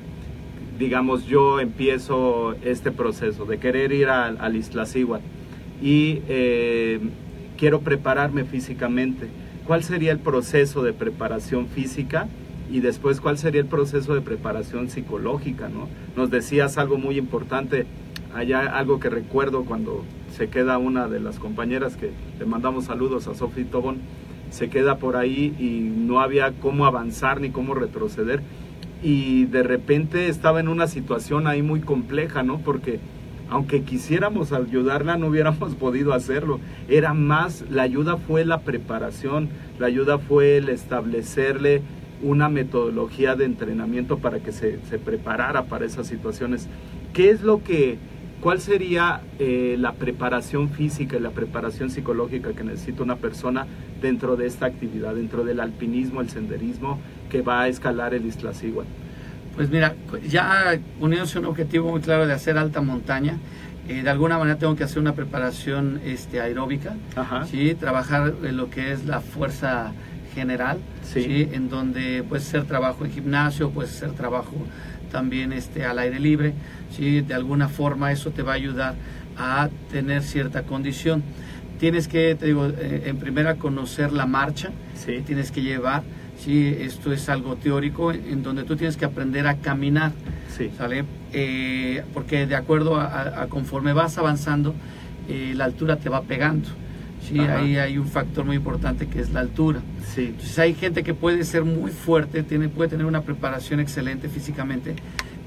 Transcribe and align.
digamos 0.77 1.25
yo 1.25 1.59
empiezo 1.59 2.55
este 2.63 2.91
proceso 2.91 3.45
de 3.45 3.59
querer 3.59 3.91
ir 3.91 4.09
al, 4.09 4.37
al 4.39 4.55
Iztaccíhuatl 4.55 5.23
y 5.81 6.21
eh, 6.27 6.99
quiero 7.57 7.81
prepararme 7.81 8.45
físicamente 8.45 9.27
cuál 9.65 9.83
sería 9.83 10.11
el 10.11 10.19
proceso 10.19 10.81
de 10.81 10.93
preparación 10.93 11.67
física 11.67 12.27
y 12.71 12.79
después 12.81 13.19
cuál 13.19 13.37
sería 13.37 13.61
el 13.61 13.67
proceso 13.67 14.13
de 14.13 14.21
preparación 14.21 14.89
psicológica, 14.89 15.69
¿no? 15.69 15.87
Nos 16.15 16.29
decías 16.29 16.77
algo 16.77 16.97
muy 16.97 17.17
importante, 17.17 17.85
allá 18.33 18.61
algo 18.61 18.99
que 18.99 19.09
recuerdo 19.09 19.65
cuando 19.65 20.05
se 20.31 20.49
queda 20.49 20.77
una 20.77 21.07
de 21.07 21.19
las 21.19 21.39
compañeras 21.39 21.95
que 21.95 22.11
le 22.37 22.45
mandamos 22.45 22.85
saludos 22.85 23.27
a 23.27 23.35
Sophie 23.35 23.65
Tobón, 23.65 23.97
se 24.49 24.69
queda 24.69 24.97
por 24.97 25.15
ahí 25.15 25.55
y 25.59 25.81
no 25.81 26.21
había 26.21 26.53
cómo 26.53 26.85
avanzar 26.85 27.39
ni 27.41 27.51
cómo 27.51 27.75
retroceder 27.75 28.41
y 29.01 29.45
de 29.45 29.63
repente 29.63 30.27
estaba 30.27 30.59
en 30.59 30.67
una 30.67 30.87
situación 30.87 31.47
ahí 31.47 31.61
muy 31.61 31.81
compleja, 31.81 32.43
¿no? 32.43 32.59
Porque 32.59 32.99
aunque 33.49 33.81
quisiéramos 33.81 34.51
ayudarla, 34.51 35.17
no 35.17 35.27
hubiéramos 35.27 35.75
podido 35.79 36.13
hacerlo. 36.13 36.59
Era 36.87 37.13
más, 37.13 37.65
la 37.69 37.83
ayuda 37.83 38.17
fue 38.17 38.45
la 38.45 38.59
preparación, 38.61 39.49
la 39.79 39.87
ayuda 39.87 40.17
fue 40.19 40.57
el 40.57 40.69
establecerle 40.69 41.81
una 42.21 42.49
metodología 42.49 43.35
de 43.35 43.45
entrenamiento 43.45 44.17
para 44.17 44.39
que 44.39 44.51
se, 44.51 44.77
preparara 45.03 45.65
para 45.65 45.85
esas 45.85 46.07
situaciones. 46.07 46.67
¿Qué 47.13 47.29
es 47.29 47.41
lo 47.41 47.63
que, 47.63 47.97
cuál 48.41 48.61
sería 48.61 49.21
eh, 49.37 49.75
la 49.77 49.93
preparación 49.93 50.69
física 50.69 51.17
y 51.17 51.19
la 51.19 51.31
preparación 51.31 51.89
psicológica 51.89 52.53
que 52.53 52.63
necesita 52.63 53.03
una 53.03 53.17
persona 53.17 53.67
dentro 54.01 54.35
de 54.35 54.47
esta 54.47 54.65
actividad, 54.65 55.15
dentro 55.15 55.43
del 55.43 55.59
alpinismo, 55.59 56.21
el 56.21 56.29
senderismo 56.29 56.99
que 57.29 57.41
va 57.41 57.61
a 57.61 57.67
escalar 57.67 58.13
el 58.13 58.25
Iztaccíhuatl? 58.25 58.89
Pues 59.55 59.69
mira, 59.69 59.95
ya 60.27 60.79
uniéndose 60.99 61.39
un 61.39 61.45
objetivo 61.45 61.91
muy 61.91 62.01
claro 62.01 62.25
de 62.25 62.33
hacer 62.33 62.57
alta 62.57 62.81
montaña, 62.81 63.37
eh, 63.89 64.03
de 64.03 64.09
alguna 64.09 64.37
manera 64.37 64.57
tengo 64.57 64.75
que 64.75 64.83
hacer 64.83 64.99
una 64.99 65.13
preparación 65.13 65.99
este, 66.05 66.39
aeróbica, 66.39 66.95
¿sí? 67.49 67.75
trabajar 67.75 68.33
en 68.43 68.55
lo 68.55 68.69
que 68.69 68.93
es 68.93 69.05
la 69.05 69.19
fuerza 69.19 69.91
general, 70.33 70.77
sí. 71.03 71.49
en 71.51 71.69
donde 71.69 72.23
puede 72.23 72.41
ser 72.41 72.65
trabajo 72.65 73.03
en 73.03 73.11
gimnasio, 73.11 73.71
puede 73.71 73.89
ser 73.89 74.11
trabajo 74.11 74.55
también 75.11 75.53
este, 75.53 75.85
al 75.85 75.99
aire 75.99 76.19
libre, 76.19 76.53
¿sí? 76.95 77.21
de 77.21 77.33
alguna 77.33 77.67
forma 77.67 78.11
eso 78.11 78.31
te 78.31 78.41
va 78.41 78.53
a 78.53 78.55
ayudar 78.55 78.95
a 79.37 79.69
tener 79.91 80.23
cierta 80.23 80.63
condición. 80.63 81.23
Tienes 81.79 82.07
que, 82.07 82.35
te 82.35 82.47
digo, 82.47 82.67
eh, 82.67 83.03
en 83.05 83.17
primera 83.17 83.55
conocer 83.55 84.11
la 84.11 84.25
marcha 84.25 84.71
sí. 84.95 85.23
tienes 85.25 85.51
que 85.51 85.61
llevar, 85.61 86.03
¿sí? 86.37 86.75
esto 86.79 87.13
es 87.13 87.29
algo 87.29 87.55
teórico 87.55 88.11
en 88.11 88.43
donde 88.43 88.63
tú 88.63 88.75
tienes 88.75 88.97
que 88.97 89.05
aprender 89.05 89.47
a 89.47 89.55
caminar, 89.55 90.11
sí. 90.55 90.71
¿sale? 90.77 91.05
Eh, 91.31 92.03
porque 92.13 92.45
de 92.47 92.55
acuerdo 92.55 92.99
a, 92.99 93.47
conforme 93.49 93.93
vas 93.93 94.17
avanzando, 94.17 94.73
eh, 95.29 95.53
la 95.55 95.65
altura 95.65 95.97
te 95.97 96.09
va 96.09 96.23
pegando. 96.23 96.67
Sí, 97.21 97.39
ahí 97.39 97.77
hay 97.77 97.97
un 97.97 98.07
factor 98.07 98.45
muy 98.45 98.55
importante 98.55 99.07
que 99.07 99.19
es 99.19 99.31
la 99.31 99.41
altura. 99.41 99.81
Sí. 100.13 100.27
Entonces 100.27 100.57
hay 100.59 100.73
gente 100.73 101.03
que 101.03 101.13
puede 101.13 101.43
ser 101.43 101.63
muy 101.63 101.91
fuerte, 101.91 102.43
tiene, 102.43 102.69
puede 102.69 102.89
tener 102.89 103.05
una 103.05 103.21
preparación 103.21 103.79
excelente 103.79 104.29
físicamente, 104.29 104.95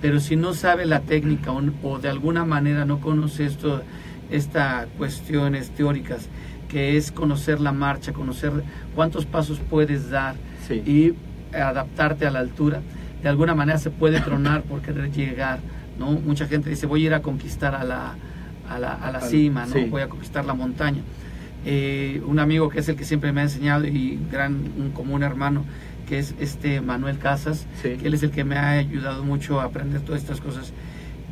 pero 0.00 0.20
si 0.20 0.36
no 0.36 0.54
sabe 0.54 0.86
la 0.86 1.00
técnica 1.00 1.52
o, 1.52 1.98
de 1.98 2.08
alguna 2.08 2.44
manera 2.44 2.84
no 2.84 3.00
conoce 3.00 3.46
esto, 3.46 3.82
estas 4.30 4.86
cuestiones 4.98 5.70
teóricas, 5.70 6.28
que 6.68 6.96
es 6.96 7.12
conocer 7.12 7.60
la 7.60 7.72
marcha, 7.72 8.12
conocer 8.12 8.52
cuántos 8.94 9.26
pasos 9.26 9.58
puedes 9.58 10.10
dar 10.10 10.36
y 10.86 11.14
adaptarte 11.52 12.26
a 12.26 12.30
la 12.30 12.38
altura, 12.38 12.80
de 13.22 13.28
alguna 13.28 13.54
manera 13.54 13.78
se 13.78 13.90
puede 13.90 14.20
tronar 14.20 14.62
por 14.62 14.80
querer 14.80 15.10
llegar. 15.12 15.60
¿no? 15.98 16.12
Mucha 16.12 16.46
gente 16.46 16.70
dice 16.70 16.86
voy 16.86 17.04
a 17.04 17.06
ir 17.06 17.14
a 17.14 17.22
conquistar 17.22 17.74
a 17.74 17.84
la, 17.84 18.14
a 18.68 18.78
la, 18.78 18.94
a 18.94 19.12
la 19.12 19.20
cima, 19.20 19.66
¿no? 19.66 19.86
voy 19.88 20.02
a 20.02 20.08
conquistar 20.08 20.44
la 20.44 20.54
montaña 20.54 21.02
eh, 21.64 22.22
un 22.26 22.38
amigo 22.38 22.68
que 22.68 22.80
es 22.80 22.88
el 22.88 22.96
que 22.96 23.04
siempre 23.04 23.32
me 23.32 23.40
ha 23.40 23.44
enseñado 23.44 23.86
y 23.86 24.18
gran, 24.30 24.72
un 24.78 24.90
común 24.90 25.22
hermano, 25.22 25.64
que 26.08 26.18
es 26.18 26.34
este 26.40 26.80
Manuel 26.80 27.18
Casas, 27.18 27.66
que 27.82 27.94
él 27.94 28.14
es 28.14 28.22
el 28.22 28.30
que 28.30 28.44
me 28.44 28.56
ha 28.56 28.70
ayudado 28.70 29.24
mucho 29.24 29.60
a 29.60 29.64
aprender 29.64 30.00
todas 30.02 30.22
estas 30.22 30.40
cosas. 30.40 30.72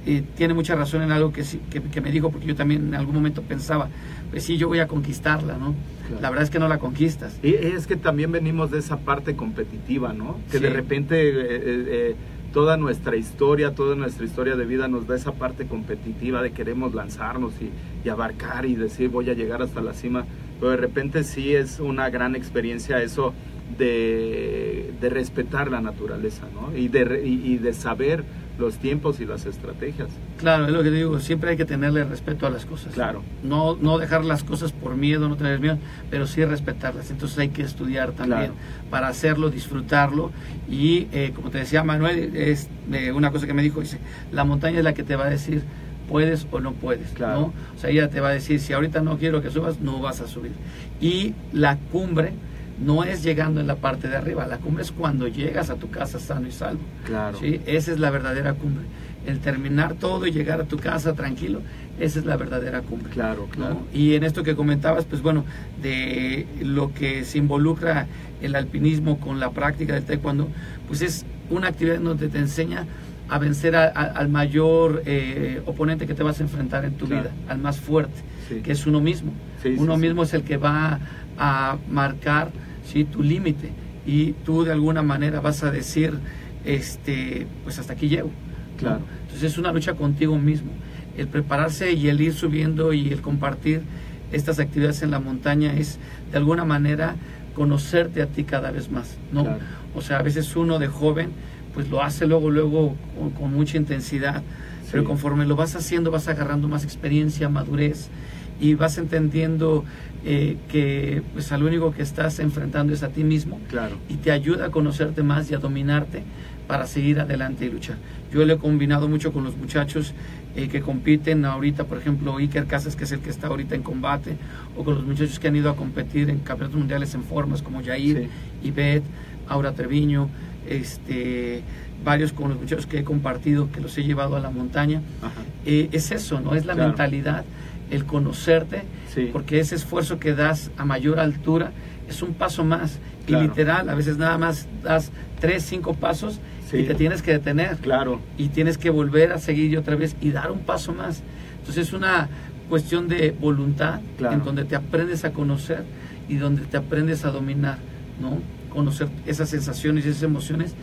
Eh, 0.06 0.22
tiene 0.36 0.54
mucha 0.54 0.74
razón 0.74 1.02
en 1.02 1.12
algo 1.12 1.32
que, 1.32 1.44
que, 1.70 2.00
me 2.00 2.10
dijo, 2.10 2.30
porque 2.30 2.46
yo 2.46 2.54
también 2.54 2.88
en 2.88 2.94
algún 2.94 3.14
momento 3.14 3.42
pensaba, 3.42 3.88
pues 4.30 4.44
sí, 4.44 4.56
yo 4.56 4.68
voy 4.68 4.78
a 4.78 4.86
conquistarla, 4.86 5.58
¿no? 5.58 5.74
la 6.20 6.30
verdad 6.30 6.44
es 6.44 6.50
que 6.50 6.58
no 6.58 6.68
la 6.68 6.78
conquistas. 6.78 7.38
Y 7.42 7.54
es 7.54 7.86
que 7.86 7.96
también 7.96 8.32
venimos 8.32 8.70
de 8.70 8.78
esa 8.78 8.98
parte 8.98 9.36
competitiva, 9.36 10.12
¿no? 10.12 10.38
Que 10.50 10.58
de 10.58 10.70
repente 10.70 11.28
eh, 11.28 11.32
eh, 11.32 11.84
eh, 11.88 12.16
toda 12.52 12.76
nuestra 12.76 13.16
historia, 13.16 13.74
toda 13.74 13.94
nuestra 13.94 14.24
historia 14.24 14.56
de 14.56 14.64
vida 14.64 14.88
nos 14.88 15.06
da 15.06 15.16
esa 15.16 15.32
parte 15.32 15.66
competitiva 15.66 16.42
de 16.42 16.52
queremos 16.52 16.94
lanzarnos 16.94 17.52
y, 17.60 17.70
y 18.04 18.08
abarcar 18.08 18.66
y 18.66 18.74
decir 18.74 19.08
voy 19.08 19.30
a 19.30 19.34
llegar 19.34 19.62
hasta 19.62 19.80
la 19.80 19.94
cima. 19.94 20.24
Pero 20.58 20.72
de 20.72 20.76
repente 20.76 21.24
sí 21.24 21.54
es 21.54 21.80
una 21.80 22.10
gran 22.10 22.36
experiencia 22.36 23.02
eso 23.02 23.32
de, 23.78 24.92
respetar 25.00 25.70
la 25.70 25.80
naturaleza, 25.80 26.46
¿no? 26.52 26.76
Y 26.76 26.88
de, 26.88 27.22
y 27.24 27.56
de 27.58 27.72
saber 27.72 28.24
los 28.58 28.76
tiempos 28.78 29.20
y 29.20 29.26
las 29.26 29.46
estrategias. 29.46 30.08
Claro, 30.38 30.66
es 30.66 30.72
lo 30.72 30.82
que 30.82 30.90
digo, 30.90 31.18
siempre 31.20 31.50
hay 31.50 31.56
que 31.56 31.64
tenerle 31.64 32.04
respeto 32.04 32.46
a 32.46 32.50
las 32.50 32.66
cosas. 32.66 32.92
Claro. 32.92 33.22
No, 33.42 33.76
no 33.76 33.98
dejar 33.98 34.24
las 34.24 34.44
cosas 34.44 34.72
por 34.72 34.96
miedo, 34.96 35.28
no 35.28 35.36
tener 35.36 35.60
miedo, 35.60 35.78
pero 36.10 36.26
sí 36.26 36.44
respetarlas. 36.44 37.10
Entonces 37.10 37.38
hay 37.38 37.48
que 37.48 37.62
estudiar 37.62 38.12
también 38.12 38.52
para 38.90 39.08
hacerlo, 39.08 39.50
disfrutarlo. 39.50 40.30
Y 40.68 41.08
eh, 41.12 41.32
como 41.34 41.50
te 41.50 41.58
decía 41.58 41.82
Manuel, 41.82 42.36
es 42.36 42.68
eh, 42.92 43.12
una 43.12 43.30
cosa 43.30 43.46
que 43.46 43.54
me 43.54 43.62
dijo, 43.62 43.80
dice, 43.80 43.98
la 44.32 44.44
montaña 44.44 44.78
es 44.78 44.84
la 44.84 44.94
que 44.94 45.02
te 45.02 45.16
va 45.16 45.26
a 45.26 45.30
decir 45.30 45.62
puedes 46.08 46.46
o 46.50 46.60
no 46.60 46.72
puedes. 46.72 47.10
Claro. 47.12 47.52
O 47.76 47.80
sea, 47.80 47.88
ella 47.88 48.10
te 48.10 48.20
va 48.20 48.28
a 48.28 48.32
decir, 48.32 48.58
si 48.60 48.72
ahorita 48.72 49.00
no 49.00 49.16
quiero 49.16 49.40
que 49.40 49.50
subas, 49.50 49.80
no 49.80 50.00
vas 50.00 50.20
a 50.20 50.26
subir. 50.26 50.52
Y 51.00 51.34
la 51.52 51.76
cumbre 51.92 52.32
no 52.80 53.04
es 53.04 53.22
llegando 53.22 53.60
en 53.60 53.66
la 53.66 53.76
parte 53.76 54.08
de 54.08 54.16
arriba, 54.16 54.46
la 54.46 54.58
cumbre 54.58 54.82
es 54.82 54.90
cuando 54.90 55.28
llegas 55.28 55.70
a 55.70 55.76
tu 55.76 55.90
casa 55.90 56.18
sano 56.18 56.48
y 56.48 56.52
salvo. 56.52 56.80
Claro. 57.04 57.38
¿sí? 57.38 57.60
Esa 57.66 57.92
es 57.92 57.98
la 57.98 58.10
verdadera 58.10 58.54
cumbre. 58.54 58.84
El 59.26 59.40
terminar 59.40 59.94
todo 59.94 60.26
y 60.26 60.32
llegar 60.32 60.62
a 60.62 60.64
tu 60.64 60.78
casa 60.78 61.12
tranquilo, 61.12 61.60
esa 61.98 62.18
es 62.18 62.24
la 62.24 62.38
verdadera 62.38 62.80
cumbre. 62.80 63.10
Claro, 63.10 63.48
claro. 63.50 63.82
Y 63.92 64.14
en 64.14 64.24
esto 64.24 64.42
que 64.42 64.56
comentabas, 64.56 65.04
pues 65.04 65.20
bueno, 65.20 65.44
de 65.82 66.46
lo 66.62 66.94
que 66.94 67.24
se 67.24 67.36
involucra 67.36 68.06
el 68.40 68.56
alpinismo 68.56 69.20
con 69.20 69.38
la 69.38 69.50
práctica 69.50 69.92
del 69.92 70.04
taekwondo, 70.04 70.48
pues 70.88 71.02
es 71.02 71.26
una 71.50 71.68
actividad 71.68 71.98
donde 71.98 72.28
te 72.28 72.38
enseña 72.38 72.86
a 73.28 73.38
vencer 73.38 73.76
al 73.76 74.28
mayor 74.28 75.02
eh, 75.06 75.62
oponente 75.66 76.06
que 76.06 76.14
te 76.14 76.22
vas 76.22 76.40
a 76.40 76.42
enfrentar 76.42 76.84
en 76.84 76.94
tu 76.94 77.06
vida, 77.06 77.30
al 77.48 77.58
más 77.58 77.78
fuerte, 77.78 78.22
que 78.64 78.72
es 78.72 78.86
uno 78.86 79.00
mismo. 79.00 79.32
uno 79.76 79.96
mismo 79.96 80.24
es 80.24 80.34
el 80.34 80.42
que 80.42 80.56
va 80.56 80.98
a 81.38 81.76
marcar 81.88 82.50
¿sí? 82.90 83.04
tu 83.04 83.22
límite 83.22 83.70
y 84.06 84.32
tú 84.44 84.64
de 84.64 84.72
alguna 84.72 85.02
manera 85.02 85.40
vas 85.40 85.62
a 85.62 85.70
decir, 85.70 86.18
este, 86.64 87.46
pues 87.64 87.78
hasta 87.78 87.92
aquí 87.92 88.08
llego. 88.08 88.30
Claro. 88.78 89.00
Entonces 89.22 89.52
es 89.52 89.58
una 89.58 89.72
lucha 89.72 89.94
contigo 89.94 90.38
mismo. 90.38 90.70
El 91.16 91.28
prepararse 91.28 91.92
y 91.92 92.08
el 92.08 92.20
ir 92.20 92.32
subiendo 92.32 92.92
y 92.92 93.08
el 93.12 93.20
compartir 93.20 93.82
estas 94.32 94.58
actividades 94.58 95.02
en 95.02 95.10
la 95.10 95.20
montaña 95.20 95.74
es 95.74 95.98
de 96.30 96.38
alguna 96.38 96.64
manera 96.64 97.16
conocerte 97.54 98.22
a 98.22 98.26
ti 98.26 98.44
cada 98.44 98.70
vez 98.70 98.90
más, 98.90 99.16
¿no? 99.32 99.46
O 99.94 100.00
sea, 100.02 100.18
a 100.18 100.22
veces 100.22 100.54
uno 100.56 100.78
de 100.78 100.86
joven 100.86 101.30
pues 101.74 101.88
lo 101.88 102.02
hace 102.02 102.26
luego, 102.26 102.50
luego 102.50 102.96
con, 103.38 103.52
mucha 103.52 103.76
intensidad, 103.76 104.42
pero 104.90 105.04
conforme 105.04 105.46
lo 105.46 105.56
vas 105.56 105.76
haciendo 105.76 106.10
vas 106.10 106.28
agarrando 106.28 106.68
más 106.68 106.84
experiencia, 106.84 107.48
madurez 107.48 108.08
y 108.60 108.74
vas 108.74 108.98
entendiendo 108.98 109.84
eh, 110.24 110.56
que 110.68 111.22
pues 111.32 111.50
al 111.52 111.62
único 111.62 111.92
que 111.92 112.02
estás 112.02 112.40
enfrentando 112.40 112.92
es 112.92 113.02
a 113.02 113.08
ti 113.08 113.24
mismo 113.24 113.58
claro. 113.68 113.96
y 114.08 114.16
te 114.16 114.30
ayuda 114.30 114.66
a 114.66 114.70
conocerte 114.70 115.22
más 115.22 115.50
y 115.50 115.54
a 115.54 115.58
dominarte 115.58 116.22
para 116.66 116.86
seguir 116.86 117.18
adelante 117.20 117.64
y 117.64 117.70
luchar. 117.70 117.96
Yo 118.32 118.44
lo 118.44 118.52
he 118.52 118.58
combinado 118.58 119.08
mucho 119.08 119.32
con 119.32 119.44
los 119.44 119.56
muchachos 119.56 120.14
eh, 120.54 120.68
que 120.68 120.80
compiten 120.80 121.44
ahorita, 121.44 121.84
por 121.84 121.98
ejemplo, 121.98 122.36
Iker 122.36 122.66
Casas, 122.66 122.96
que 122.96 123.04
es 123.04 123.12
el 123.12 123.20
que 123.20 123.30
está 123.30 123.48
ahorita 123.48 123.74
en 123.74 123.82
combate, 123.82 124.36
o 124.76 124.84
con 124.84 124.94
los 124.94 125.04
muchachos 125.04 125.38
que 125.38 125.48
han 125.48 125.56
ido 125.56 125.70
a 125.70 125.74
competir 125.74 126.28
en 126.28 126.38
campeonatos 126.40 126.78
mundiales 126.78 127.14
en 127.14 127.24
formas 127.24 127.62
como 127.62 127.82
Jair, 127.82 128.28
y 128.62 128.70
Beth, 128.70 129.02
Aura 129.48 129.72
Treviño, 129.72 130.28
este, 130.68 131.62
varios 132.04 132.32
con 132.32 132.50
los 132.50 132.60
muchachos 132.60 132.86
que 132.86 132.98
he 132.98 133.04
compartido, 133.04 133.70
que 133.72 133.80
los 133.80 133.96
he 133.98 134.04
llevado 134.04 134.36
a 134.36 134.40
la 134.40 134.50
montaña. 134.50 135.02
Eh, 135.64 135.88
es 135.92 136.10
eso, 136.12 136.40
¿no? 136.40 136.54
Es 136.54 136.66
la 136.66 136.74
mentalidad 136.74 137.44
el 137.90 138.04
conocerte, 138.04 138.82
porque 139.32 139.60
ese 139.60 139.74
esfuerzo 139.74 140.18
que 140.18 140.34
das 140.34 140.70
a 140.76 140.84
mayor 140.84 141.18
altura 141.18 141.72
es 142.08 142.22
un 142.22 142.34
paso 142.34 142.64
más. 142.64 142.98
Y 143.26 143.34
literal, 143.34 143.88
a 143.88 143.94
veces 143.94 144.18
nada 144.18 144.38
más 144.38 144.66
das 144.82 145.12
tres, 145.38 145.64
cinco 145.64 145.94
pasos 145.94 146.40
y 146.72 146.84
te 146.84 146.94
tienes 146.94 147.22
que 147.22 147.32
detener. 147.32 147.76
Claro. 147.76 148.20
Y 148.36 148.48
tienes 148.48 148.78
que 148.78 148.90
volver 148.90 149.32
a 149.32 149.38
seguir 149.38 149.70
y 149.72 149.76
otra 149.76 149.96
vez 149.96 150.16
y 150.20 150.30
dar 150.30 150.50
un 150.50 150.60
paso 150.60 150.92
más. 150.92 151.22
Entonces 151.58 151.88
es 151.88 151.92
una 151.92 152.28
cuestión 152.68 153.08
de 153.08 153.32
voluntad 153.32 154.00
en 154.18 154.44
donde 154.44 154.64
te 154.64 154.76
aprendes 154.76 155.24
a 155.24 155.32
conocer 155.32 155.84
y 156.28 156.36
donde 156.36 156.62
te 156.62 156.76
aprendes 156.76 157.24
a 157.24 157.30
dominar, 157.30 157.78
¿no? 158.20 158.38
Conocer 158.70 159.08
esas 159.26 159.48
sensaciones 159.48 160.06
y 160.06 160.10
esas 160.10 160.22
emociones 160.22 160.74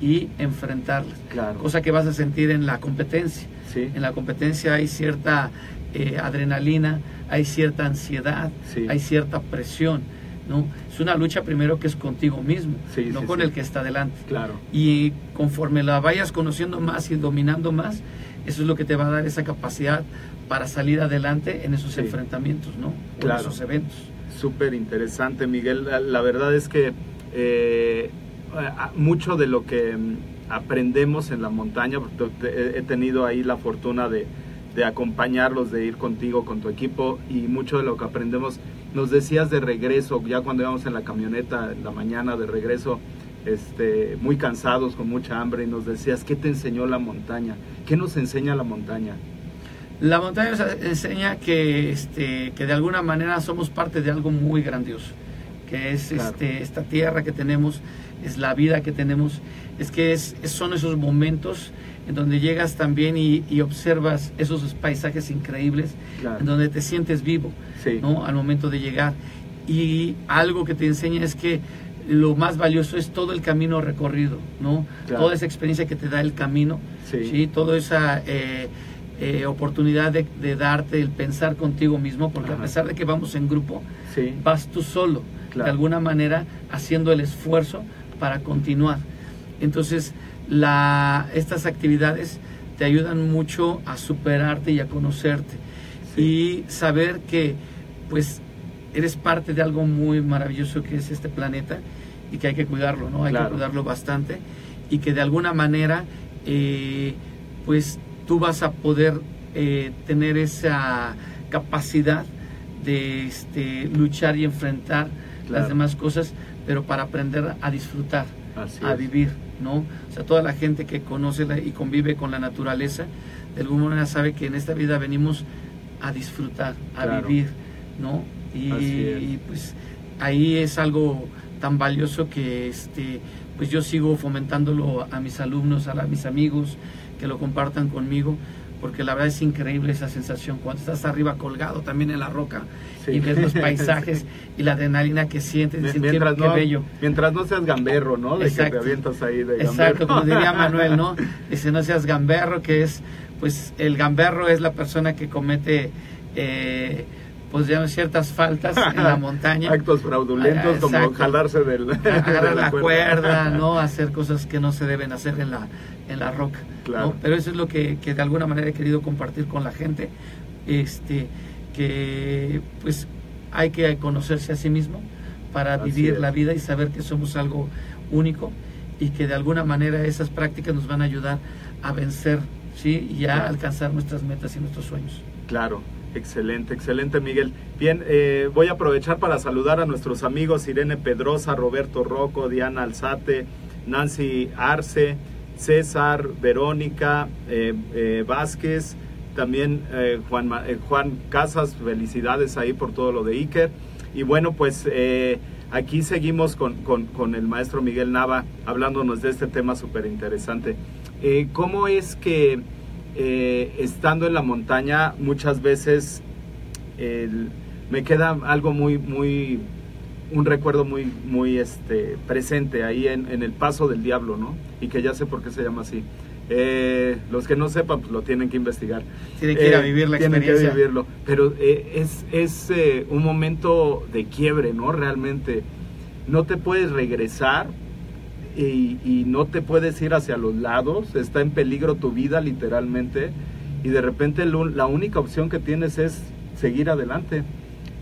y 0.00 0.28
enfrentarlas. 0.38 1.18
Claro. 1.30 1.58
Cosa 1.60 1.82
que 1.82 1.90
vas 1.90 2.06
a 2.06 2.12
sentir 2.12 2.50
en 2.50 2.66
la 2.66 2.80
competencia. 2.80 3.46
En 3.74 4.02
la 4.02 4.12
competencia 4.12 4.74
hay 4.74 4.86
cierta 4.86 5.50
eh, 5.94 6.18
adrenalina, 6.18 7.00
hay 7.28 7.44
cierta 7.44 7.86
ansiedad, 7.86 8.50
hay 8.88 8.98
cierta 8.98 9.40
presión. 9.40 10.02
¿no? 10.48 10.66
Es 10.92 11.00
una 11.00 11.14
lucha 11.14 11.42
primero 11.42 11.78
que 11.78 11.86
es 11.86 11.96
contigo 11.96 12.42
mismo, 12.42 12.74
no 13.12 13.24
con 13.24 13.40
el 13.40 13.52
que 13.52 13.60
está 13.60 13.82
delante. 13.82 14.16
Claro. 14.28 14.54
Y 14.72 15.12
conforme 15.34 15.82
la 15.82 16.00
vayas 16.00 16.32
conociendo 16.32 16.80
más 16.80 17.10
y 17.10 17.16
dominando 17.16 17.72
más, 17.72 18.02
eso 18.46 18.62
es 18.62 18.68
lo 18.68 18.74
que 18.74 18.84
te 18.84 18.96
va 18.96 19.06
a 19.06 19.10
dar 19.10 19.26
esa 19.26 19.44
capacidad 19.44 20.02
para 20.48 20.68
salir 20.68 21.00
adelante 21.00 21.64
en 21.64 21.74
esos 21.74 21.96
enfrentamientos, 21.96 22.72
¿no? 22.76 22.92
en 23.20 23.36
esos 23.36 23.60
eventos. 23.60 23.96
Súper 24.38 24.74
interesante, 24.74 25.46
Miguel. 25.46 25.86
La, 26.10 26.20
verdad 26.20 26.54
es 26.54 26.68
que 26.68 26.92
eh, 27.32 28.10
mucho 28.96 29.36
de 29.36 29.46
lo 29.46 29.64
que 29.64 29.96
mm, 29.96 30.16
aprendemos 30.50 31.30
en 31.30 31.40
la 31.40 31.48
montaña, 31.48 31.98
he 32.42 32.82
tenido 32.82 33.24
ahí 33.24 33.42
la 33.42 33.56
fortuna 33.56 34.08
de, 34.08 34.26
de 34.74 34.84
acompañarlos, 34.84 35.70
de 35.70 35.84
ir 35.86 35.96
contigo, 35.96 36.44
con 36.44 36.60
tu 36.60 36.68
equipo 36.68 37.18
y 37.30 37.42
mucho 37.42 37.78
de 37.78 37.84
lo 37.84 37.96
que 37.96 38.04
aprendemos. 38.04 38.58
Nos 38.94 39.10
decías 39.10 39.50
de 39.50 39.60
regreso, 39.60 40.22
ya 40.26 40.40
cuando 40.40 40.62
íbamos 40.62 40.86
en 40.86 40.94
la 40.94 41.02
camioneta 41.02 41.72
en 41.72 41.84
la 41.84 41.90
mañana 41.90 42.36
de 42.36 42.46
regreso, 42.46 43.00
este, 43.46 44.16
muy 44.20 44.36
cansados, 44.36 44.94
con 44.94 45.08
mucha 45.08 45.40
hambre, 45.40 45.64
y 45.64 45.66
nos 45.66 45.84
decías, 45.84 46.24
¿qué 46.24 46.34
te 46.36 46.48
enseñó 46.48 46.86
la 46.86 46.98
montaña? 46.98 47.56
¿Qué 47.86 47.96
nos 47.96 48.16
enseña 48.16 48.54
la 48.54 48.62
montaña? 48.62 49.16
La 50.00 50.20
montaña 50.20 50.50
nos 50.50 50.60
enseña 50.82 51.36
que, 51.36 51.90
este, 51.90 52.52
que 52.56 52.66
de 52.66 52.72
alguna 52.72 53.02
manera 53.02 53.40
somos 53.40 53.70
parte 53.70 54.00
de 54.00 54.10
algo 54.10 54.30
muy 54.30 54.62
grandioso, 54.62 55.12
que 55.68 55.92
es 55.92 56.10
este, 56.10 56.62
esta 56.62 56.82
tierra 56.82 57.22
que 57.22 57.32
tenemos, 57.32 57.80
es 58.24 58.38
la 58.38 58.54
vida 58.54 58.80
que 58.80 58.92
tenemos, 58.92 59.40
es 59.78 59.90
que 59.90 60.12
es, 60.12 60.34
son 60.44 60.72
esos 60.72 60.96
momentos 60.96 61.70
en 62.08 62.14
donde 62.14 62.40
llegas 62.40 62.74
también 62.76 63.16
y, 63.16 63.60
observas 63.60 64.32
esos 64.38 64.74
paisajes 64.74 65.30
increíbles, 65.30 65.94
en 66.38 66.46
donde 66.46 66.68
te 66.68 66.80
sientes 66.82 67.22
vivo, 67.22 67.50
¿no? 68.00 68.24
Al 68.24 68.34
momento 68.34 68.70
de 68.70 68.80
llegar. 68.80 69.14
Y 69.66 70.14
algo 70.28 70.64
que 70.64 70.74
te 70.74 70.86
enseña 70.86 71.24
es 71.24 71.34
que 71.34 71.60
lo 72.08 72.36
más 72.36 72.58
valioso 72.58 72.98
es 72.98 73.10
todo 73.10 73.32
el 73.32 73.40
camino 73.40 73.80
recorrido, 73.80 74.38
¿no? 74.60 74.86
Toda 75.08 75.34
esa 75.34 75.46
experiencia 75.46 75.86
que 75.86 75.96
te 75.96 76.08
da 76.08 76.20
el 76.20 76.34
camino, 76.34 76.78
¿sí? 77.10 77.46
Toda 77.46 77.76
esa 77.76 78.22
eh, 78.26 78.68
eh, 79.20 79.46
oportunidad 79.46 80.12
de, 80.12 80.56
darte 80.56 81.00
el 81.00 81.08
pensar 81.08 81.56
contigo 81.56 81.98
mismo, 81.98 82.30
porque 82.30 82.52
a 82.52 82.56
pesar 82.56 82.86
de 82.86 82.94
que 82.94 83.04
vamos 83.04 83.34
en 83.34 83.48
grupo, 83.48 83.82
vas 84.42 84.68
tú 84.68 84.82
solo, 84.82 85.22
de 85.54 85.62
alguna 85.62 86.00
manera 86.00 86.44
haciendo 86.70 87.12
el 87.12 87.20
esfuerzo 87.20 87.82
para 88.18 88.40
continuar. 88.40 88.98
Entonces, 89.60 90.12
la, 90.48 91.28
estas 91.34 91.66
actividades 91.66 92.38
te 92.78 92.84
ayudan 92.84 93.30
mucho 93.30 93.80
a 93.86 93.96
superarte 93.96 94.72
y 94.72 94.80
a 94.80 94.86
conocerte. 94.86 95.56
Y 96.16 96.64
saber 96.68 97.20
que 97.20 97.54
pues 98.08 98.40
eres 98.94 99.16
parte 99.16 99.54
de 99.54 99.62
algo 99.62 99.86
muy 99.86 100.20
maravilloso 100.20 100.82
que 100.82 100.96
es 100.96 101.10
este 101.10 101.28
planeta 101.28 101.78
y 102.30 102.38
que 102.38 102.48
hay 102.48 102.54
que 102.54 102.66
cuidarlo, 102.66 103.10
¿no? 103.10 103.24
Hay 103.24 103.32
que 103.32 103.44
cuidarlo 103.48 103.82
bastante 103.82 104.38
y 104.90 104.98
que 104.98 105.12
de 105.12 105.20
alguna 105.20 105.52
manera 105.52 106.04
eh, 106.46 107.14
pues 107.64 107.98
tú 108.26 108.38
vas 108.38 108.62
a 108.62 108.72
poder 108.72 109.20
eh, 109.54 109.92
tener 110.06 110.36
esa 110.36 111.14
capacidad 111.48 112.24
de 112.84 113.26
este, 113.26 113.86
luchar 113.86 114.36
y 114.36 114.44
enfrentar 114.44 115.08
las 115.48 115.68
demás 115.68 115.96
cosas, 115.96 116.32
pero 116.66 116.84
para 116.84 117.04
aprender 117.04 117.54
a 117.60 117.70
disfrutar, 117.70 118.26
a 118.82 118.94
vivir. 118.94 119.43
¿No? 119.60 119.84
O 120.10 120.12
sea, 120.12 120.24
toda 120.24 120.42
la 120.42 120.52
gente 120.52 120.84
que 120.86 121.00
conoce 121.00 121.46
y 121.64 121.70
convive 121.70 122.16
con 122.16 122.30
la 122.30 122.38
naturaleza, 122.38 123.06
de 123.54 123.62
alguna 123.62 123.84
manera 123.84 124.06
sabe 124.06 124.32
que 124.32 124.46
en 124.46 124.54
esta 124.54 124.74
vida 124.74 124.98
venimos 124.98 125.44
a 126.00 126.12
disfrutar, 126.12 126.74
a 126.96 127.06
vivir, 127.06 127.48
¿no? 128.00 128.24
Y, 128.54 129.38
pues 129.48 129.74
ahí 130.20 130.56
es 130.56 130.78
algo 130.78 131.26
tan 131.60 131.78
valioso 131.78 132.28
que 132.28 132.68
este 132.68 133.20
pues 133.56 133.70
yo 133.70 133.82
sigo 133.82 134.16
fomentándolo 134.16 135.06
a 135.10 135.20
mis 135.20 135.40
alumnos, 135.40 135.86
a, 135.88 135.94
mis 136.04 136.26
amigos 136.26 136.76
que 137.18 137.26
lo 137.28 137.38
compartan 137.38 137.88
conmigo, 137.88 138.36
porque 138.84 139.02
la 139.02 139.14
verdad 139.14 139.28
es 139.28 139.40
increíble 139.40 139.92
esa 139.92 140.10
sensación 140.10 140.58
cuando 140.58 140.80
estás 140.80 141.06
arriba 141.06 141.36
colgado 141.36 141.80
también 141.80 142.10
en 142.10 142.20
la 142.20 142.28
roca 142.28 142.64
y 143.06 143.18
ves 143.18 143.38
los 143.38 143.52
paisajes 143.62 144.26
y 144.58 144.62
la 144.62 144.72
adrenalina 144.72 145.26
que 145.26 145.40
sientes, 145.40 145.98
mientras 145.98 146.36
no, 146.36 146.52
bello. 146.52 146.82
Mientras 147.00 147.32
no 147.32 147.46
seas 147.46 147.64
gamberro, 147.64 148.18
¿no? 148.18 148.36
De 148.36 148.46
Exacto. 148.46 148.72
que 148.72 148.78
te 148.80 148.84
avientas 148.84 149.22
ahí 149.22 149.38
de 149.38 149.56
gamberro. 149.56 149.70
Exacto, 149.70 150.06
como 150.06 150.20
diría 150.20 150.52
Manuel, 150.52 150.98
¿no? 150.98 151.16
Dice, 151.50 151.72
no 151.72 151.82
seas 151.82 152.04
gamberro, 152.04 152.60
que 152.60 152.82
es, 152.82 153.00
pues, 153.40 153.72
el 153.78 153.96
gamberro 153.96 154.48
es 154.48 154.60
la 154.60 154.72
persona 154.72 155.16
que 155.16 155.30
comete... 155.30 155.90
Eh, 156.36 157.06
pues 157.50 157.68
ya 157.68 157.86
ciertas 157.86 158.32
faltas 158.32 158.76
en 158.76 159.04
la 159.04 159.14
montaña. 159.20 159.70
Actos 159.70 160.02
fraudulentos 160.02 160.78
como 160.78 161.12
jalarse 161.12 161.62
del, 161.62 161.88
agarrar 161.88 162.56
la, 162.56 162.70
cuerda. 162.72 163.48
no 163.50 163.78
hacer 163.78 164.10
cosas 164.10 164.44
que 164.44 164.58
no 164.58 164.72
se 164.72 164.86
deben 164.86 165.12
hacer 165.12 165.38
en 165.38 165.52
la, 165.52 165.68
en 166.08 166.18
la 166.18 166.30
roca. 166.30 166.60
Claro. 166.84 167.14
Pero 167.22 167.34
eso 167.34 167.50
es 167.50 167.56
lo 167.56 167.66
que, 167.66 167.98
que, 167.98 168.14
de 168.14 168.22
alguna 168.22 168.46
manera 168.46 168.68
he 168.68 168.72
querido 168.72 169.02
compartir 169.02 169.46
con 169.46 169.64
la 169.64 169.72
gente, 169.72 170.08
este, 170.66 171.28
que 171.74 172.60
pues 172.82 173.06
hay 173.52 173.70
que 173.70 173.96
conocerse 173.96 174.52
a 174.52 174.56
sí 174.56 174.70
mismo 174.70 175.00
para 175.52 175.76
vivir 175.76 176.18
la 176.18 176.30
vida 176.30 176.52
y 176.52 176.58
saber 176.58 176.88
que 176.88 177.02
somos 177.02 177.36
algo 177.36 177.68
único 178.10 178.50
y 178.98 179.10
que 179.10 179.26
de 179.26 179.34
alguna 179.34 179.64
manera 179.64 180.04
esas 180.04 180.28
prácticas 180.28 180.74
nos 180.74 180.86
van 180.86 181.02
a 181.02 181.04
ayudar 181.04 181.38
a 181.82 181.92
vencer 181.92 182.40
¿sí? 182.76 183.08
y 183.16 183.26
a 183.26 183.46
alcanzar 183.46 183.92
nuestras 183.92 184.22
metas 184.22 184.56
y 184.56 184.60
nuestros 184.60 184.86
sueños. 184.86 185.22
Claro, 185.46 185.82
Excelente, 186.14 186.74
excelente 186.74 187.20
Miguel. 187.20 187.52
Bien, 187.78 188.04
eh, 188.06 188.48
voy 188.54 188.68
a 188.68 188.72
aprovechar 188.72 189.18
para 189.18 189.38
saludar 189.38 189.80
a 189.80 189.86
nuestros 189.86 190.22
amigos 190.22 190.68
Irene 190.68 190.96
Pedrosa, 190.96 191.56
Roberto 191.56 192.04
Rocco, 192.04 192.48
Diana 192.48 192.84
Alzate, 192.84 193.46
Nancy 193.86 194.48
Arce, 194.56 195.16
César, 195.56 196.28
Verónica 196.40 197.28
eh, 197.48 197.74
eh, 197.94 198.24
Vázquez, 198.26 198.96
también 199.34 199.82
Juan, 200.28 200.48
Juan 200.88 201.18
Casas, 201.28 201.74
felicidades 201.74 202.56
ahí 202.56 202.72
por 202.72 202.92
todo 202.92 203.10
lo 203.10 203.24
de 203.24 203.32
Iker. 203.32 203.70
Y 204.14 204.22
bueno, 204.22 204.52
pues 204.52 204.86
aquí 205.72 206.02
seguimos 206.02 206.54
con, 206.54 206.74
con, 206.84 207.34
el 207.34 207.42
maestro 207.42 207.82
Miguel 207.82 208.12
Nava 208.12 208.44
hablándonos 208.64 209.22
de 209.22 209.30
este 209.30 209.48
tema 209.48 209.74
súper 209.74 210.06
interesante. 210.06 210.76
¿Cómo 211.52 211.88
es 211.88 212.14
que 212.14 212.60
eh, 213.16 213.74
estando 213.80 214.28
en 214.28 214.34
la 214.34 214.42
montaña 214.42 215.14
muchas 215.18 215.60
veces 215.60 216.22
me 217.90 218.02
queda 218.04 218.38
algo 218.44 218.72
muy, 218.72 218.98
muy, 218.98 219.60
un 220.32 220.44
recuerdo 220.44 220.84
muy, 220.84 221.10
muy 221.26 221.58
este, 221.58 222.16
presente 222.26 222.84
ahí 222.84 223.08
en, 223.08 223.42
el 223.42 223.52
paso 223.52 223.88
del 223.88 224.02
diablo, 224.02 224.36
¿no? 224.36 224.54
Y 224.80 224.88
que 224.88 225.02
ya 225.02 225.14
sé 225.14 225.26
por 225.26 225.42
qué 225.42 225.50
se 225.50 225.62
llama 225.62 225.82
así. 225.82 226.02
Eh, 226.50 227.16
los 227.30 227.46
que 227.46 227.56
no 227.56 227.68
sepan, 227.68 228.00
pues 228.00 228.12
lo 228.12 228.22
tienen 228.22 228.50
que 228.50 228.56
investigar. 228.56 229.02
Tienen 229.38 229.56
que 229.56 229.68
ir 229.68 229.74
a 229.74 229.80
eh, 229.80 229.84
vivir 229.84 230.08
la 230.08 230.16
experiencia. 230.16 230.54
Tienen 230.54 230.70
que 230.70 230.76
vivirlo. 230.76 231.06
Pero 231.24 231.54
es, 231.58 232.24
es 232.32 232.70
un 233.08 233.22
momento 233.22 234.04
de 234.12 234.26
quiebre, 234.26 234.72
¿no? 234.74 234.92
Realmente. 234.92 235.62
No 236.26 236.44
te 236.44 236.56
puedes 236.56 236.90
regresar 236.90 237.66
y, 238.56 239.24
no 239.26 239.46
te 239.46 239.62
puedes 239.62 240.00
ir 240.02 240.14
hacia 240.14 240.36
los 240.36 240.54
lados, 240.54 241.14
está 241.14 241.40
en 241.40 241.50
peligro 241.50 241.96
tu 241.96 242.12
vida 242.12 242.40
literalmente 242.40 243.30
y 243.82 243.88
de 243.88 244.00
repente 244.00 244.44
la 244.46 244.86
única 244.86 245.18
opción 245.18 245.50
que 245.50 245.58
tienes 245.58 245.98
es 245.98 246.22
seguir 246.56 246.88
adelante. 246.90 247.42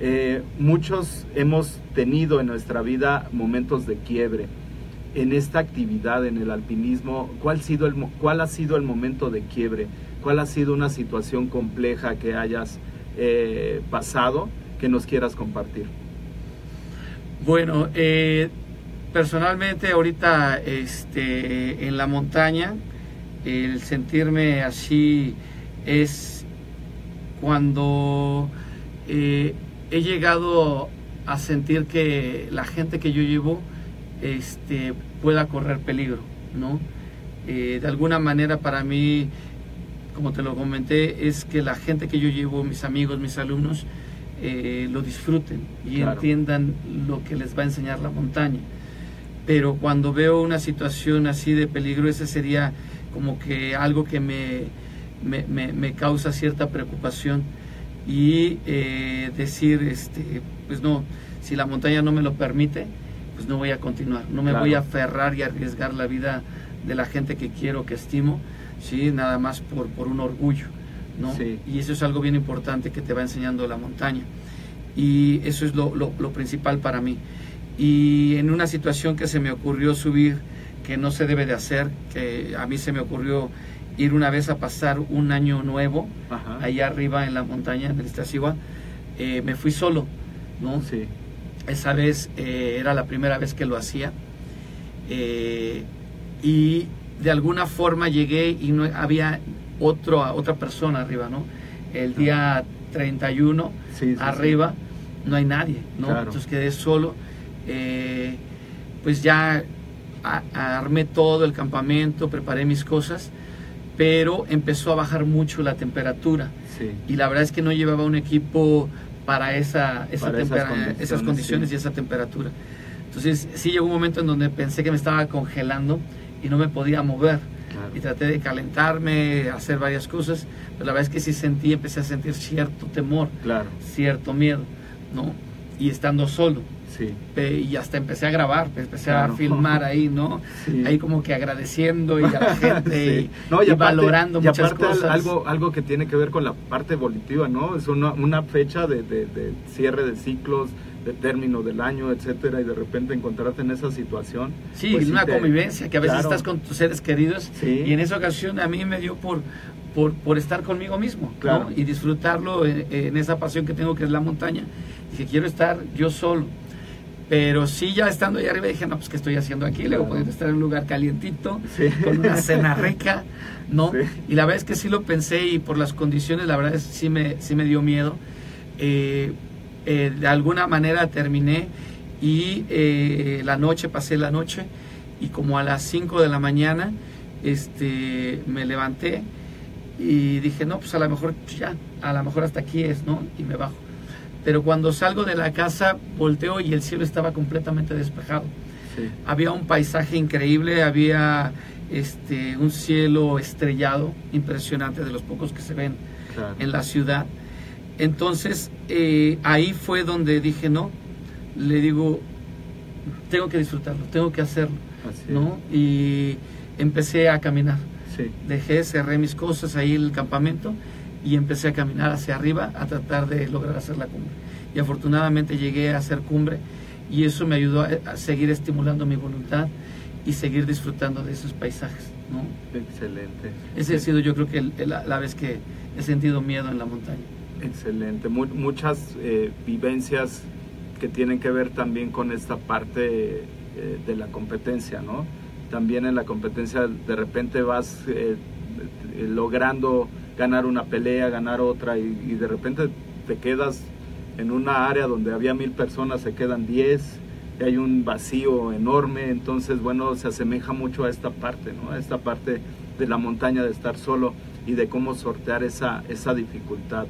Eh, 0.01 0.43
muchos 0.59 1.27
hemos 1.35 1.79
tenido 1.95 2.41
en 2.41 2.47
nuestra 2.47 2.83
vida 2.83 3.29
momentos 3.33 3.87
de 3.87 3.97
quiebre. 3.97 4.47
En 5.15 5.33
esta 5.33 5.59
actividad, 5.59 6.27
en 6.27 6.39
el 6.39 6.51
alpinismo, 6.51 7.31
¿cuál, 7.43 7.61
sido 7.61 7.87
el, 7.87 7.95
¿cuál 8.21 8.41
ha 8.41 8.47
sido 8.47 8.77
el 8.77 8.83
momento 8.83 9.31
de 9.31 9.43
quiebre? 9.43 9.87
¿Cuál 10.23 10.39
ha 10.39 10.47
sido 10.47 10.73
una 10.73 10.89
situación 10.89 11.49
compleja 11.49 12.17
que 12.17 12.35
hayas 12.35 12.79
eh, 13.17 13.83
pasado 13.91 14.49
que 14.81 14.89
nos 14.89 15.07
quieras 15.07 15.37
compartir? 15.37 15.87
Bueno, 17.45 17.89
eh, 17.95 18.49
personalmente 19.13 19.91
ahorita 19.91 20.59
este, 20.59 21.87
en 21.87 21.97
la 21.97 22.07
montaña, 22.07 22.75
el 23.45 23.81
sentirme 23.81 24.63
así 24.63 25.35
es 25.85 26.45
cuando 27.41 28.49
he 29.93 30.03
llegado 30.03 30.89
a 31.27 31.39
sentir 31.39 31.87
que 31.87 32.49
la 32.51 32.65
gente 32.65 32.99
que 32.99 33.13
yo 33.13 33.23
llevo 33.23 33.61
este, 34.23 34.95
pueda 35.21 35.47
correr 35.47 35.79
peligro, 35.79 36.19
¿no? 36.59 36.81
Eh, 37.47 37.79
de 37.81 37.89
alguna 37.89 38.19
manera 38.19 38.59
para 38.59 38.85
mí, 38.85 39.29
como 40.15 40.33
te 40.33 40.43
lo 40.43 40.57
comenté, 40.57 41.29
es 41.29 41.45
que 41.45 41.61
la 41.61 41.75
gente 41.75 42.09
que 42.09 42.19
yo 42.19 42.29
llevo, 42.31 42.65
mis 42.65 42.85
amigos, 42.85 43.19
mis 43.19 43.37
alumnos, 43.37 43.87
eh, 44.41 44.89
lo 44.91 45.03
disfruten 45.03 45.61
y 45.85 46.01
entiendan 46.01 46.75
lo 47.07 47.23
que 47.23 47.37
les 47.37 47.57
va 47.57 47.63
a 47.63 47.67
enseñar 47.67 48.01
la 48.01 48.11
montaña. 48.11 48.61
Pero 49.47 49.75
cuando 49.75 50.13
veo 50.13 50.41
una 50.41 50.59
situación 50.59 51.27
así 51.27 51.53
de 51.53 51.67
peligro, 51.67 52.09
ese 52.09 52.27
sería 52.27 52.73
como 53.13 53.39
que 53.39 53.77
algo 53.77 54.05
que 54.05 54.21
me, 54.21 54.65
me, 55.23 55.93
causa 55.93 56.33
cierta 56.33 56.71
preocupación 56.71 57.43
y 58.07 58.59
eh, 58.67 59.31
decir, 59.37 59.83
este, 59.83 60.43
pues 60.67 60.83
no, 60.83 61.05
si 61.41 61.57
la 61.57 61.67
montaña 61.67 62.03
no 62.03 62.13
me 62.13 62.23
lo 62.23 62.35
permite, 62.35 62.87
pues 63.35 63.47
no 63.49 63.59
voy 63.59 63.71
a 63.71 63.79
continuar, 63.79 64.25
no 64.31 64.43
me 64.43 64.53
voy 64.53 64.75
a 64.75 64.81
aferrar 64.81 65.35
y 65.35 65.43
arriesgar 65.43 65.95
la 65.95 66.07
vida 66.07 66.43
de 66.87 66.95
la 66.95 67.05
gente 67.05 67.37
que 67.37 67.51
quiero, 67.51 67.87
que 67.87 67.95
estimo, 67.95 68.41
¿sí? 68.81 69.11
nada 69.11 69.39
más 69.39 69.61
por, 69.61 69.89
por 69.89 70.09
un 70.09 70.21
orgullo. 70.21 70.67
¿no? 71.21 71.35
Y 71.67 71.79
eso 71.79 71.93
es 71.93 72.03
algo 72.03 72.21
bien 72.21 72.35
importante 72.35 72.91
que 72.91 73.03
te 73.03 73.13
va 73.13 73.23
enseñando 73.23 73.69
la 73.69 73.77
montaña. 73.77 74.23
Y 74.97 75.41
eso 75.45 75.65
es 75.65 75.75
lo, 75.75 75.95
lo, 75.95 76.13
lo 76.19 76.33
principal 76.33 76.79
para 76.79 77.01
mí 77.01 77.19
y 77.79 78.37
en 78.37 78.51
una 78.51 78.67
situación 78.67 79.17
que 79.17 79.27
se 79.27 79.41
me 79.41 79.51
ocurrió 79.51 79.95
subir, 79.95 80.39
que 80.85 80.97
no 80.97 81.11
se 81.11 81.27
debe 81.27 81.47
de 81.47 81.55
hacer, 81.55 81.91
que 82.13 82.55
a 82.59 82.67
mí 82.67 82.79
se 82.79 82.93
me 82.93 83.01
ocurrió 83.01 83.51
ir 83.97 84.15
una 84.15 84.31
vez 84.31 84.49
a 84.49 84.57
pasar 84.57 84.99
un 84.99 85.33
año 85.33 85.63
nuevo 85.63 86.09
allá 86.61 86.87
arriba 86.87 87.27
en 87.27 87.35
la 87.35 87.43
montaña 87.43 87.93
del 87.93 88.07
Iztaccíhuatl, 88.07 88.59
eh, 89.19 89.43
me 89.43 89.55
fui 89.55 89.71
solo, 89.71 90.07
¿no? 90.61 90.83
Sí. 90.83 91.07
Esa 91.69 91.93
vez 91.93 92.31
eh, 92.37 92.77
era 92.81 92.95
la 92.95 93.05
primera 93.05 93.39
vez 93.39 93.55
que 93.55 93.67
lo 93.67 93.77
hacía 93.77 94.13
eh, 95.09 95.85
y 96.43 96.87
de 97.21 97.31
alguna 97.31 97.67
forma 97.67 98.09
llegué 98.09 98.51
y 98.51 98.73
no 98.73 98.85
había 98.85 99.41
otro, 99.79 100.21
otra 100.35 100.55
persona 100.55 101.03
arriba, 101.03 101.29
¿no? 101.29 101.45
El 101.95 102.15
día 102.15 102.65
31 102.93 103.71
arriba 104.19 104.75
no 105.25 105.37
hay 105.37 105.45
nadie, 105.45 105.77
¿no? 105.99 106.09
Entonces 106.19 106.47
quedé 106.47 106.71
solo 106.73 107.15
pues 109.03 109.23
ya 109.23 109.65
armé 110.55 111.05
todo 111.05 111.45
el 111.45 111.53
campamento, 111.53 112.29
preparé 112.29 112.65
mis 112.65 112.85
cosas, 112.85 113.31
pero 113.97 114.45
empezó 114.49 114.93
a 114.93 114.95
bajar 114.95 115.25
mucho 115.25 115.63
la 115.63 115.75
temperatura. 115.75 116.51
Y 117.09 117.17
la 117.17 117.29
verdad 117.29 117.45
es 117.45 117.53
que 117.53 117.63
no 117.63 117.73
llevaba 117.73 118.05
un 118.05 118.17
equipo 118.17 118.89
para, 119.25 119.57
esa, 119.57 120.09
esa 120.11 120.31
esas, 120.99 121.23
condiciones, 121.23 121.71
y 121.71 121.77
esa 121.77 121.93
temperatura. 121.93 122.51
Entonces 123.07 123.47
sí 123.55 123.71
llegó 123.71 123.87
un 123.87 123.93
momento 123.93 124.21
en 124.21 124.27
donde 124.27 124.51
pensé 124.51 124.83
que 124.83 124.91
me 124.91 124.97
estaba 124.97 125.27
congelando 125.27 126.01
y 126.43 126.49
no 126.49 126.59
me 126.59 126.69
podía 126.69 127.03
mover. 127.03 127.39
Y 127.95 128.01
traté 128.01 128.27
de 128.27 128.39
calentarme, 128.41 129.51
hacer 129.51 129.79
varias 129.79 130.09
cosas, 130.09 130.47
pero 130.75 130.87
la 130.87 130.93
verdad 130.93 131.09
es 131.09 131.15
que 131.15 131.21
sí 131.21 131.33
sentí, 131.33 131.73
empecé 131.73 132.01
a 132.01 132.03
sentir 132.03 132.35
cierto 132.35 132.87
temor, 132.87 133.29
claro. 133.43 133.69
cierto 133.95 134.33
miedo, 134.33 134.63
¿no? 135.15 135.35
Y 135.79 135.91
estando 135.91 136.29
solo. 136.29 136.63
Sí. 136.97 137.15
y 137.41 137.77
hasta 137.77 137.97
empecé 137.97 138.27
a 138.27 138.31
grabar, 138.31 138.69
empecé 138.77 139.11
a 139.11 139.29
filmar 139.31 139.83
ahí, 139.83 140.09
¿no? 140.09 140.41
Ahí 140.87 140.99
como 140.99 141.23
que 141.23 141.35
agradeciendo 141.35 142.21
y 142.21 142.25
a 142.25 142.41
la 142.41 142.57
gente 142.57 143.21
y, 143.23 143.75
valorando 143.75 144.41
muchas 144.41 144.75
cosas. 144.75 145.11
Algo, 145.11 145.45
algo 145.47 145.73
que 145.73 145.83
tiene 145.83 146.07
que 146.07 146.17
ver 146.17 146.31
con 146.31 146.45
la 146.45 146.53
parte 146.53 146.95
evolutiva, 146.95 147.49
¿no? 147.49 147.77
Es 147.77 147.89
una, 147.89 148.13
una 148.13 148.43
fecha 148.43 148.87
de, 148.87 149.03
de, 149.03 149.53
cierre 149.75 150.05
de 150.05 150.17
ciclos, 150.17 150.71
de 151.05 151.13
término 151.13 151.63
del 151.63 151.81
año, 151.81 152.13
etcétera, 152.13 152.61
y 152.61 152.65
de 152.65 152.75
repente 152.75 153.15
encontrarte 153.15 153.63
en 153.63 153.71
esa 153.71 153.91
situación. 153.91 154.53
Sí, 154.75 154.93
pues 154.93 155.09
una 155.09 155.27
convivencia, 155.27 155.89
que 155.89 155.97
a 155.97 156.01
veces 156.01 156.21
estás 156.21 156.43
con 156.43 156.61
tus 156.61 156.77
seres 156.77 157.01
queridos 157.01 157.51
y 157.63 157.93
en 157.93 158.01
esa 158.01 158.17
ocasión 158.17 158.61
a 158.61 158.69
mí 158.69 158.85
me 158.85 159.01
dio 159.01 159.17
por, 159.17 159.43
por, 159.95 160.13
por 160.13 160.39
estar 160.39 160.63
conmigo 160.63 160.99
mismo 160.99 161.33
claro. 161.39 161.71
y 161.75 161.85
disfrutarlo 161.85 162.67
en, 162.67 162.87
en, 162.91 163.17
esa 163.17 163.39
pasión 163.39 163.67
que 163.67 163.75
tengo 163.75 163.95
que 163.95 164.05
es 164.05 164.11
la 164.11 164.21
montaña. 164.21 164.65
Dije, 165.11 165.27
quiero 165.27 165.47
estar 165.47 165.79
yo 165.95 166.11
solo 166.11 166.47
pero 167.29 167.67
sí, 167.67 167.95
ya 167.95 168.09
estando 168.09 168.39
ahí 168.39 168.47
arriba 168.47 168.67
dije, 168.67 168.87
no, 168.87 168.97
pues, 168.97 169.09
¿qué 169.09 169.17
estoy 169.17 169.37
haciendo 169.37 169.65
aquí? 169.65 169.89
Luego 169.89 170.09
podría 170.09 170.29
estar 170.29 170.49
en 170.49 170.57
un 170.57 170.61
lugar 170.61 170.87
calientito, 170.87 171.61
con 172.05 172.19
una 172.19 172.37
cena 172.37 172.75
rica, 172.77 173.25
¿no? 173.71 173.93
Y 174.29 174.35
la 174.35 174.45
verdad 174.45 174.59
es 174.59 174.65
que 174.65 174.75
sí 174.75 174.89
lo 174.89 175.03
pensé 175.03 175.47
y 175.47 175.59
por 175.59 175.79
las 175.79 175.93
condiciones, 175.93 176.47
la 176.47 176.57
verdad 176.57 176.75
es 176.75 176.85
que 176.85 176.93
sí 176.93 177.09
me, 177.09 177.41
sí 177.41 177.55
me 177.55 177.65
dio 177.65 177.81
miedo. 177.81 178.17
Eh, 178.79 179.33
eh, 179.85 180.13
de 180.17 180.27
alguna 180.29 180.67
manera 180.67 181.09
terminé 181.09 181.69
y 182.21 182.65
eh, 182.69 183.43
la 183.45 183.57
noche, 183.57 183.89
pasé 183.89 184.17
la 184.17 184.31
noche 184.31 184.65
y 185.21 185.29
como 185.29 185.59
a 185.59 185.65
las 185.65 185.83
5 185.83 186.21
de 186.23 186.29
la 186.29 186.39
mañana 186.39 186.93
este, 187.43 188.43
me 188.47 188.65
levanté 188.65 189.23
y 189.99 190.39
dije, 190.41 190.65
no, 190.65 190.79
pues 190.79 190.95
a 190.95 190.99
lo 190.99 191.09
mejor 191.09 191.35
ya, 191.59 191.75
a 192.01 192.13
lo 192.13 192.25
mejor 192.25 192.45
hasta 192.45 192.61
aquí 192.61 192.83
es, 192.83 193.05
¿no? 193.05 193.23
Y 193.39 193.43
me 193.43 193.57
bajo. 193.57 193.75
Pero 194.45 194.63
cuando 194.63 194.93
salgo 194.93 195.25
de 195.25 195.35
la 195.35 195.53
casa, 195.53 195.97
volteo 196.19 196.61
y 196.61 196.73
el 196.73 196.83
cielo 196.83 197.05
estaba 197.05 197.33
completamente 197.33 197.95
despejado. 197.95 198.45
Había 199.27 199.53
un 199.53 199.67
paisaje 199.67 200.17
increíble, 200.17 200.83
había 200.83 201.53
este, 201.91 202.57
un 202.57 202.71
cielo 202.71 203.39
estrellado, 203.39 204.13
impresionante, 204.33 205.05
de 205.05 205.11
los 205.11 205.23
pocos 205.23 205.53
que 205.53 205.63
se 205.63 205.75
ven 205.75 205.95
en 206.59 206.73
la 206.73 206.83
ciudad. 206.83 207.27
Entonces, 207.99 208.71
eh, 208.89 209.39
ahí 209.43 209.73
fue 209.73 210.03
donde 210.03 210.41
dije, 210.41 210.69
no, 210.69 210.91
le 211.57 211.81
digo, 211.81 212.21
tengo 213.31 213.49
que 213.49 213.59
disfrutarlo, 213.59 214.05
tengo 214.07 214.33
que 214.33 214.41
hacerlo, 214.41 214.77
¿no? 215.29 215.59
Y 215.73 216.37
empecé 216.79 217.29
a 217.29 217.41
caminar. 217.41 217.79
Dejé, 218.47 218.85
cerré 218.85 219.17
mis 219.19 219.35
cosas 219.35 219.75
ahí 219.75 219.95
en 219.95 220.03
el 220.03 220.13
campamento 220.13 220.75
y 221.25 221.37
empecé 221.37 221.69
a 221.69 221.73
caminar 221.73 222.11
hacia 222.11 222.37
arriba 222.37 222.73
a 222.75 222.87
tratar 222.87 223.29
de 223.29 223.49
lograr 223.49 223.77
hacer 223.77 223.97
la 223.97 224.07
cumbre. 224.07 224.31
Y 224.75 224.79
afortunadamente 224.79 225.59
llegué 225.59 225.91
a 225.91 225.99
hacer 225.99 226.21
cumbre 226.21 226.59
y 227.11 227.25
eso 227.25 227.47
me 227.47 227.57
ayudó 227.57 227.83
a, 227.83 228.17
seguir 228.17 228.51
estimulando 228.51 229.07
mi 229.07 229.17
voluntad 229.17 229.69
y 230.25 230.33
seguir 230.33 230.67
disfrutando 230.67 231.23
de 231.23 231.33
esos 231.33 231.53
paisajes. 231.53 232.11
¿no? 232.31 232.43
Excelente. 232.79 233.51
Ese 233.77 233.97
ha 233.97 233.99
sido 233.99 234.19
yo 234.19 234.35
creo 234.35 234.47
que 234.47 234.63
la, 234.87 235.19
vez 235.19 235.35
que 235.35 235.59
he 235.97 236.03
sentido 236.03 236.41
miedo 236.41 236.71
en 236.71 236.79
la 236.79 236.87
montaña. 236.87 237.19
Excelente. 237.61 238.29
muchas 238.29 239.15
eh, 239.21 239.53
vivencias 239.67 240.43
que 241.01 241.09
tienen 241.09 241.39
que 241.39 241.51
ver 241.51 241.71
también 241.71 242.11
con 242.11 242.33
esta 242.33 242.57
parte 242.57 243.45
eh, 243.77 243.99
de 244.07 244.17
la 244.17 244.29
competencia, 244.29 245.03
¿no? 245.03 245.27
También 245.71 246.07
en 246.07 246.15
la 246.15 246.25
competencia 246.25 246.87
de 246.87 247.17
repente 247.17 247.63
vas 247.63 248.05
eh, 248.07 248.37
logrando 249.29 250.09
ganar 250.43 250.67
una 250.67 250.85
pelea, 250.85 251.29
ganar 251.29 251.61
otra 251.61 251.99
y, 251.99 252.35
de 252.35 252.49
repente 252.49 252.89
te 253.29 253.37
quedas 253.37 253.81
en 254.39 254.51
una 254.51 254.89
área 254.89 255.07
donde 255.07 255.33
había 255.33 255.55
mil 255.55 255.71
personas, 255.71 256.23
se 256.23 256.35
quedan 256.35 256.67
diez, 256.67 257.21
y 257.61 257.63
hay 257.63 257.77
un 257.77 258.05
vacío 258.05 258.73
enorme, 258.73 259.31
entonces 259.31 259.81
bueno, 259.81 260.17
se 260.17 260.29
asemeja 260.29 260.73
mucho 260.73 261.05
a 261.05 261.11
esta 261.11 261.31
parte, 261.31 261.73
¿no? 261.73 261.93
A 261.93 261.99
esta 261.99 262.19
parte 262.19 262.61
de 262.99 263.07
la 263.07 263.19
montaña, 263.19 263.63
de 263.63 263.71
estar 263.71 263.97
solo 263.97 264.35
y 264.67 264.73
de 264.73 264.89
cómo 264.89 265.15
sortear 265.15 265.63
esa, 265.63 266.03
esa 266.09 266.35
dificultad. 266.35 267.07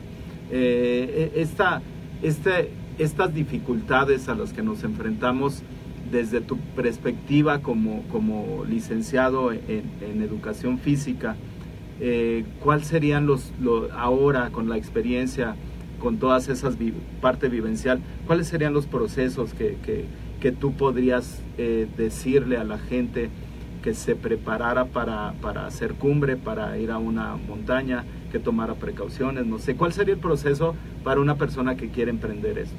Eh, 0.50 1.32
e, 1.34 1.40
esta, 1.40 1.80
este, 2.22 2.70
estas 2.98 3.32
dificultades 3.32 4.28
a 4.28 4.34
las 4.34 4.52
que 4.52 4.62
nos 4.62 4.84
enfrentamos 4.84 5.62
desde 6.10 6.42
tu 6.42 6.58
perspectiva 6.76 7.62
como, 7.62 8.02
como 8.12 8.66
licenciado 8.68 9.52
en 9.52 10.22
educación 10.22 10.78
física, 10.78 11.36
eh, 12.04 12.44
¿cuáles 12.58 12.88
serían 12.88 13.26
los, 13.26 13.52
ahora 13.96 14.50
con 14.50 14.68
la 14.68 14.76
experiencia, 14.76 15.54
con 16.00 16.18
todas 16.18 16.48
esas 16.48 16.76
parte 17.20 17.48
vivencial, 17.48 18.00
cuáles 18.26 18.48
serían 18.48 18.72
los 18.72 18.86
procesos 18.86 19.54
que, 19.54 19.76
que, 20.40 20.50
tú 20.50 20.72
podrías 20.72 21.40
eh, 21.58 21.86
decirle 21.96 22.56
a 22.56 22.64
la 22.64 22.78
gente 22.78 23.30
que 23.84 23.94
se 23.94 24.16
preparara 24.16 24.86
para, 24.86 25.34
para 25.40 25.64
hacer 25.64 25.94
cumbre, 25.94 26.36
para 26.36 26.76
ir 26.76 26.90
a 26.90 26.98
una 26.98 27.36
montaña, 27.36 28.04
que 28.32 28.40
tomara 28.40 28.74
precauciones, 28.74 29.46
no 29.46 29.60
sé, 29.60 29.76
¿cuál 29.76 29.92
sería 29.92 30.14
el 30.14 30.20
proceso 30.20 30.74
para 31.04 31.20
una 31.20 31.36
persona 31.36 31.76
que 31.76 31.88
quiere 31.90 32.10
emprender 32.10 32.58
esto? 32.58 32.74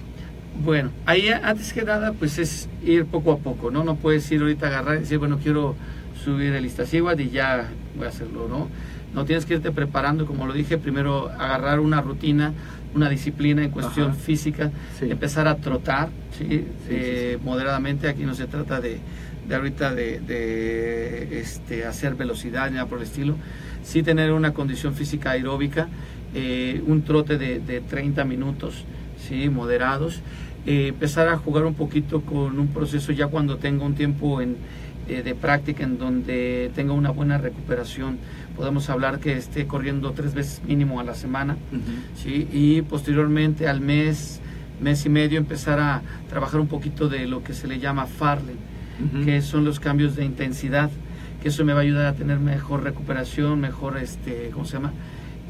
Bueno, 0.61 0.89
ahí 1.05 1.29
antes 1.29 1.71
que 1.71 1.83
nada, 1.83 2.11
pues 2.11 2.37
es 2.39 2.67
ir 2.83 3.05
poco 3.05 3.31
a 3.31 3.37
poco, 3.37 3.71
¿no? 3.71 3.85
No 3.85 3.95
puedes 3.95 4.29
ir 4.33 4.41
ahorita 4.41 4.65
a 4.65 4.69
agarrar 4.69 4.97
y 4.97 4.99
decir, 4.99 5.17
bueno, 5.17 5.39
quiero 5.41 5.75
subir 6.21 6.53
el 6.53 6.65
Iztaccíhuatl 6.65 7.21
y 7.21 7.29
ya 7.29 7.69
voy 7.95 8.05
a 8.05 8.09
hacerlo, 8.09 8.49
¿no? 8.49 8.67
No 9.13 9.25
tienes 9.25 9.45
que 9.45 9.55
irte 9.55 9.71
preparando, 9.71 10.25
como 10.25 10.45
lo 10.45 10.53
dije, 10.53 10.77
primero 10.77 11.29
agarrar 11.29 11.79
una 11.79 12.01
rutina, 12.01 12.53
una 12.95 13.09
disciplina 13.09 13.63
en 13.63 13.69
cuestión 13.69 14.15
física, 14.15 14.71
empezar 15.01 15.47
a 15.47 15.57
trotar, 15.57 16.09
¿sí? 16.37 16.65
Eh, 16.89 17.37
moderadamente. 17.43 18.07
Aquí 18.07 18.23
no 18.23 18.33
se 18.33 18.47
trata 18.47 18.81
de, 18.81 18.99
de 19.47 19.55
ahorita 19.55 19.93
de, 19.93 21.39
este, 21.39 21.85
hacer 21.85 22.15
velocidad 22.15 22.69
ni 22.69 22.75
nada 22.75 22.87
por 22.87 22.99
el 22.99 23.05
estilo. 23.05 23.35
Sí 23.83 24.01
tener 24.01 24.31
una 24.31 24.53
condición 24.53 24.95
física 24.95 25.31
aeróbica, 25.31 25.87
eh, 26.33 26.81
un 26.87 27.03
trote 27.03 27.37
de, 27.37 27.59
de 27.59 27.81
30 27.81 28.23
minutos, 28.23 28.85
¿sí? 29.27 29.49
moderados. 29.49 30.21
Eh, 30.65 30.87
empezar 30.87 31.27
a 31.27 31.37
jugar 31.37 31.65
un 31.65 31.73
poquito 31.73 32.21
con 32.21 32.57
un 32.57 32.67
proceso 32.67 33.11
ya 33.11 33.27
cuando 33.27 33.57
tenga 33.57 33.83
un 33.83 33.95
tiempo 33.95 34.39
en, 34.39 34.55
de 35.07 35.35
práctica 35.35 35.83
en 35.83 35.97
donde 35.97 36.71
tenga 36.75 36.93
una 36.93 37.11
buena 37.11 37.37
recuperación 37.37 38.17
podemos 38.55 38.89
hablar 38.89 39.19
que 39.19 39.33
esté 39.33 39.67
corriendo 39.67 40.11
tres 40.11 40.33
veces 40.33 40.61
mínimo 40.65 40.99
a 40.99 41.03
la 41.03 41.15
semana, 41.15 41.57
¿sí? 42.15 42.47
y 42.51 42.81
posteriormente 42.83 43.67
al 43.67 43.81
mes, 43.81 44.39
mes 44.81 45.05
y 45.05 45.09
medio 45.09 45.37
empezar 45.37 45.79
a 45.79 46.01
trabajar 46.29 46.59
un 46.59 46.67
poquito 46.67 47.09
de 47.09 47.27
lo 47.27 47.43
que 47.43 47.53
se 47.53 47.67
le 47.67 47.79
llama 47.79 48.05
Farley, 48.05 48.55
que 49.25 49.41
son 49.41 49.65
los 49.65 49.79
cambios 49.79 50.15
de 50.15 50.23
intensidad, 50.23 50.89
que 51.41 51.49
eso 51.49 51.65
me 51.65 51.73
va 51.73 51.79
a 51.79 51.83
ayudar 51.83 52.05
a 52.05 52.13
tener 52.13 52.39
mejor 52.39 52.83
recuperación, 52.83 53.59
mejor, 53.59 53.97
este, 53.97 54.51
¿cómo 54.53 54.65
se 54.65 54.73
llama? 54.73 54.93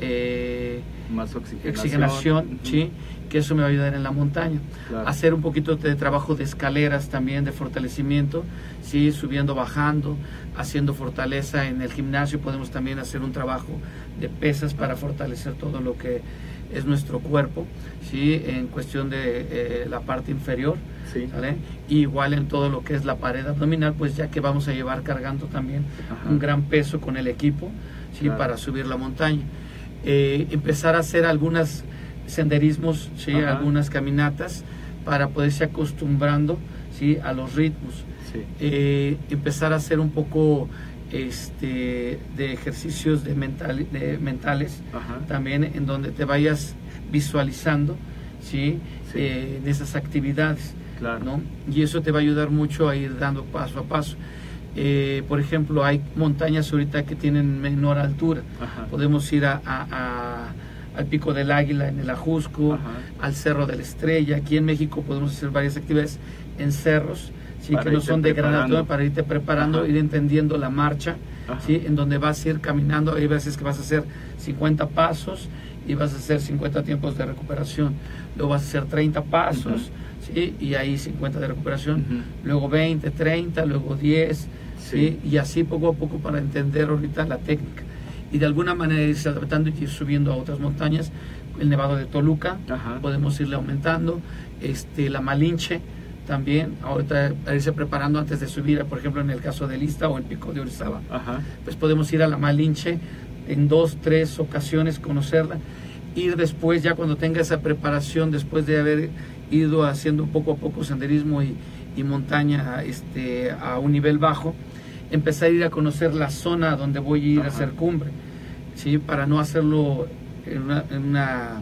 Eh, 0.02 0.82
Más 1.14 1.36
oxigenación, 1.36 1.76
oxigenación 1.76 2.60
¿sí? 2.64 2.92
que 3.30 3.40
eso 3.40 3.56
me 3.56 3.62
va 3.62 3.68
a 3.68 3.72
ayudar 3.72 3.96
en 3.96 4.04
la 4.04 4.12
montaña. 4.12 4.60
Hacer 5.06 5.34
un 5.34 5.42
poquito 5.42 5.76
de 5.76 5.96
trabajo 5.96 6.36
de 6.36 6.44
escaleras 6.44 7.10
también, 7.10 7.46
de 7.46 7.52
fortalecimiento, 7.52 8.44
¿sí? 8.84 9.12
subiendo, 9.12 9.56
bajando, 9.56 10.18
haciendo 10.56 10.94
fortaleza 10.94 11.68
en 11.68 11.82
el 11.82 11.92
gimnasio. 11.92 12.40
Podemos 12.40 12.70
también 12.70 13.00
hacer 13.00 13.22
un 13.22 13.32
trabajo 13.32 13.80
de 14.20 14.30
pesas 14.30 14.76
para 14.76 14.96
fortalecer 14.96 15.54
todo 15.54 15.82
lo 15.82 15.98
que 15.98 16.22
es 16.72 16.86
nuestro 16.86 17.20
cuerpo, 17.20 17.66
¿sí? 18.10 18.42
en 18.46 18.68
cuestión 18.68 19.10
de 19.10 19.48
eh, 19.50 19.88
la 19.90 20.02
parte 20.02 20.32
inferior. 20.32 20.78
Sí. 21.12 21.28
igual 21.90 22.34
en 22.34 22.48
todo 22.48 22.70
lo 22.70 22.84
que 22.84 22.96
es 22.96 23.06
la 23.06 23.18
pared 23.18 23.46
abdominal, 23.46 23.94
pues 23.94 24.16
ya 24.16 24.32
que 24.32 24.40
vamos 24.40 24.68
a 24.68 24.74
llevar 24.74 25.04
cargando 25.04 25.46
también 25.46 25.86
un 26.28 26.40
gran 26.40 26.64
peso 26.64 27.00
con 27.00 27.18
el 27.18 27.28
equipo 27.28 27.70
¿sí? 28.20 28.30
para 28.30 28.58
subir 28.58 28.88
la 28.88 28.98
montaña. 28.98 29.44
Eh, 30.06 30.48
empezar 30.52 30.96
a 30.96 31.00
hacer 31.00 31.26
algunas 31.26 31.84
senderismos, 32.28 33.10
¿sí? 33.18 33.34
algunas 33.34 33.90
caminatas 33.90 34.64
para 35.06 35.30
poderse 35.30 35.66
acostumbrando 35.66 36.58
¿sí? 36.98 37.18
a 37.24 37.34
los 37.34 37.56
ritmos. 37.56 38.04
Eh, 38.60 39.18
empezar 39.30 39.74
a 39.74 39.76
hacer 39.76 40.00
un 40.00 40.10
poco 40.10 40.68
este, 41.12 42.20
de 42.36 42.54
ejercicios 42.54 43.24
de, 43.24 43.36
mental, 43.36 43.86
de 43.92 44.18
mentales 44.18 44.82
también 45.28 45.64
en 45.64 45.86
donde 45.86 46.10
te 46.10 46.26
vayas 46.26 46.74
visualizando 47.12 47.96
¿sí? 48.42 48.80
Eh, 49.14 49.60
en 49.62 49.70
esas 49.70 49.96
actividades. 49.96 50.74
¿no? 51.24 51.42
Y 51.70 51.82
eso 51.82 52.02
te 52.02 52.12
va 52.12 52.20
a 52.20 52.22
ayudar 52.22 52.50
mucho 52.50 52.88
a 52.88 52.96
ir 52.96 53.18
dando 53.20 53.44
paso 53.44 53.80
a 53.80 53.84
paso. 53.84 54.16
Por 55.28 55.40
ejemplo, 55.40 55.86
hay 55.86 56.02
montañas 56.16 56.72
ahorita 56.72 57.04
que 57.04 57.16
tienen 57.16 57.62
menor 57.62 57.98
altura. 57.98 58.42
Podemos 58.90 59.32
ir 59.34 59.46
a 59.46 60.54
al 60.96 61.06
Pico 61.06 61.34
del 61.34 61.52
Águila 61.52 61.88
en 61.88 62.00
el 62.00 62.10
Ajusco, 62.10 62.78
al 63.22 63.34
Cerro 63.34 63.66
de 63.66 63.76
la 63.76 63.82
Estrella. 63.82 64.38
Aquí 64.38 64.58
en 64.58 64.66
México 64.66 65.02
podemos 65.02 65.32
hacer 65.32 65.50
varias 65.50 65.78
actividades 65.78 66.20
en 66.60 66.72
cerros, 66.72 67.32
¿sí? 67.62 67.76
que 67.76 67.92
no 67.92 68.02
son 68.02 68.22
de 68.22 68.34
gran 68.34 68.54
altura, 68.54 68.84
para 68.84 69.04
irte 69.04 69.24
preparando, 69.24 69.86
ir 69.86 69.98
entendiendo 69.98 70.58
la 70.58 70.70
marcha, 70.70 71.16
¿sí? 71.66 71.82
en 71.86 71.96
donde 71.96 72.18
vas 72.18 72.46
a 72.46 72.50
ir 72.50 72.60
caminando. 72.60 73.16
Hay 73.16 73.28
veces 73.28 73.58
que 73.58 73.64
vas 73.64 73.78
a 73.80 73.82
hacer 73.82 74.04
50 74.38 74.88
pasos 74.90 75.50
y 75.88 75.96
vas 75.96 76.14
a 76.14 76.18
hacer 76.18 76.40
50 76.40 76.84
tiempos 76.84 77.18
de 77.18 77.26
recuperación. 77.26 77.96
Luego 78.36 78.52
vas 78.52 78.64
a 78.64 78.66
hacer 78.66 78.86
30 78.86 79.24
pasos 79.24 79.92
¿sí? 80.22 80.56
y 80.60 80.76
ahí 80.76 80.98
50 80.98 81.40
de 81.40 81.48
recuperación. 81.48 82.24
Luego 82.44 82.70
20, 82.70 83.10
30, 83.10 83.66
luego 83.66 83.96
10. 83.96 84.48
¿Sí? 84.94 85.20
Y 85.24 85.38
así 85.38 85.64
poco 85.64 85.90
a 85.90 85.94
poco 85.94 86.18
para 86.18 86.40
entender 86.40 86.90
ahorita 86.90 87.26
la 87.26 87.38
técnica 87.38 87.84
y 88.34 88.40
de 88.40 88.48
alguna 88.48 88.74
manera 88.74 89.04
irse 89.04 89.30
adaptando 89.30 89.70
y 89.70 89.84
ir 89.84 89.90
subiendo 89.90 90.34
a 90.34 90.36
otras 90.36 90.60
montañas. 90.60 91.12
El 91.60 91.70
Nevado 91.70 91.96
de 91.96 92.06
Toluca, 92.06 92.58
podemos 93.00 93.40
irle 93.40 93.56
aumentando. 93.56 94.20
Este, 94.60 95.12
la 95.12 95.22
Malinche 95.22 95.82
también, 96.26 96.74
ahorita 96.82 97.34
irse 97.54 97.74
preparando 97.74 98.18
antes 98.18 98.40
de 98.40 98.48
subir, 98.48 98.84
por 98.86 98.98
ejemplo, 98.98 99.22
en 99.22 99.30
el 99.30 99.40
caso 99.40 99.68
de 99.68 99.78
Lista 99.78 100.10
o 100.10 100.18
el 100.18 100.24
Pico 100.24 100.52
de 100.52 100.62
Orizaba. 100.62 101.02
Pues 101.64 101.76
podemos 101.76 102.12
ir 102.12 102.24
a 102.24 102.28
la 102.28 102.38
Malinche 102.38 102.98
en 103.48 103.68
dos, 103.68 103.98
tres 104.02 104.40
ocasiones, 104.40 104.98
conocerla. 104.98 105.58
Ir 106.16 106.36
después, 106.36 106.82
ya 106.82 106.96
cuando 106.96 107.18
tenga 107.18 107.40
esa 107.40 107.62
preparación, 107.62 108.32
después 108.32 108.66
de 108.66 108.80
haber 108.80 109.10
ido 109.52 109.84
haciendo 109.84 110.26
poco 110.26 110.54
a 110.54 110.56
poco 110.56 110.84
senderismo 110.84 111.44
y, 111.44 111.56
y 111.96 112.04
montaña 112.04 112.82
este, 112.84 113.52
a 113.52 113.78
un 113.78 113.92
nivel 113.92 114.18
bajo, 114.18 114.56
empezar 115.14 115.50
a 115.50 115.52
ir 115.52 115.64
a 115.64 115.70
conocer 115.70 116.14
la 116.16 116.30
zona 116.30 116.76
donde 116.76 117.00
voy 117.00 117.22
a 117.22 117.28
ir 117.28 117.42
a 117.42 117.48
hacer 117.48 117.72
cumbre, 117.72 118.10
¿sí? 118.76 118.98
para 118.98 119.28
no 119.28 119.40
hacerlo 119.40 120.08
en 120.46 120.64
una, 120.64 121.62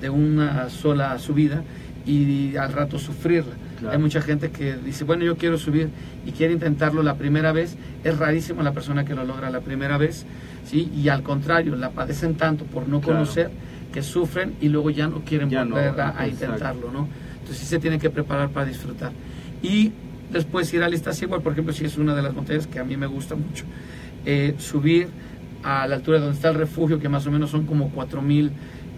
de 0.00 0.10
una 0.10 0.68
sola 0.68 1.18
subida 1.18 1.64
y 2.04 2.54
al 2.56 2.72
rato 2.72 2.98
sufrirla. 2.98 3.54
Hay 3.90 3.98
mucha 3.98 4.20
gente 4.20 4.50
que 4.50 4.76
dice, 4.76 5.04
bueno, 5.04 5.24
yo 5.24 5.36
quiero 5.36 5.58
subir 5.58 5.88
y 6.24 6.32
quiere 6.32 6.52
intentarlo 6.52 7.02
la 7.02 7.16
primera 7.16 7.50
vez 7.50 7.76
es 8.04 8.16
rarísimo 8.16 8.62
la 8.62 8.72
persona 8.72 9.04
que 9.04 9.14
lo 9.14 9.24
logra 9.24 9.50
la 9.50 9.60
primera 9.60 9.98
vez, 9.98 10.24
¿sí? 10.64 10.90
Y 10.94 11.08
al 11.08 11.22
contrario, 11.22 11.74
la 11.74 11.90
padecen 11.90 12.36
tanto 12.36 12.64
por 12.64 12.88
no 12.88 13.00
conocer 13.00 13.50
que 13.92 14.02
sufren 14.02 14.54
y 14.60 14.68
luego 14.68 14.90
ya 14.90 15.08
no 15.08 15.20
quieren 15.20 15.48
volver 15.48 16.00
a, 16.00 16.28
intentarlo, 16.28 16.92
¿no? 16.92 17.08
Entonces 17.40 17.58
sí 17.58 17.66
se 17.66 17.78
tienen 17.78 17.98
que 17.98 18.10
preparar 18.10 18.50
para 18.50 18.66
disfrutar. 18.66 19.12
Y 19.62 19.92
después 20.32 20.72
ir 20.74 20.82
a 20.82 20.88
listas 20.88 21.20
igual, 21.22 21.42
por 21.42 21.52
ejemplo, 21.52 21.72
si 21.72 21.84
es 21.84 21.96
una 21.98 22.14
de 22.14 22.22
las 22.22 22.34
montañas 22.34 22.66
que 22.66 22.78
a 22.78 22.84
mí 22.84 22.96
me 22.96 23.06
gusta 23.06 23.34
mucho, 23.34 23.64
eh, 24.24 24.54
subir 24.58 25.08
a 25.62 25.86
la 25.86 25.96
altura 25.96 26.18
donde 26.18 26.34
está 26.34 26.48
el 26.48 26.56
refugio, 26.56 26.98
que 26.98 27.08
más 27.08 27.26
o 27.26 27.30
menos 27.30 27.50
son 27.50 27.66
como 27.66 27.92
4.300 27.92 28.50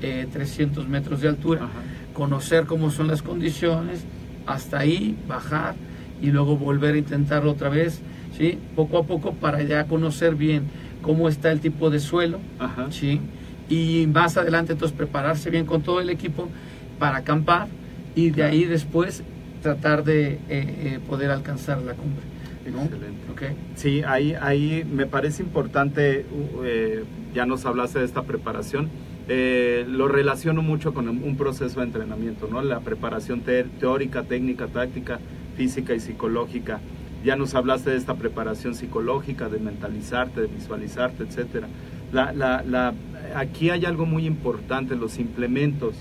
eh, 0.02 0.86
metros 0.88 1.20
de 1.20 1.28
altura, 1.28 1.68
conocer 2.14 2.66
cómo 2.66 2.90
son 2.90 3.08
las 3.08 3.22
condiciones, 3.22 4.04
hasta 4.46 4.78
ahí 4.78 5.16
bajar 5.26 5.74
y 6.22 6.30
luego 6.30 6.56
volver 6.56 6.94
a 6.94 6.98
intentarlo 6.98 7.50
otra 7.50 7.68
vez, 7.68 8.00
¿sí? 8.36 8.58
poco 8.76 8.98
a 8.98 9.04
poco 9.04 9.32
para 9.34 9.62
ya 9.62 9.84
conocer 9.86 10.34
bien 10.34 10.64
cómo 11.02 11.28
está 11.28 11.50
el 11.52 11.60
tipo 11.60 11.90
de 11.90 12.00
suelo, 12.00 12.38
¿sí? 12.90 13.20
y 13.68 14.06
más 14.06 14.36
adelante 14.36 14.72
entonces 14.72 14.96
prepararse 14.96 15.50
bien 15.50 15.66
con 15.66 15.82
todo 15.82 16.00
el 16.00 16.10
equipo 16.10 16.48
para 16.98 17.18
acampar 17.18 17.68
y 18.14 18.30
de 18.30 18.44
ahí 18.44 18.64
después 18.64 19.22
tratar 19.64 20.04
de 20.04 20.32
eh, 20.32 20.38
eh, 20.50 21.00
poder 21.08 21.30
alcanzar 21.30 21.80
la 21.80 21.94
cumbre. 21.94 22.22
Excelente. 22.66 23.32
Okay. 23.32 23.56
Sí, 23.76 24.02
ahí, 24.06 24.34
ahí 24.38 24.84
me 24.84 25.06
parece 25.06 25.42
importante, 25.42 26.26
eh, 26.62 27.04
ya 27.34 27.46
nos 27.46 27.64
hablaste 27.64 27.98
de 27.98 28.04
esta 28.04 28.24
preparación, 28.24 28.90
lo 29.26 30.06
relaciono 30.06 30.60
mucho 30.60 30.92
con 30.92 31.08
un 31.08 31.36
proceso 31.36 31.80
de 31.80 31.86
entrenamiento, 31.86 32.46
¿no? 32.46 32.60
La 32.60 32.80
preparación 32.80 33.40
teórica, 33.80 34.24
técnica, 34.24 34.66
táctica, 34.66 35.18
física 35.56 35.94
y 35.94 36.00
psicológica. 36.00 36.80
Ya 37.24 37.34
nos 37.34 37.54
hablaste 37.54 37.90
de 37.90 37.96
esta 37.96 38.16
preparación 38.16 38.74
psicológica, 38.74 39.48
de 39.48 39.60
mentalizarte, 39.60 40.42
de 40.42 40.46
visualizarte, 40.48 41.22
etcétera. 41.24 41.68
La, 42.12 42.34
la, 42.34 42.62
la, 42.62 42.92
aquí 43.34 43.70
hay 43.70 43.86
algo 43.86 44.04
muy 44.04 44.26
importante, 44.26 44.94
los 44.94 45.18
implementos. 45.18 45.96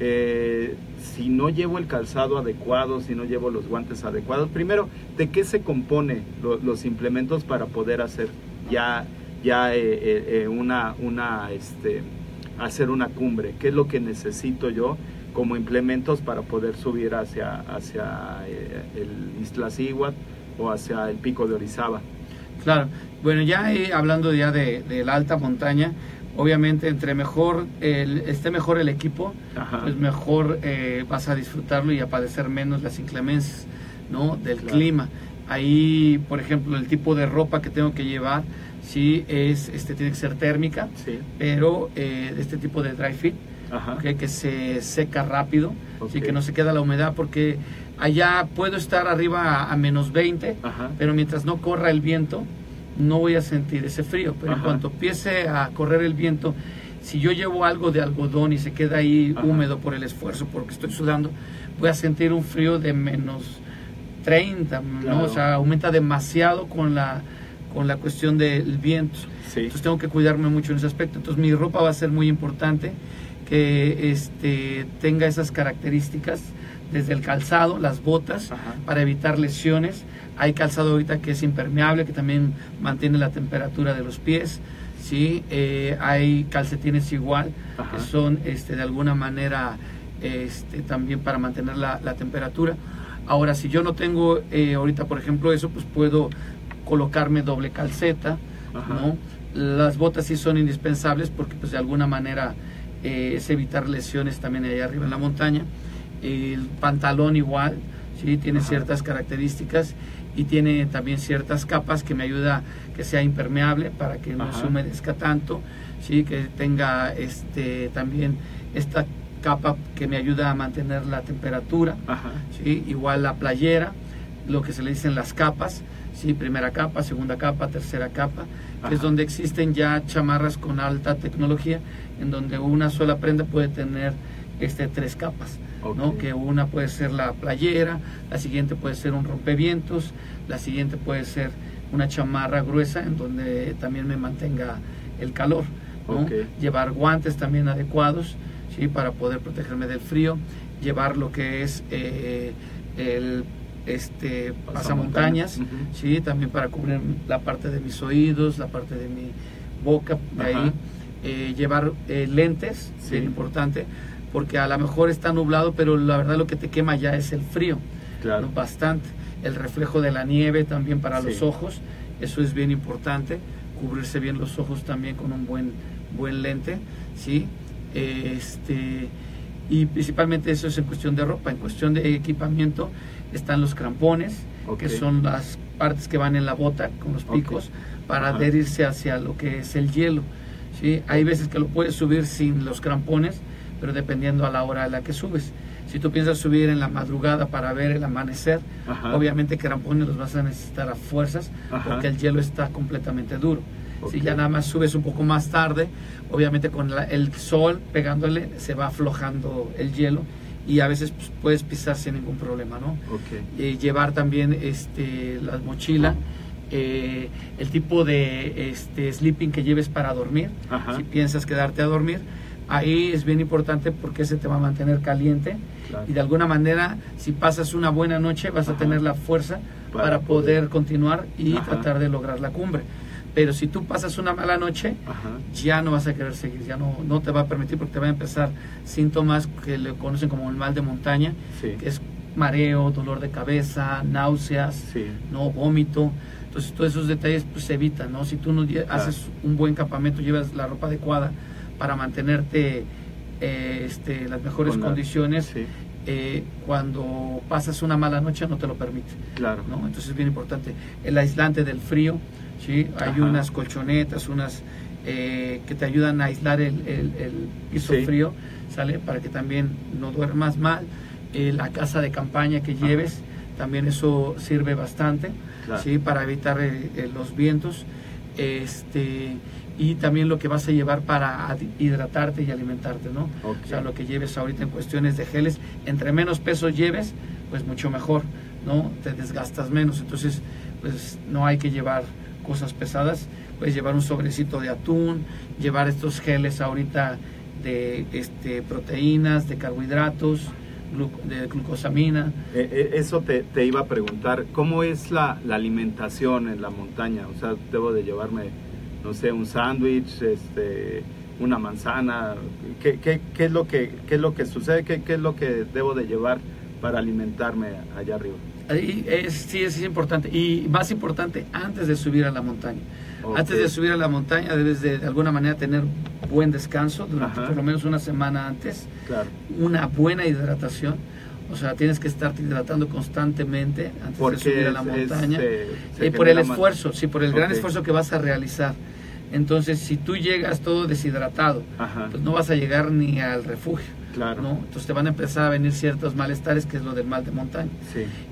Eh, 0.00 0.76
si 1.02 1.28
no 1.28 1.48
llevo 1.48 1.78
el 1.78 1.86
calzado 1.86 2.38
adecuado, 2.38 3.00
si 3.00 3.14
no 3.14 3.24
llevo 3.24 3.50
los 3.50 3.66
guantes 3.66 4.04
adecuados, 4.04 4.48
primero, 4.48 4.88
¿de 5.16 5.28
qué 5.30 5.44
se 5.44 5.62
compone 5.62 6.22
los 6.42 6.84
implementos 6.84 7.42
para 7.44 7.66
poder 7.66 8.00
hacer 8.00 8.28
ya, 8.70 9.06
ya 9.42 9.74
eh, 9.74 10.42
eh, 10.42 10.48
una, 10.48 10.94
una, 11.00 11.50
este, 11.50 12.02
hacer 12.58 12.90
una 12.90 13.08
cumbre? 13.08 13.54
¿Qué 13.58 13.68
es 13.68 13.74
lo 13.74 13.88
que 13.88 13.98
necesito 13.98 14.70
yo 14.70 14.96
como 15.32 15.56
implementos 15.56 16.20
para 16.20 16.42
poder 16.42 16.76
subir 16.76 17.14
hacia, 17.14 17.60
hacia 17.60 18.46
el 18.94 19.42
Iztaccíhuatl 19.42 20.16
o 20.58 20.70
hacia 20.70 21.10
el 21.10 21.16
pico 21.16 21.48
de 21.48 21.54
Orizaba? 21.54 22.00
Claro, 22.62 22.88
bueno, 23.22 23.42
ya 23.42 23.72
hablando 23.94 24.32
ya 24.32 24.50
de 24.52 25.02
la 25.04 25.14
alta 25.14 25.36
montaña, 25.36 25.92
obviamente 26.38 26.86
entre 26.86 27.14
mejor 27.14 27.66
el, 27.80 28.18
esté 28.28 28.52
mejor 28.52 28.78
el 28.78 28.88
equipo, 28.88 29.34
pues 29.82 29.96
mejor 29.96 30.60
eh, 30.62 31.04
vas 31.08 31.28
a 31.28 31.34
disfrutarlo 31.34 31.92
y 31.92 31.98
a 31.98 32.06
padecer 32.06 32.48
menos 32.48 32.80
las 32.82 33.00
inclemencias 33.00 33.66
¿no? 34.10 34.36
del 34.36 34.58
clima. 34.58 35.08
Ahí, 35.48 36.22
por 36.28 36.38
ejemplo, 36.38 36.76
el 36.76 36.86
tipo 36.86 37.16
de 37.16 37.26
ropa 37.26 37.60
que 37.60 37.70
tengo 37.70 37.92
que 37.92 38.04
llevar, 38.04 38.44
sí, 38.82 39.24
es, 39.26 39.68
este, 39.68 39.94
tiene 39.94 40.12
que 40.12 40.16
ser 40.16 40.36
térmica, 40.36 40.88
pero 41.38 41.90
eh, 41.96 42.32
este 42.38 42.56
tipo 42.56 42.84
de 42.84 42.92
dry 42.92 43.14
fit, 43.14 43.34
que 44.16 44.28
se 44.28 44.80
seca 44.80 45.24
rápido, 45.24 45.72
okay. 45.98 46.20
que 46.20 46.30
no 46.30 46.40
se 46.42 46.52
queda 46.52 46.72
la 46.72 46.80
humedad, 46.80 47.14
porque 47.16 47.58
allá 47.98 48.46
puedo 48.54 48.76
estar 48.76 49.08
arriba 49.08 49.72
a, 49.72 49.76
menos 49.76 50.12
20, 50.12 50.56
pero 50.98 51.14
mientras 51.14 51.44
no 51.44 51.56
corra 51.56 51.90
el 51.90 52.00
viento, 52.00 52.44
no 52.98 53.18
voy 53.18 53.36
a 53.36 53.42
sentir 53.42 53.84
ese 53.84 54.02
frío, 54.02 54.34
pero 54.40 54.54
en 54.54 54.60
cuanto 54.60 54.88
empiece 54.88 55.48
a 55.48 55.68
correr 55.68 56.02
el 56.02 56.14
viento, 56.14 56.54
si 57.00 57.20
yo 57.20 57.32
llevo 57.32 57.64
algo 57.64 57.90
de 57.90 58.02
algodón 58.02 58.52
y 58.52 58.58
se 58.58 58.72
queda 58.72 58.98
ahí 58.98 59.34
húmedo 59.42 59.78
por 59.78 59.94
el 59.94 60.02
esfuerzo, 60.02 60.46
porque 60.52 60.72
estoy 60.72 60.90
sudando, 60.90 61.30
voy 61.78 61.88
a 61.88 61.94
sentir 61.94 62.32
un 62.32 62.42
frío 62.42 62.78
de 62.78 62.92
menos 62.92 63.60
30, 64.24 64.82
¿no? 65.04 65.22
O 65.22 65.28
sea, 65.28 65.54
aumenta 65.54 65.90
demasiado 65.90 66.66
con 66.66 66.94
la, 66.94 67.22
con 67.72 67.86
la 67.86 67.96
cuestión 67.96 68.36
del 68.36 68.78
viento. 68.78 69.18
Entonces 69.56 69.82
tengo 69.82 69.98
que 69.98 70.08
cuidarme 70.08 70.48
mucho 70.48 70.72
en 70.72 70.78
ese 70.78 70.86
aspecto. 70.86 71.18
Entonces 71.18 71.40
mi 71.40 71.54
ropa 71.54 71.80
va 71.80 71.90
a 71.90 71.94
ser 71.94 72.10
muy 72.10 72.28
importante 72.28 72.92
que 73.48 74.10
este, 74.10 74.86
tenga 75.00 75.26
esas 75.26 75.50
características 75.50 76.42
desde 76.92 77.12
el 77.14 77.22
calzado, 77.22 77.78
las 77.78 78.02
botas, 78.02 78.50
para 78.84 79.02
evitar 79.02 79.38
lesiones. 79.38 80.04
Hay 80.38 80.52
calzado 80.52 80.92
ahorita 80.92 81.18
que 81.18 81.32
es 81.32 81.42
impermeable, 81.42 82.04
que 82.04 82.12
también 82.12 82.54
mantiene 82.80 83.18
la 83.18 83.30
temperatura 83.30 83.94
de 83.94 84.02
los 84.02 84.18
pies. 84.18 84.60
¿sí? 85.02 85.44
Eh, 85.50 85.96
hay 86.00 86.44
calcetines 86.44 87.12
igual, 87.12 87.52
que 87.92 88.00
son 88.00 88.38
este, 88.44 88.76
de 88.76 88.82
alguna 88.82 89.14
manera 89.14 89.76
este, 90.22 90.82
también 90.82 91.20
para 91.20 91.38
mantener 91.38 91.76
la, 91.76 92.14
temperatura. 92.14 92.76
Ahora, 93.26 93.54
si 93.54 93.68
yo 93.68 93.82
no 93.82 93.92
tengo 93.92 94.40
eh, 94.50 94.74
ahorita, 94.74 95.04
por 95.04 95.18
ejemplo, 95.18 95.52
eso, 95.52 95.68
pues 95.68 95.84
puedo 95.84 96.30
colocarme 96.84 97.42
doble 97.42 97.70
calceta. 97.70 98.38
¿no? 98.72 99.16
Las 99.54 99.98
botas 99.98 100.26
sí 100.26 100.36
son 100.36 100.56
indispensables 100.56 101.30
porque 101.30 101.54
pues 101.56 101.72
de 101.72 101.78
alguna 101.78 102.06
manera 102.06 102.54
eh, 103.02 103.34
es 103.36 103.50
evitar 103.50 103.88
lesiones 103.88 104.38
también 104.38 104.64
allá 104.64 104.84
arriba 104.84 105.04
en 105.04 105.10
la 105.10 105.18
montaña 105.18 105.64
el 106.22 106.66
pantalón 106.80 107.36
igual, 107.36 107.76
¿sí? 108.20 108.36
tiene 108.36 108.60
ciertas 108.60 109.02
características 109.02 109.94
y 110.38 110.44
tiene 110.44 110.86
también 110.86 111.18
ciertas 111.18 111.66
capas 111.66 112.04
que 112.04 112.14
me 112.14 112.22
ayuda 112.22 112.62
que 112.94 113.02
sea 113.02 113.22
impermeable 113.22 113.90
para 113.90 114.18
que 114.18 114.34
no 114.34 114.52
se 114.52 114.66
humedezca 114.66 115.14
tanto, 115.14 115.60
¿sí? 116.00 116.22
que 116.22 116.42
tenga 116.56 117.12
este, 117.12 117.90
también 117.92 118.36
esta 118.72 119.04
capa 119.42 119.76
que 119.96 120.06
me 120.06 120.16
ayuda 120.16 120.48
a 120.48 120.54
mantener 120.54 121.06
la 121.06 121.22
temperatura, 121.22 121.96
¿sí? 122.56 122.84
igual 122.86 123.24
la 123.24 123.34
playera, 123.34 123.94
lo 124.46 124.62
que 124.62 124.72
se 124.72 124.84
le 124.84 124.90
dicen 124.90 125.16
las 125.16 125.34
capas, 125.34 125.82
¿sí? 126.14 126.34
primera 126.34 126.70
capa, 126.70 127.02
segunda 127.02 127.36
capa, 127.36 127.66
tercera 127.66 128.10
capa, 128.10 128.46
que 128.88 128.94
es 128.94 129.00
donde 129.00 129.24
existen 129.24 129.74
ya 129.74 130.04
chamarras 130.06 130.56
con 130.56 130.78
alta 130.78 131.16
tecnología, 131.16 131.80
en 132.20 132.30
donde 132.30 132.60
una 132.60 132.90
sola 132.90 133.16
prenda 133.16 133.42
puede 133.42 133.66
tener 133.66 134.12
este, 134.60 134.88
tres 134.88 135.16
capas. 135.16 135.58
¿no? 135.96 136.18
que 136.18 136.34
una 136.34 136.66
puede 136.66 136.88
ser 136.88 137.12
la 137.12 137.32
playera, 137.32 138.00
la 138.30 138.38
siguiente 138.38 138.74
puede 138.74 138.94
ser 138.94 139.12
un 139.12 139.24
rompevientos, 139.24 140.12
la 140.48 140.58
siguiente 140.58 140.96
puede 140.96 141.24
ser 141.24 141.50
una 141.92 142.08
chamarra 142.08 142.62
gruesa 142.62 143.00
en 143.00 143.16
donde 143.16 143.74
también 143.80 144.06
me 144.06 144.16
mantenga 144.16 144.78
el 145.20 145.32
calor. 145.32 145.64
¿no? 146.06 146.26
Llevar 146.60 146.92
guantes 146.92 147.36
también 147.36 147.68
adecuados 147.68 148.36
¿sí? 148.76 148.88
para 148.88 149.12
poder 149.12 149.40
protegerme 149.40 149.86
del 149.86 150.00
frío, 150.00 150.38
llevar 150.82 151.16
lo 151.16 151.32
que 151.32 151.62
es 151.62 151.82
eh, 151.90 152.52
el 152.96 153.44
este 153.86 154.52
pasamontañas, 154.66 155.60
¿sí? 155.94 156.20
también 156.20 156.50
para 156.50 156.68
cubrir 156.68 157.00
la 157.26 157.38
parte 157.38 157.70
de 157.70 157.80
mis 157.80 158.02
oídos, 158.02 158.58
la 158.58 158.66
parte 158.66 158.94
de 158.94 159.08
mi 159.08 159.30
boca, 159.84 160.18
de 160.36 160.44
ahí. 160.44 160.72
Eh, 161.24 161.52
llevar 161.56 161.92
eh, 162.08 162.28
lentes, 162.30 162.92
sí. 163.00 163.16
importante, 163.16 163.86
porque 164.32 164.58
a 164.58 164.68
lo 164.68 164.78
mejor 164.78 165.10
está 165.10 165.32
nublado, 165.32 165.72
pero 165.72 165.96
la 165.96 166.16
verdad 166.16 166.36
lo 166.36 166.46
que 166.46 166.56
te 166.56 166.68
quema 166.68 166.96
ya 166.96 167.14
es 167.14 167.32
el 167.32 167.40
frío, 167.40 167.78
claro. 168.22 168.48
bastante. 168.54 169.08
El 169.42 169.54
reflejo 169.54 170.00
de 170.00 170.10
la 170.10 170.24
nieve 170.24 170.64
también 170.64 171.00
para 171.00 171.20
los 171.20 171.42
ojos, 171.42 171.80
eso 172.20 172.42
es 172.42 172.54
bien 172.54 172.70
importante, 172.70 173.38
cubrirse 173.80 174.18
bien 174.18 174.38
los 174.38 174.58
ojos 174.58 174.82
también 174.82 175.16
con 175.16 175.32
un 175.32 175.46
buen, 175.46 175.72
buen 176.16 176.42
lente, 176.42 176.78
¿sí? 177.16 177.46
Este, 177.94 179.08
y 179.70 179.86
principalmente 179.86 180.50
eso 180.50 180.66
es 180.66 180.78
en 180.78 180.84
cuestión 180.84 181.14
de 181.14 181.24
ropa, 181.24 181.50
en 181.50 181.58
cuestión 181.58 181.94
de 181.94 182.14
equipamiento 182.14 182.90
están 183.32 183.60
los 183.60 183.74
crampones, 183.74 184.42
que 184.78 184.88
son 184.88 185.22
las 185.22 185.58
partes 185.78 186.08
que 186.08 186.18
van 186.18 186.36
en 186.36 186.44
la 186.44 186.54
bota 186.54 186.90
con 187.00 187.12
los 187.12 187.24
picos 187.24 187.70
para 188.06 188.28
adherirse 188.28 188.84
hacia 188.84 189.18
lo 189.18 189.36
que 189.36 189.60
es 189.60 189.76
el 189.76 189.90
hielo. 189.92 190.22
¿sí? 190.80 191.02
Hay 191.06 191.24
veces 191.24 191.48
que 191.48 191.58
lo 191.58 191.68
puedes 191.68 191.94
subir 191.94 192.26
sin 192.26 192.64
los 192.64 192.80
crampones, 192.80 193.40
pero 193.80 193.92
dependiendo 193.92 194.46
a 194.46 194.50
la 194.50 194.62
hora 194.62 194.84
a 194.84 194.88
la 194.88 195.02
que 195.02 195.12
subes. 195.12 195.52
Si 195.90 195.98
tú 195.98 196.10
piensas 196.10 196.38
subir 196.38 196.68
en 196.68 196.80
la 196.80 196.88
madrugada 196.88 197.46
para 197.46 197.72
ver 197.72 197.92
el 197.92 198.04
amanecer, 198.04 198.60
obviamente 199.12 199.56
crampones 199.56 200.06
los 200.06 200.18
vas 200.18 200.36
a 200.36 200.42
necesitar 200.42 200.88
a 200.88 200.94
fuerzas 200.94 201.50
porque 201.84 202.08
el 202.08 202.18
hielo 202.18 202.40
está 202.40 202.68
completamente 202.68 203.38
duro. 203.38 203.62
Si 204.10 204.20
ya 204.20 204.34
nada 204.34 204.48
más 204.48 204.66
subes 204.66 204.94
un 204.94 205.02
poco 205.02 205.22
más 205.22 205.48
tarde, 205.48 205.88
obviamente 206.30 206.70
con 206.70 206.92
el 207.10 207.32
sol 207.34 207.80
pegándole 207.92 208.50
se 208.58 208.74
va 208.74 208.88
aflojando 208.88 209.72
el 209.76 209.92
hielo 209.92 210.22
y 210.68 210.80
a 210.80 210.88
veces 210.88 211.10
pues, 211.10 211.32
puedes 211.40 211.62
pisar 211.62 211.96
sin 211.96 212.14
ningún 212.14 212.36
problema, 212.36 212.78
¿no? 212.78 212.98
Okay. 213.12 213.78
llevar 213.78 214.12
también 214.12 214.52
este, 214.52 215.40
la 215.42 215.56
mochila. 215.58 216.14
Eh, 216.70 217.30
el 217.56 217.70
tipo 217.70 218.04
de 218.04 218.70
este, 218.70 219.10
sleeping 219.10 219.50
que 219.50 219.62
lleves 219.62 219.88
para 219.88 220.12
dormir, 220.12 220.50
si 220.94 221.02
piensas 221.02 221.46
quedarte 221.46 221.80
a 221.80 221.86
dormir, 221.86 222.20
ahí 222.68 223.12
es 223.12 223.24
bien 223.24 223.40
importante 223.40 223.92
porque 223.92 224.24
se 224.24 224.36
te 224.36 224.48
va 224.48 224.56
a 224.56 224.60
mantener 224.60 225.00
caliente. 225.00 225.56
Y 226.06 226.12
de 226.12 226.20
alguna 226.20 226.46
manera 226.46 226.96
si 227.16 227.32
pasas 227.32 227.74
una 227.74 227.90
buena 227.90 228.18
noche 228.18 228.50
vas 228.50 228.68
a 228.68 228.74
tener 228.74 229.02
la 229.02 229.14
fuerza 229.14 229.58
para, 229.92 230.20
poder, 230.20 230.68
continuar 230.68 231.26
y 231.38 231.54
tratar 231.54 231.98
de 231.98 232.08
lograr 232.08 232.40
la 232.40 232.50
cumbre. 232.50 232.82
Pero 233.34 233.52
si 233.52 233.68
tú 233.68 233.84
pasas 233.84 234.18
una 234.18 234.34
mala 234.34 234.58
noche, 234.58 234.96
ya 235.54 235.80
no 235.80 235.92
vas 235.92 236.06
a 236.06 236.14
querer 236.14 236.34
seguir, 236.34 236.64
ya 236.66 236.76
no, 236.76 236.96
no 237.06 237.20
te 237.20 237.30
va 237.30 237.42
a 237.42 237.46
permitir 237.46 237.78
porque 237.78 237.92
te 237.92 238.00
va 238.00 238.06
a 238.06 238.10
empezar 238.10 238.50
síntomas 238.84 239.48
que 239.64 239.78
le 239.78 239.94
conocen 239.94 240.28
como 240.28 240.50
el 240.50 240.56
mal 240.56 240.74
de 240.74 240.82
montaña, 240.82 241.34
que 241.60 241.88
es 241.88 242.00
mareo, 242.36 242.90
dolor 242.90 243.20
de 243.20 243.30
cabeza, 243.30 244.02
náuseas, 244.02 244.92
no 245.30 245.50
vómito. 245.50 246.12
Entonces 246.46 246.72
todos 246.72 246.90
esos 246.90 247.08
detalles 247.08 247.44
pues 247.52 247.64
se 247.64 247.74
evitan, 247.74 248.12
¿no? 248.12 248.24
Si 248.24 248.36
tú 248.36 248.52
no 248.52 248.66
haces 248.88 249.26
un 249.42 249.56
buen 249.56 249.74
campamento, 249.74 250.20
llevas 250.20 250.54
la 250.54 250.66
ropa 250.66 250.86
adecuada 250.86 251.30
para 251.78 251.96
mantenerte 251.96 252.84
eh, 253.40 253.86
este, 253.86 254.28
las 254.28 254.42
mejores 254.42 254.76
condiciones, 254.76 255.52
eh, 256.10 256.42
cuando 256.66 257.42
pasas 257.50 257.82
una 257.82 257.98
mala 257.98 258.20
noche 258.22 258.46
no 258.48 258.56
te 258.56 258.66
lo 258.66 258.74
permite. 258.74 259.12
Claro. 259.34 259.62
¿no? 259.68 259.76
Entonces 259.86 260.08
es 260.08 260.16
bien 260.16 260.28
importante. 260.28 260.72
El 261.04 261.18
aislante 261.18 261.64
del 261.64 261.80
frío, 261.80 262.18
¿sí? 262.64 262.88
Hay 262.98 263.20
unas 263.20 263.50
colchonetas, 263.50 264.28
unas 264.28 264.62
eh, 265.06 265.60
que 265.66 265.74
te 265.74 265.84
ayudan 265.84 266.20
a 266.20 266.26
aislar 266.26 266.60
el, 266.60 267.48
piso 267.70 267.92
frío, 268.04 268.32
¿sale? 268.74 268.98
Para 268.98 269.20
que 269.20 269.28
también 269.28 269.70
no 270.00 270.10
duermas 270.10 270.56
mal. 270.56 270.86
Eh, 271.34 271.52
la 271.52 271.68
casa 271.68 272.00
de 272.00 272.10
campaña 272.10 272.62
que 272.62 272.74
lleves, 272.74 273.20
también 273.58 273.86
eso 273.86 274.34
sirve 274.38 274.74
bastante, 274.74 275.30
¿sí? 275.82 275.98
Para 275.98 276.22
evitar 276.22 276.58
los 277.12 277.36
vientos. 277.36 277.84
Este, 278.38 279.36
y 279.78 279.94
también 279.94 280.28
lo 280.28 280.38
que 280.38 280.48
vas 280.48 280.66
a 280.68 280.72
llevar 280.72 281.02
para 281.02 281.56
hidratarte 281.78 282.42
y 282.42 282.50
alimentarte, 282.50 283.10
¿no? 283.14 283.28
O 283.44 283.54
sea, 283.66 283.80
lo 283.80 283.94
que 283.94 284.04
lleves 284.04 284.36
ahorita 284.36 284.64
en 284.64 284.70
cuestiones 284.70 285.16
de 285.16 285.24
geles, 285.24 285.58
entre 285.86 286.12
menos 286.12 286.40
peso 286.40 286.68
lleves, 286.68 287.14
pues 287.48 287.64
mucho 287.64 287.88
mejor, 287.88 288.22
¿no? 288.66 288.90
Te 289.04 289.12
desgastas 289.12 289.70
menos, 289.70 290.00
entonces, 290.00 290.42
pues 290.80 291.18
no 291.30 291.46
hay 291.46 291.58
que 291.58 291.70
llevar 291.70 292.02
cosas 292.44 292.72
pesadas, 292.72 293.28
puedes 293.58 293.74
llevar 293.74 293.94
un 293.94 294.02
sobrecito 294.02 294.60
de 294.60 294.68
atún, 294.68 295.24
llevar 295.60 295.88
estos 295.88 296.20
geles 296.20 296.60
ahorita 296.60 297.16
de 297.62 298.04
este, 298.12 298.62
proteínas, 298.62 299.48
de 299.48 299.58
carbohidratos, 299.58 300.48
de 301.24 301.46
glucosamina. 301.46 302.32
Eh, 302.54 302.68
eh, 302.72 302.90
eso 302.94 303.20
te, 303.20 303.42
te, 303.42 303.64
iba 303.64 303.80
a 303.80 303.86
preguntar, 303.86 304.46
¿cómo 304.52 304.82
es 304.82 305.10
la, 305.10 305.38
la 305.46 305.56
alimentación 305.56 306.48
en 306.48 306.62
la 306.62 306.70
montaña? 306.70 307.28
O 307.28 307.38
sea, 307.38 307.54
debo 307.70 307.92
de 307.92 308.04
llevarme 308.04 308.50
no 309.02 309.14
sé, 309.14 309.32
un 309.32 309.46
sándwich, 309.46 310.22
este, 310.22 311.02
una 311.40 311.58
manzana, 311.58 312.34
¿qué, 312.82 312.98
qué, 312.98 313.20
qué, 313.34 313.44
es 313.46 313.52
lo 313.52 313.66
que, 313.66 313.92
qué 314.06 314.16
es 314.16 314.20
lo 314.20 314.34
que 314.34 314.46
sucede? 314.46 314.84
¿Qué, 314.84 315.02
¿Qué 315.02 315.14
es 315.14 315.20
lo 315.20 315.36
que 315.36 315.64
debo 315.72 315.94
de 315.94 316.06
llevar 316.06 316.38
para 316.80 316.98
alimentarme 316.98 317.68
allá 317.96 318.16
arriba? 318.16 318.36
es, 318.70 319.32
sí, 319.32 319.62
es 319.62 319.80
importante. 319.82 320.28
Y 320.28 320.66
más 320.68 320.90
importante, 320.90 321.46
antes 321.52 321.88
de 321.88 321.96
subir 321.96 322.24
a 322.24 322.30
la 322.30 322.42
montaña. 322.42 322.80
Antes 323.34 323.58
de 323.58 323.68
subir 323.68 323.92
a 323.92 323.96
la 323.96 324.08
montaña 324.08 324.54
debes 324.56 324.80
de, 324.80 324.98
de 324.98 325.06
alguna 325.06 325.32
manera 325.32 325.56
tener 325.56 325.84
buen 326.30 326.50
descanso 326.50 327.06
durante 327.06 327.40
por 327.40 327.56
lo 327.56 327.62
menos 327.62 327.84
una 327.84 327.98
semana 327.98 328.46
antes. 328.46 328.86
Claro. 329.06 329.28
Una 329.58 329.86
buena 329.86 330.26
hidratación. 330.26 330.96
O 331.50 331.56
sea, 331.56 331.74
tienes 331.74 331.98
que 331.98 332.08
estarte 332.08 332.42
hidratando 332.42 332.88
constantemente 332.88 333.90
antes 334.04 334.18
de 334.18 334.38
subir 334.38 334.66
a 334.66 334.70
la 334.70 334.82
montaña. 334.82 335.40
y 335.40 336.04
eh, 336.04 336.12
por 336.12 336.28
el 336.28 336.38
esfuerzo, 336.38 336.92
sí, 336.92 337.06
por 337.06 337.24
el 337.24 337.32
gran 337.32 337.50
esfuerzo 337.50 337.82
que 337.82 337.90
vas 337.90 338.12
a 338.12 338.18
realizar. 338.18 338.74
Entonces, 339.32 339.78
si 339.78 339.96
tú 339.96 340.16
llegas 340.16 340.60
todo 340.60 340.86
deshidratado, 340.86 341.62
pues 342.10 342.22
no 342.22 342.32
vas 342.32 342.50
a 342.50 342.54
llegar 342.54 342.90
ni 342.90 343.20
al 343.20 343.44
refugio. 343.44 343.98
Claro. 344.14 344.42
¿no? 344.42 344.50
Entonces 344.50 344.86
te 344.86 344.92
van 344.92 345.06
a 345.06 345.10
empezar 345.10 345.44
a 345.44 345.48
venir 345.50 345.72
ciertos 345.72 346.16
malestares, 346.16 346.66
que 346.66 346.78
es 346.78 346.82
lo 346.82 346.92
del 346.92 347.06
mal 347.06 347.24
de 347.24 347.30
montaña. 347.30 347.70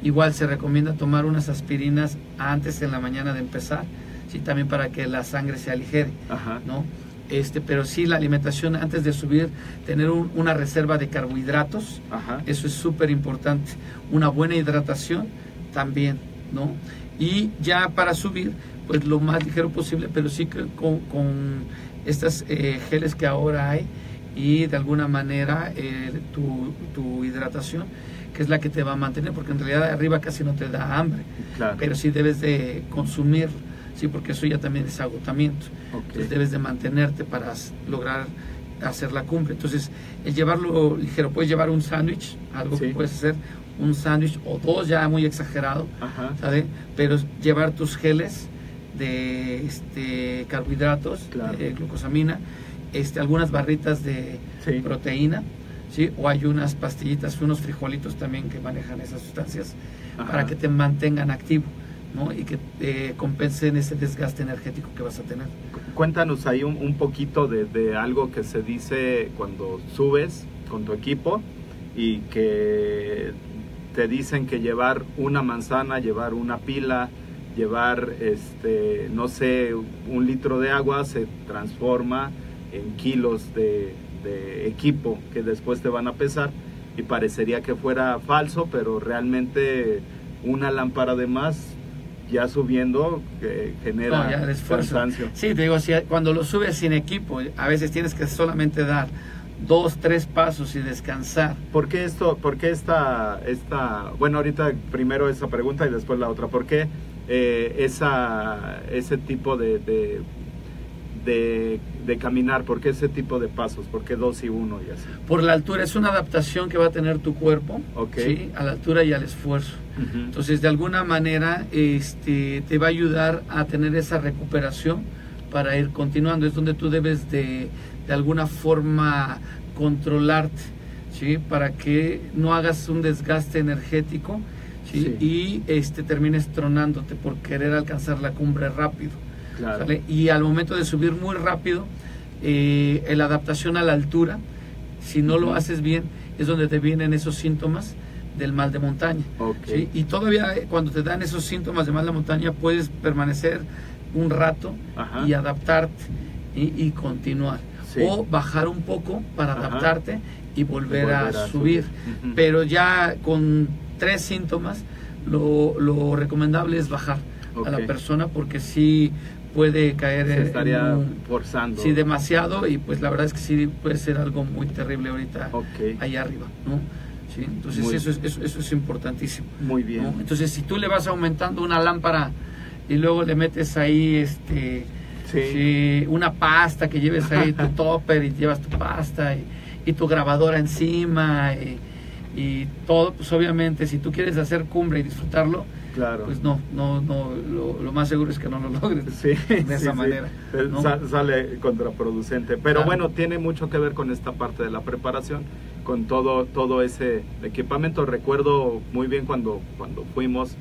Igual 0.02 0.35
se 0.35 0.46
recomienda 0.46 0.94
tomar 0.94 1.24
unas 1.26 1.48
aspirinas 1.48 2.16
antes 2.38 2.81
en 2.83 2.90
la 2.90 2.98
mañana 2.98 3.35
de 3.35 3.40
empezar, 3.40 3.85
sí, 4.31 4.38
también 4.38 4.68
para 4.68 4.88
que 4.88 5.07
la 5.07 5.22
sangre 5.22 5.59
se 5.59 5.70
aligere, 5.70 6.11
¿no? 6.66 6.85
Este, 7.30 7.60
pero 7.60 7.84
sí 7.84 8.06
la 8.06 8.16
alimentación 8.16 8.76
antes 8.76 9.02
de 9.02 9.12
subir, 9.12 9.48
tener 9.84 10.10
una 10.10 10.54
reserva 10.54 10.96
de 10.96 11.08
carbohidratos, 11.08 12.00
eso 12.46 12.66
es 12.66 12.72
súper 12.72 13.10
importante. 13.10 13.72
Una 14.12 14.28
buena 14.28 14.54
hidratación 14.54 15.26
también, 15.72 16.18
¿no? 16.52 16.72
Y 17.18 17.50
ya 17.60 17.88
para 17.88 18.14
subir, 18.14 18.52
pues 18.86 19.04
lo 19.04 19.20
más 19.20 19.44
ligero 19.44 19.70
posible, 19.70 20.08
pero 20.12 20.28
sí 20.28 20.46
con, 20.46 21.00
con 21.00 21.64
estas 22.04 22.44
eh, 22.48 22.78
geles 22.88 23.14
que 23.14 23.26
ahora 23.26 23.70
hay 23.70 23.86
y 24.36 24.66
de 24.66 24.76
alguna 24.76 25.08
manera 25.08 25.72
eh, 25.74 26.12
tu, 26.32 26.72
tu, 26.94 27.24
hidratación, 27.24 27.84
que 28.34 28.42
es 28.42 28.48
la 28.48 28.60
que 28.60 28.68
te 28.68 28.82
va 28.82 28.92
a 28.92 28.96
mantener, 28.96 29.32
porque 29.32 29.52
en 29.52 29.58
realidad 29.58 29.90
arriba 29.90 30.20
casi 30.20 30.44
no 30.44 30.52
te 30.52 30.68
da 30.68 30.98
hambre, 30.98 31.22
pero 31.78 31.94
sí 31.94 32.10
debes 32.10 32.40
de 32.40 32.84
consumir, 32.90 33.48
sí, 33.96 34.09
porque 34.09 34.32
eso 34.32 34.46
ya 34.46 34.59
también 34.59 34.87
es 34.87 35.00
agotamiento, 35.00 35.66
entonces 35.92 36.30
debes 36.30 36.50
de 36.50 36.59
mantenerte 36.59 37.24
para 37.24 37.52
lograr 37.88 38.26
hacer 38.82 39.12
la 39.12 39.22
cumbre. 39.22 39.54
Entonces, 39.54 39.90
el 40.24 40.35
llevarlo 40.35 40.96
ligero, 40.96 41.30
puedes 41.30 41.48
llevar 41.48 41.70
un 41.70 41.82
sándwich, 41.82 42.37
algo 42.54 42.78
que 42.78 42.88
puedes 42.88 43.12
hacer, 43.12 43.35
un 43.78 43.94
sándwich 43.94 44.38
o 44.44 44.59
dos 44.59 44.88
ya 44.88 45.09
muy 45.09 45.24
exagerado, 45.24 45.87
Pero 46.96 47.16
llevar 47.42 47.72
tus 47.72 47.96
geles 47.96 48.48
de 48.98 49.66
este, 49.66 50.46
carbohidratos, 50.48 51.28
de 51.59 51.72
glucosamina, 51.72 52.38
este, 52.92 53.20
algunas 53.20 53.50
barritas 53.50 54.02
de 54.02 54.38
proteína, 54.82 55.42
¿sí? 55.90 56.11
o 56.16 56.28
hay 56.28 56.44
unas 56.44 56.74
pastillitas, 56.74 57.40
unos 57.40 57.61
frijolitos 57.61 58.16
también 58.16 58.48
que 58.48 58.61
manejan 58.61 59.00
esas 59.00 59.20
sustancias 59.20 59.74
para 60.16 60.46
que 60.46 60.54
te 60.54 60.68
mantengan 60.68 61.30
activo. 61.30 61.64
¿No? 62.16 62.33
y 62.33 62.44
que 62.44 62.59
eh, 62.81 63.14
compensen 63.16 63.76
ese 63.76 63.94
desgaste 63.94 64.42
energético 64.42 64.88
que 64.96 65.02
vas 65.02 65.20
a 65.20 65.22
tener. 65.22 65.46
Cuéntanos 65.94 66.46
ahí 66.46 66.64
un, 66.64 66.94
poquito 66.94 67.46
de, 67.46 67.64
de, 67.64 67.96
algo 67.96 68.33
que 68.33 68.42
se 68.42 68.62
dice 68.62 69.31
cuando 69.37 69.81
subes 69.94 70.46
con 70.68 70.85
tu 70.85 70.92
equipo 70.92 71.40
y 71.94 72.18
que 72.31 73.33
te 73.94 74.09
dicen 74.09 74.46
que 74.46 74.61
llevar 74.61 75.05
una 75.16 75.42
manzana, 75.42 76.00
llevar 76.00 76.35
una 76.35 76.59
pila, 76.59 77.09
llevar, 77.57 78.12
este, 78.20 79.09
no 79.12 79.29
sé, 79.29 79.74
un 79.74 80.26
litro 80.26 80.61
de 80.61 80.70
agua 80.70 81.05
se 81.05 81.26
transforma 81.46 82.31
en 82.72 82.96
kilos 82.96 83.55
de, 83.55 83.94
equipo 84.66 85.20
que 85.33 85.44
después 85.44 85.81
te 85.83 85.88
van 85.88 86.09
a 86.09 86.14
pesar 86.14 86.50
y 86.96 87.02
parecería 87.02 87.61
que 87.61 87.76
fuera 87.76 88.18
falso, 88.18 88.68
pero 88.72 88.98
realmente 88.98 90.00
una 90.42 90.72
lámpara 90.72 91.14
de 91.14 91.29
más 91.29 91.75
ya 92.30 92.48
subiendo 92.48 93.22
que 93.40 93.74
genera 93.82 94.46
cansancio. 94.68 95.28
Sí, 95.34 95.54
te 95.54 95.62
digo, 95.62 95.78
si, 95.78 95.92
cuando 96.08 96.32
lo 96.32 96.44
subes 96.44 96.76
sin 96.76 96.92
equipo, 96.92 97.40
a 97.56 97.68
veces 97.68 97.90
tienes 97.90 98.14
que 98.14 98.26
solamente 98.26 98.84
dar 98.84 99.08
dos, 99.66 99.96
tres 99.96 100.26
pasos 100.26 100.74
y 100.76 100.80
descansar. 100.80 101.56
¿Por 101.72 101.88
qué 101.88 102.04
esto, 102.04 102.36
por 102.36 102.56
qué 102.56 102.70
esta, 102.70 103.40
esta, 103.46 104.12
bueno, 104.18 104.38
ahorita 104.38 104.72
primero 104.90 105.28
esa 105.28 105.48
pregunta 105.48 105.86
y 105.86 105.90
después 105.90 106.18
la 106.18 106.28
otra, 106.28 106.48
¿por 106.48 106.66
qué 106.66 106.88
eh, 107.28 107.76
esa, 107.78 108.80
ese 108.90 109.18
tipo 109.18 109.56
de, 109.56 109.78
de, 109.78 110.20
de, 111.26 112.18
caminar? 112.18 112.64
¿Por 112.64 112.80
qué 112.80 112.90
ese 112.90 113.08
tipo 113.08 113.38
de 113.38 113.48
pasos? 113.48 113.84
¿Por 113.86 114.04
qué 114.04 114.16
dos 114.16 114.42
y 114.42 114.48
uno 114.48 114.80
y 114.86 114.90
así? 114.90 115.04
Por 115.26 115.42
la 115.42 115.52
altura, 115.52 115.84
es 115.84 115.94
una 115.96 116.08
adaptación 116.08 116.70
que 116.70 116.78
va 116.78 116.86
a 116.86 116.90
tener 116.90 117.18
tu 117.18 117.34
cuerpo 117.34 117.82
¿sí? 118.16 118.50
a 118.54 118.64
la 118.64 118.72
altura 118.72 119.04
y 119.04 119.12
al 119.12 119.22
esfuerzo. 119.22 119.74
Entonces, 120.14 120.60
de 120.60 120.68
alguna 120.68 121.04
manera, 121.04 121.66
este, 121.72 122.62
te 122.68 122.78
va 122.78 122.86
a 122.86 122.90
ayudar 122.90 123.42
a 123.48 123.64
tener 123.64 123.94
esa 123.96 124.18
recuperación 124.18 125.04
para 125.50 125.76
ir 125.78 125.90
continuando. 125.90 126.46
Es 126.46 126.54
donde 126.54 126.74
tú 126.74 126.90
debes 126.90 127.30
de, 127.30 127.68
de 128.06 128.12
alguna 128.12 128.46
forma 128.46 129.38
controlarte, 129.74 130.62
¿sí? 131.12 131.38
Para 131.38 131.72
que 131.72 132.20
no 132.34 132.54
hagas 132.54 132.88
un 132.88 133.02
desgaste 133.02 133.58
energético 133.58 134.40
y 134.94 135.62
este, 135.66 136.02
termines 136.02 136.48
tronándote 136.48 137.14
por 137.14 137.36
querer 137.36 137.72
alcanzar 137.72 138.20
la 138.20 138.32
cumbre 138.32 138.68
rápido. 138.68 139.12
Y 140.08 140.28
al 140.28 140.42
momento 140.42 140.74
de 140.74 140.84
subir 140.84 141.12
muy 141.12 141.36
rápido, 141.36 141.86
eh, 142.42 143.12
la 143.16 143.24
adaptación 143.26 143.76
a 143.76 143.82
la 143.82 143.92
altura, 143.92 144.38
si 145.00 145.22
no 145.22 145.38
lo 145.38 145.54
haces 145.54 145.80
bien, 145.80 146.04
es 146.38 146.46
donde 146.46 146.68
te 146.68 146.78
vienen 146.78 147.12
esos 147.12 147.36
síntomas 147.36 147.94
del 148.38 148.52
mal 148.52 148.72
de 148.72 148.78
montaña. 148.78 149.24
Y 149.94 150.04
todavía 150.04 150.54
eh, 150.54 150.66
cuando 150.68 150.90
te 150.90 151.02
dan 151.02 151.22
esos 151.22 151.44
síntomas 151.44 151.86
de 151.86 151.92
mal 151.92 152.04
de 152.04 152.12
montaña 152.12 152.52
puedes 152.52 152.88
permanecer 152.88 153.62
un 154.14 154.30
rato 154.30 154.74
y 155.26 155.32
adaptarte 155.32 156.04
y, 156.54 156.90
continuar. 156.90 157.60
O 158.02 158.26
bajar 158.26 158.68
un 158.68 158.82
poco 158.82 159.22
para 159.36 159.54
adaptarte 159.54 160.20
y 160.54 160.64
volver, 160.64 161.10
a, 161.12 161.32
subir. 161.48 161.84
Pero 162.34 162.62
ya 162.62 163.16
con 163.22 163.68
tres 163.98 164.22
síntomas, 164.22 164.84
lo, 165.26 165.78
lo 165.80 166.14
recomendable 166.14 166.78
es 166.78 166.88
bajar 166.88 167.18
a 167.64 167.70
la 167.70 167.86
persona 167.86 168.28
porque 168.28 168.60
sí 168.60 169.12
puede 169.56 169.94
caer 169.94 170.26
Se 170.26 170.42
estaría 170.42 170.96
forzando 171.26 171.82
sí 171.82 171.92
demasiado 171.92 172.66
y 172.68 172.78
pues 172.78 173.00
la 173.00 173.10
verdad 173.10 173.26
es 173.26 173.32
que 173.32 173.40
sí 173.40 173.66
puede 173.82 173.96
ser 173.96 174.18
algo 174.18 174.44
muy 174.44 174.66
terrible 174.66 175.08
ahorita 175.08 175.50
allá 176.00 176.20
arriba 176.20 176.46
no 176.66 176.80
¿sí? 177.34 177.44
Entonces 177.44 177.92
eso 177.92 178.10
es, 178.10 178.38
eso, 178.42 178.60
es 178.60 178.72
importantísimo. 178.72 179.46
Muy 179.60 179.82
bien. 179.82 180.06
Entonces 180.18 180.50
si 180.50 180.62
tú 180.62 180.76
le 180.76 180.88
vas 180.88 181.06
aumentando 181.06 181.62
una 181.62 181.80
lámpara 181.80 182.30
y 182.88 182.94
luego 182.94 183.24
le 183.24 183.34
metes 183.34 183.76
ahí 183.76 184.16
este 184.16 184.86
una 186.08 186.32
pasta 186.32 186.88
que 186.88 187.00
lleves 187.00 187.30
ahí 187.30 187.52
tu 187.52 187.68
topper 187.76 188.24
y 188.24 188.30
llevas 188.30 188.60
tu 188.60 188.68
pasta 188.78 189.34
y, 189.34 189.92
tu 189.92 190.08
grabadora 190.08 190.58
encima 190.58 191.52
y, 192.34 192.66
todo, 192.86 193.12
pues 193.14 193.32
obviamente 193.32 193.86
si 193.86 193.98
tú 193.98 194.12
quieres 194.12 194.36
hacer 194.36 194.64
cumbre 194.64 195.00
y 195.00 195.02
disfrutarlo, 195.02 195.64
Claro. 195.96 196.26
Pues 196.26 196.42
no, 196.42 196.61
no, 196.74 197.00
no, 197.00 197.30
lo, 197.82 197.90
más 197.90 198.11
seguro 198.11 198.30
es 198.30 198.38
que 198.38 198.50
no 198.50 198.61
lo 198.61 198.68
logres 198.68 199.22
de 199.22 199.74
esa 199.74 199.94
manera. 199.94 200.28
Sale 201.11 201.59
contraproducente. 201.59 202.59
Pero 202.59 202.85
bueno, 202.85 203.09
tiene 203.09 203.38
mucho 203.38 203.70
que 203.70 203.78
ver 203.78 203.94
con 203.94 204.11
esta 204.11 204.32
parte 204.32 204.62
de 204.62 204.70
la 204.70 204.82
preparación, 204.82 205.44
con 205.85 206.04
todo, 206.04 206.44
todo 206.44 206.82
ese 206.82 207.24
equipamiento. 207.42 208.04
Recuerdo 208.04 208.82
muy 208.92 209.06
bien 209.06 209.24
cuando, 209.24 209.62
cuando 209.78 210.04
fuimos 210.14 210.54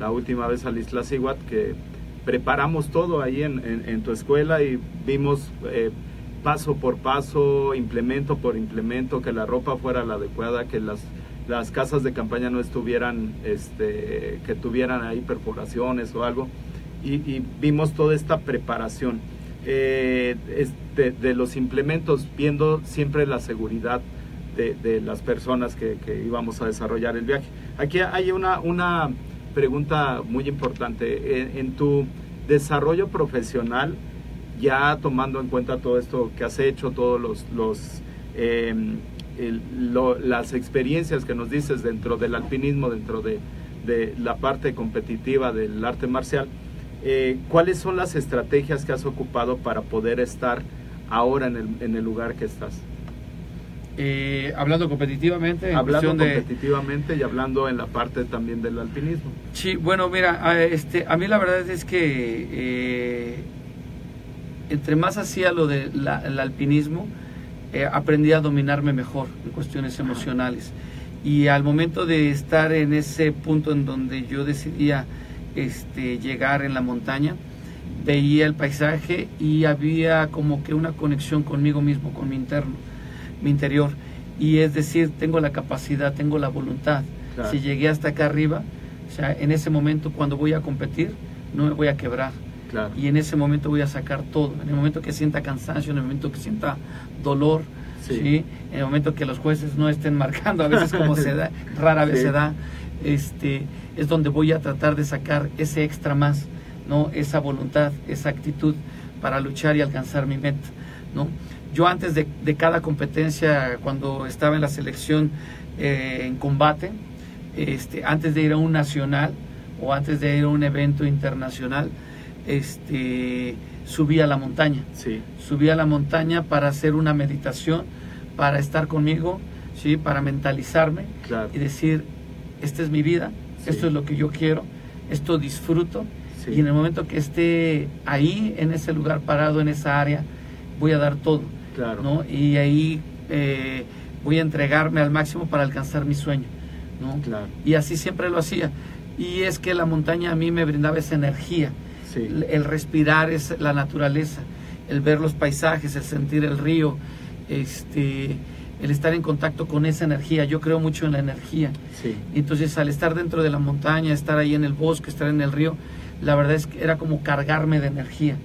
la 0.00 0.10
última 0.10 0.48
vez 0.48 0.66
a 0.66 0.72
la 0.72 0.80
Isla 0.80 1.04
Siguat 1.04 1.38
que 1.44 1.76
preparamos 2.24 2.90
todo 2.90 3.22
ahí 3.22 3.44
en, 3.44 4.02
tu 4.02 4.10
escuela 4.10 4.60
y 4.60 4.80
vimos 5.06 5.52
eh, 5.66 5.92
paso 6.42 6.74
por 6.74 6.96
paso, 6.96 7.76
implemento 7.76 8.38
por 8.38 8.56
implemento, 8.56 9.22
que 9.22 9.32
la 9.32 9.46
ropa 9.46 9.76
fuera 9.76 10.04
la 10.04 10.14
adecuada, 10.14 10.64
que 10.64 10.80
las, 10.80 11.00
las 11.48 11.70
casas 11.70 12.02
de 12.02 12.12
campaña 12.12 12.50
no 12.50 12.60
estuvieran, 12.60 13.34
este, 13.44 14.40
que 14.46 14.54
tuvieran 14.54 15.02
ahí 15.02 15.20
perforaciones 15.20 16.14
o 16.14 16.24
algo. 16.24 16.48
Y, 17.02 17.42
vimos 17.60 17.94
toda 17.94 18.14
esta 18.14 18.40
preparación 18.40 19.20
eh, 19.64 20.36
de 20.96 21.34
los 21.34 21.56
implementos, 21.56 22.26
viendo 22.36 22.80
siempre 22.84 23.26
la 23.26 23.40
seguridad 23.40 24.02
de, 24.56 25.00
las 25.00 25.22
personas 25.22 25.76
que, 25.76 25.96
íbamos 26.26 26.60
a 26.60 26.66
desarrollar 26.66 27.16
el 27.16 27.24
viaje. 27.24 27.46
Aquí 27.78 28.00
hay 28.00 28.30
una, 28.30 28.60
una 28.60 29.10
pregunta 29.54 30.22
muy 30.24 30.48
importante. 30.48 31.58
En, 31.58 31.72
tu 31.72 32.06
desarrollo 32.46 33.08
profesional, 33.08 33.94
ya 34.60 34.98
tomando 35.00 35.40
en 35.40 35.48
cuenta 35.48 35.78
todo 35.78 35.98
esto 35.98 36.30
que 36.36 36.44
has 36.44 36.58
hecho, 36.58 36.90
todos 36.90 37.20
los, 37.20 37.46
los 37.54 38.02
em, 39.48 39.60
las 40.22 40.52
experiencias 40.52 41.24
que 41.24 41.34
nos 41.34 41.50
dices 41.50 41.82
dentro 41.82 42.16
del 42.16 42.34
alpinismo, 42.34 42.90
dentro 42.90 43.22
de, 43.22 43.38
de 43.86 44.14
la 44.18 44.36
parte 44.36 44.74
competitiva 44.74 45.52
del 45.52 45.84
arte 45.84 46.06
marcial, 46.06 46.48
eh, 47.02 47.38
¿cuáles 47.48 47.78
son 47.78 47.96
las 47.96 48.14
estrategias 48.14 48.84
que 48.84 48.92
has 48.92 49.04
ocupado 49.06 49.56
para 49.56 49.80
poder 49.82 50.20
estar 50.20 50.62
ahora 51.08 51.46
en 51.46 51.56
el, 51.56 51.68
en 51.80 51.96
el 51.96 52.04
lugar 52.04 52.34
que 52.34 52.44
estás? 52.44 52.80
Eh, 53.96 54.52
hablando 54.56 54.88
competitivamente. 54.88 55.74
hablando 55.74 56.10
competitivamente 56.10 57.16
y 57.16 57.22
hablando 57.22 57.68
en 57.68 57.76
la 57.76 57.86
parte 57.86 58.24
también 58.24 58.62
del 58.62 58.78
alpinismo. 58.78 59.30
Sí, 59.52 59.76
bueno, 59.76 60.08
mira, 60.08 60.46
a, 60.46 60.62
este, 60.62 61.04
a 61.06 61.16
mí 61.16 61.26
la 61.26 61.38
verdad 61.38 61.68
es 61.68 61.84
que 61.84 62.48
eh, 62.50 63.36
entre 64.70 64.96
más 64.96 65.18
hacía 65.18 65.52
lo 65.52 65.66
del 65.66 66.06
alpinismo, 66.08 67.08
eh, 67.72 67.86
aprendí 67.90 68.32
a 68.32 68.40
dominarme 68.40 68.92
mejor 68.92 69.28
en 69.44 69.50
cuestiones 69.52 69.98
emocionales. 69.98 70.72
Y 71.22 71.48
al 71.48 71.62
momento 71.62 72.06
de 72.06 72.30
estar 72.30 72.72
en 72.72 72.92
ese 72.94 73.32
punto 73.32 73.72
en 73.72 73.84
donde 73.84 74.26
yo 74.26 74.44
decidía 74.44 75.04
este, 75.54 76.18
llegar 76.18 76.62
en 76.62 76.74
la 76.74 76.80
montaña, 76.80 77.34
veía 78.04 78.46
el 78.46 78.54
paisaje 78.54 79.28
y 79.38 79.64
había 79.64 80.28
como 80.28 80.62
que 80.62 80.74
una 80.74 80.92
conexión 80.92 81.42
conmigo 81.42 81.82
mismo, 81.82 82.12
con 82.12 82.28
mi 82.28 82.36
interno 82.36 82.74
mi 83.42 83.50
interior. 83.50 83.90
Y 84.38 84.58
es 84.58 84.74
decir, 84.74 85.10
tengo 85.18 85.40
la 85.40 85.50
capacidad, 85.50 86.14
tengo 86.14 86.38
la 86.38 86.48
voluntad. 86.48 87.02
Si 87.50 87.60
llegué 87.60 87.88
hasta 87.88 88.08
acá 88.08 88.26
arriba, 88.26 88.62
o 89.08 89.14
sea, 89.14 89.32
en 89.32 89.50
ese 89.50 89.70
momento 89.70 90.12
cuando 90.12 90.36
voy 90.36 90.52
a 90.52 90.60
competir, 90.60 91.12
no 91.54 91.64
me 91.64 91.70
voy 91.70 91.88
a 91.88 91.96
quebrar. 91.96 92.32
Y 92.96 93.08
en 93.08 93.16
ese 93.16 93.36
momento 93.36 93.68
voy 93.68 93.80
a 93.80 93.86
sacar 93.86 94.22
todo. 94.22 94.54
En 94.62 94.68
el 94.68 94.74
momento 94.74 95.00
que 95.00 95.12
sienta 95.12 95.42
cansancio, 95.42 95.92
en 95.92 95.98
el 95.98 96.04
momento 96.04 96.30
que 96.30 96.38
sienta 96.38 96.76
dolor, 97.22 97.62
sí. 98.02 98.44
en 98.72 98.78
el 98.78 98.84
momento 98.84 99.14
que 99.14 99.24
los 99.24 99.38
jueces 99.38 99.76
no 99.76 99.88
estén 99.88 100.14
marcando, 100.16 100.64
a 100.64 100.68
veces 100.68 100.92
como 100.92 101.16
se 101.16 101.34
da, 101.34 101.50
rara 101.78 102.04
vez 102.04 102.20
se 102.20 102.32
da, 102.32 102.54
este, 103.04 103.66
es 103.96 104.08
donde 104.08 104.28
voy 104.28 104.52
a 104.52 104.60
tratar 104.60 104.96
de 104.96 105.04
sacar 105.04 105.48
ese 105.58 105.84
extra 105.84 106.14
más, 106.14 106.46
¿no? 106.88 107.10
esa 107.14 107.40
voluntad, 107.40 107.92
esa 108.08 108.28
actitud 108.28 108.74
para 109.20 109.40
luchar 109.40 109.76
y 109.76 109.80
alcanzar 109.80 110.26
mi 110.26 110.38
meta. 110.38 110.68
¿no? 111.14 111.28
Yo 111.74 111.86
antes 111.86 112.14
de, 112.14 112.26
cada 112.56 112.80
competencia, 112.80 113.78
cuando 113.82 114.26
estaba 114.26 114.56
en 114.56 114.60
la 114.60 114.68
selección 114.68 115.30
eh, 115.78 116.22
en 116.24 116.36
combate, 116.36 116.90
este, 117.56 118.04
antes 118.04 118.34
de 118.34 118.42
ir 118.42 118.52
a 118.52 118.56
un 118.56 118.72
nacional 118.72 119.32
o 119.80 119.92
antes 119.92 120.20
de 120.20 120.38
ir 120.38 120.44
a 120.44 120.48
un 120.48 120.62
evento 120.62 121.04
internacional, 121.04 121.90
este, 122.56 123.54
subí 123.84 124.20
a 124.20 124.26
la 124.26 124.36
montaña. 124.36 124.84
Sí. 124.92 125.20
Subí 125.46 125.68
a 125.70 125.76
la 125.76 125.86
montaña 125.86 126.44
para 126.44 126.68
hacer 126.68 126.94
una 126.94 127.14
meditación, 127.14 127.84
para 128.36 128.58
estar 128.58 128.86
conmigo, 128.86 129.40
¿sí? 129.76 129.96
para 129.96 130.20
mentalizarme 130.20 131.04
y 131.52 131.58
decir, 131.58 132.04
esta 132.62 132.82
es 132.82 132.90
mi 132.90 133.02
vida, 133.02 133.30
esto 133.66 133.86
es 133.86 133.92
lo 133.92 134.04
que 134.04 134.16
yo 134.16 134.30
quiero, 134.30 134.64
esto 135.10 135.38
disfruto. 135.38 136.04
Y 136.50 136.58
en 136.60 136.66
el 136.66 136.72
momento 136.72 137.06
que 137.06 137.18
esté 137.18 137.88
ahí, 138.06 138.54
en 138.56 138.72
ese 138.72 138.92
lugar 138.92 139.20
parado, 139.20 139.60
en 139.60 139.68
esa 139.68 140.00
área, 140.00 140.24
voy 140.78 140.92
a 140.92 140.98
dar 140.98 141.16
todo. 141.16 141.42
¿no? 142.02 142.24
Y 142.24 142.56
ahí 142.56 143.00
eh, 143.28 143.84
voy 144.24 144.38
a 144.38 144.42
entregarme 144.42 145.00
al 145.00 145.10
máximo 145.10 145.46
para 145.46 145.62
alcanzar 145.62 146.04
mi 146.04 146.14
sueño, 146.14 146.44
¿no? 147.00 147.18
Y 147.64 147.74
así 147.74 147.96
siempre 147.96 148.28
lo 148.30 148.38
hacía. 148.38 148.70
Y 149.18 149.42
es 149.42 149.58
que 149.58 149.74
la 149.74 149.86
montaña 149.86 150.32
a 150.32 150.34
mí 150.34 150.50
me 150.50 150.64
brindaba 150.64 150.98
esa 150.98 151.14
energía, 151.14 151.70
el, 152.16 152.64
respirar 152.64 153.30
es 153.30 153.54
la 153.58 153.72
naturaleza, 153.72 154.40
el 154.88 155.00
ver 155.00 155.20
los 155.20 155.34
paisajes, 155.34 155.96
el 155.96 156.02
sentir 156.02 156.44
el 156.44 156.58
río, 156.58 156.96
este, 157.48 158.36
el 158.82 158.90
estar 158.90 159.14
en 159.14 159.22
contacto 159.22 159.66
con 159.66 159.86
esa 159.86 160.04
energía. 160.04 160.44
Yo 160.44 160.60
creo 160.60 160.80
mucho 160.80 161.06
en 161.06 161.12
la 161.12 161.18
energía. 161.18 161.70
Entonces, 162.34 162.76
al 162.78 162.88
estar 162.88 163.14
dentro 163.14 163.42
de 163.42 163.50
la 163.50 163.58
montaña, 163.58 164.12
estar 164.12 164.38
ahí 164.38 164.54
en 164.54 164.64
el 164.64 164.72
bosque, 164.72 165.10
estar 165.10 165.28
en 165.28 165.40
el 165.40 165.52
río, 165.52 165.76
la 166.22 166.34
verdad 166.34 166.54
es 166.54 166.66
que 166.66 166.82
era 166.82 166.98
como 166.98 167.22
cargarme 167.22 167.80
de 167.80 167.86
energía, 167.86 168.36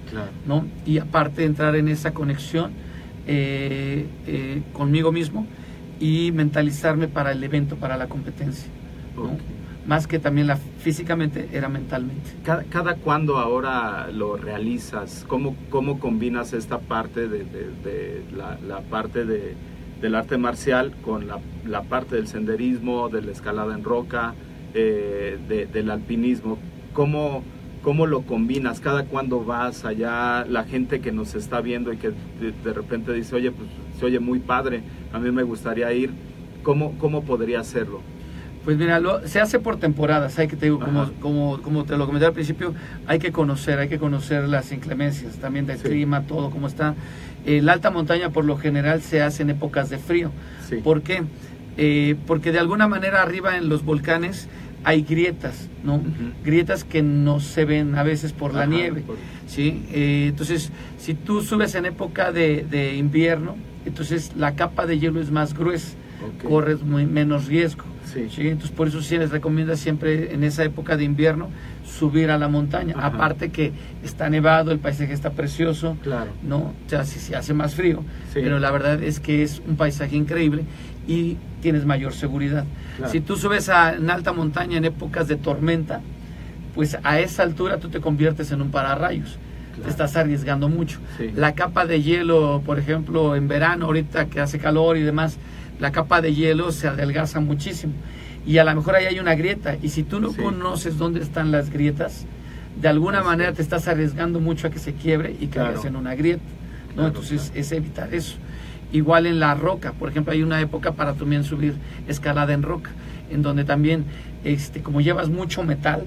¿no? 0.46 0.66
Y 0.86 0.98
aparte 0.98 1.42
de 1.42 1.46
entrar 1.46 1.76
en 1.76 1.88
esa 1.88 2.12
conexión, 2.12 2.72
eh, 3.28 4.06
eh, 4.28 4.62
conmigo 4.72 5.10
mismo 5.10 5.46
y 5.98 6.30
mentalizarme 6.32 7.08
para 7.08 7.32
el 7.32 7.42
evento, 7.42 7.74
para 7.76 7.96
la 7.96 8.06
competencia. 8.06 8.68
Más 9.86 10.08
que 10.08 10.18
también 10.18 10.48
la, 10.48 10.56
físicamente, 10.56 11.48
era 11.52 11.68
mentalmente. 11.68 12.30
¿Cada, 12.44 12.64
cada 12.64 12.96
cuándo 12.96 13.38
ahora 13.38 14.08
lo 14.12 14.36
realizas? 14.36 15.24
¿Cómo, 15.28 15.54
cómo 15.70 16.00
combinas 16.00 16.52
esta 16.52 16.78
parte 16.78 17.28
de, 17.28 17.44
de, 17.44 18.22
la, 18.34 18.80
parte 18.80 19.24
de, 19.24 19.54
del 20.00 20.16
arte 20.16 20.38
marcial 20.38 20.92
con 21.04 21.28
la, 21.28 21.38
la, 21.64 21.82
parte 21.82 22.16
del 22.16 22.26
senderismo, 22.26 23.08
de 23.08 23.22
la 23.22 23.30
escalada 23.30 23.74
en 23.74 23.84
roca, 23.84 24.34
eh, 24.74 25.38
del 25.72 25.90
alpinismo? 25.90 26.58
¿Cómo, 26.92 27.44
¿Cómo 27.82 28.06
lo 28.06 28.22
combinas? 28.22 28.80
¿Cada 28.80 29.04
cuándo 29.04 29.44
vas 29.44 29.84
allá? 29.84 30.44
La 30.46 30.64
gente 30.64 31.00
que 31.00 31.12
nos 31.12 31.36
está 31.36 31.60
viendo 31.60 31.92
y 31.92 31.98
que 31.98 32.10
de, 32.10 32.72
repente 32.72 33.12
dice, 33.12 33.36
oye, 33.36 33.52
pues 33.52 33.68
se 34.00 34.04
oye 34.04 34.18
muy 34.18 34.40
padre, 34.40 34.82
a 35.12 35.20
mí 35.20 35.30
me 35.30 35.44
gustaría 35.44 35.92
ir. 35.92 36.10
¿Cómo, 36.64 36.98
cómo 36.98 37.22
podría 37.22 37.60
hacerlo? 37.60 38.00
Pues 38.66 38.76
mira, 38.76 39.00
se 39.24 39.40
hace 39.40 39.60
por 39.60 39.78
temporadas, 39.78 40.38
hay 40.38 40.48
que 40.48 40.56
te 40.56 40.66
digo, 40.66 40.80
como, 40.80 41.10
como, 41.20 41.62
como, 41.62 41.84
te 41.84 41.96
lo 41.96 42.04
comenté 42.04 42.26
al 42.26 42.32
principio, 42.32 42.74
hay 43.06 43.18
que 43.18 43.32
conocer, 43.32 43.78
hay 43.78 43.88
que 43.88 43.98
conocer 43.98 44.48
las 44.48 44.72
inclemencias 44.72 45.36
también 45.36 45.66
del 45.66 45.78
clima, 45.78 46.22
todo 46.22 46.50
cómo 46.50 46.66
está. 46.66 46.94
la 47.46 47.72
alta 47.72 47.90
montaña 47.90 48.30
por 48.30 48.44
lo 48.44 48.58
general 48.58 49.02
se 49.02 49.22
hace 49.22 49.44
en 49.44 49.50
épocas 49.50 49.88
de 49.88 49.98
frío. 49.98 50.32
¿Por 50.82 51.02
qué? 51.02 51.22
Eh, 51.78 52.16
porque 52.26 52.52
de 52.52 52.58
alguna 52.58 52.88
manera 52.88 53.22
arriba 53.22 53.56
en 53.56 53.68
los 53.68 53.84
volcanes 53.84 54.48
hay 54.82 55.02
grietas, 55.02 55.68
¿no? 55.84 56.00
Grietas 56.44 56.84
que 56.84 57.02
no 57.02 57.40
se 57.40 57.64
ven 57.64 57.96
a 57.96 58.02
veces 58.02 58.32
por 58.32 58.54
la 58.54 58.66
nieve, 58.66 59.04
¿sí? 59.46 59.84
Eh, 59.92 60.26
entonces, 60.30 60.70
si 60.98 61.14
tú 61.14 61.42
subes 61.42 61.74
en 61.74 61.86
época 61.86 62.32
de, 62.32 62.94
invierno, 62.96 63.56
entonces 63.84 64.32
la 64.36 64.54
capa 64.54 64.86
de 64.86 64.98
hielo 64.98 65.20
es 65.20 65.30
más 65.30 65.54
gruesa, 65.54 65.96
corres 66.48 66.82
muy, 66.82 67.06
menos 67.06 67.46
riesgo. 67.46 67.84
Sí. 68.04 68.28
Entonces, 68.48 68.70
por 68.70 68.88
eso 68.88 69.02
sí 69.02 69.18
les 69.18 69.30
recomiendo 69.30 69.76
siempre 69.76 70.32
en 70.32 70.44
esa 70.44 70.64
época 70.64 70.96
de 70.96 71.04
invierno 71.04 71.48
subir 71.84 72.30
a 72.30 72.38
la 72.38 72.48
montaña. 72.48 72.94
Aparte 72.98 73.50
que 73.50 73.72
está 74.04 74.30
nevado, 74.30 74.70
el 74.70 74.78
paisaje 74.78 75.12
está 75.12 75.30
precioso, 75.30 75.96
claro. 76.02 76.30
¿no? 76.42 76.58
O 76.58 76.74
sea, 76.86 77.04
si 77.04 77.18
se 77.18 77.36
hace 77.36 77.52
más 77.52 77.74
frío, 77.74 78.04
pero 78.32 78.58
la 78.58 78.70
verdad 78.70 79.02
es 79.02 79.20
que 79.20 79.42
es 79.42 79.60
un 79.66 79.76
paisaje 79.76 80.16
increíble 80.16 80.64
y 81.06 81.36
tienes 81.60 81.84
mayor 81.84 82.12
seguridad. 82.12 82.64
Si 83.08 83.20
tú 83.20 83.36
subes 83.36 83.68
a, 83.68 83.94
en 83.94 84.10
alta 84.10 84.32
montaña 84.32 84.78
en 84.78 84.84
épocas 84.84 85.28
de 85.28 85.36
tormenta, 85.36 86.00
pues 86.74 86.96
a 87.02 87.20
esa 87.20 87.42
altura 87.42 87.78
tú 87.78 87.88
te 87.88 88.00
conviertes 88.00 88.52
en 88.52 88.62
un 88.62 88.70
pararrayos. 88.70 89.38
Te 89.82 89.90
estás 89.90 90.16
arriesgando 90.16 90.68
mucho. 90.68 91.00
La 91.34 91.54
capa 91.54 91.84
de 91.84 92.02
hielo, 92.02 92.62
por 92.64 92.78
ejemplo, 92.78 93.36
en 93.36 93.46
verano, 93.46 93.86
ahorita 93.86 94.26
que 94.26 94.40
hace 94.40 94.58
calor 94.58 94.96
y 94.96 95.02
demás, 95.02 95.38
la 95.78 95.92
capa 95.92 96.20
de 96.20 96.34
hielo 96.34 96.72
se 96.72 96.88
adelgaza 96.88 97.40
muchísimo 97.40 97.92
y 98.46 98.58
a 98.58 98.64
lo 98.64 98.74
mejor 98.74 98.94
ahí 98.94 99.06
hay 99.06 99.18
una 99.18 99.34
grieta 99.34 99.76
y 99.82 99.88
si 99.88 100.02
tú 100.02 100.20
no 100.20 100.32
conoces 100.32 100.98
dónde 100.98 101.20
están 101.20 101.50
las 101.50 101.70
grietas, 101.70 102.26
de 102.80 102.88
alguna 102.88 103.22
manera 103.22 103.52
te 103.52 103.62
estás 103.62 103.88
arriesgando 103.88 104.38
mucho 104.38 104.68
a 104.68 104.70
que 104.70 104.78
se 104.78 104.94
quiebre 104.94 105.34
y 105.40 105.48
caigas 105.48 105.84
en 105.84 105.96
una 105.96 106.14
grieta. 106.14 106.44
¿no? 106.94 107.06
Entonces 107.06 107.52
es 107.54 107.72
evitar 107.72 108.14
eso. 108.14 108.36
Igual 108.92 109.26
en 109.26 109.40
la 109.40 109.54
roca, 109.54 109.92
por 109.92 110.08
ejemplo, 110.10 110.32
hay 110.32 110.42
una 110.42 110.60
época 110.60 110.92
para 110.92 111.14
también 111.14 111.44
subir 111.44 111.74
escalada 112.06 112.52
en 112.52 112.62
roca, 112.62 112.90
en 113.30 113.42
donde 113.42 113.64
también, 113.64 114.04
este, 114.44 114.80
como 114.80 115.00
llevas 115.00 115.28
mucho 115.28 115.64
metal, 115.64 116.04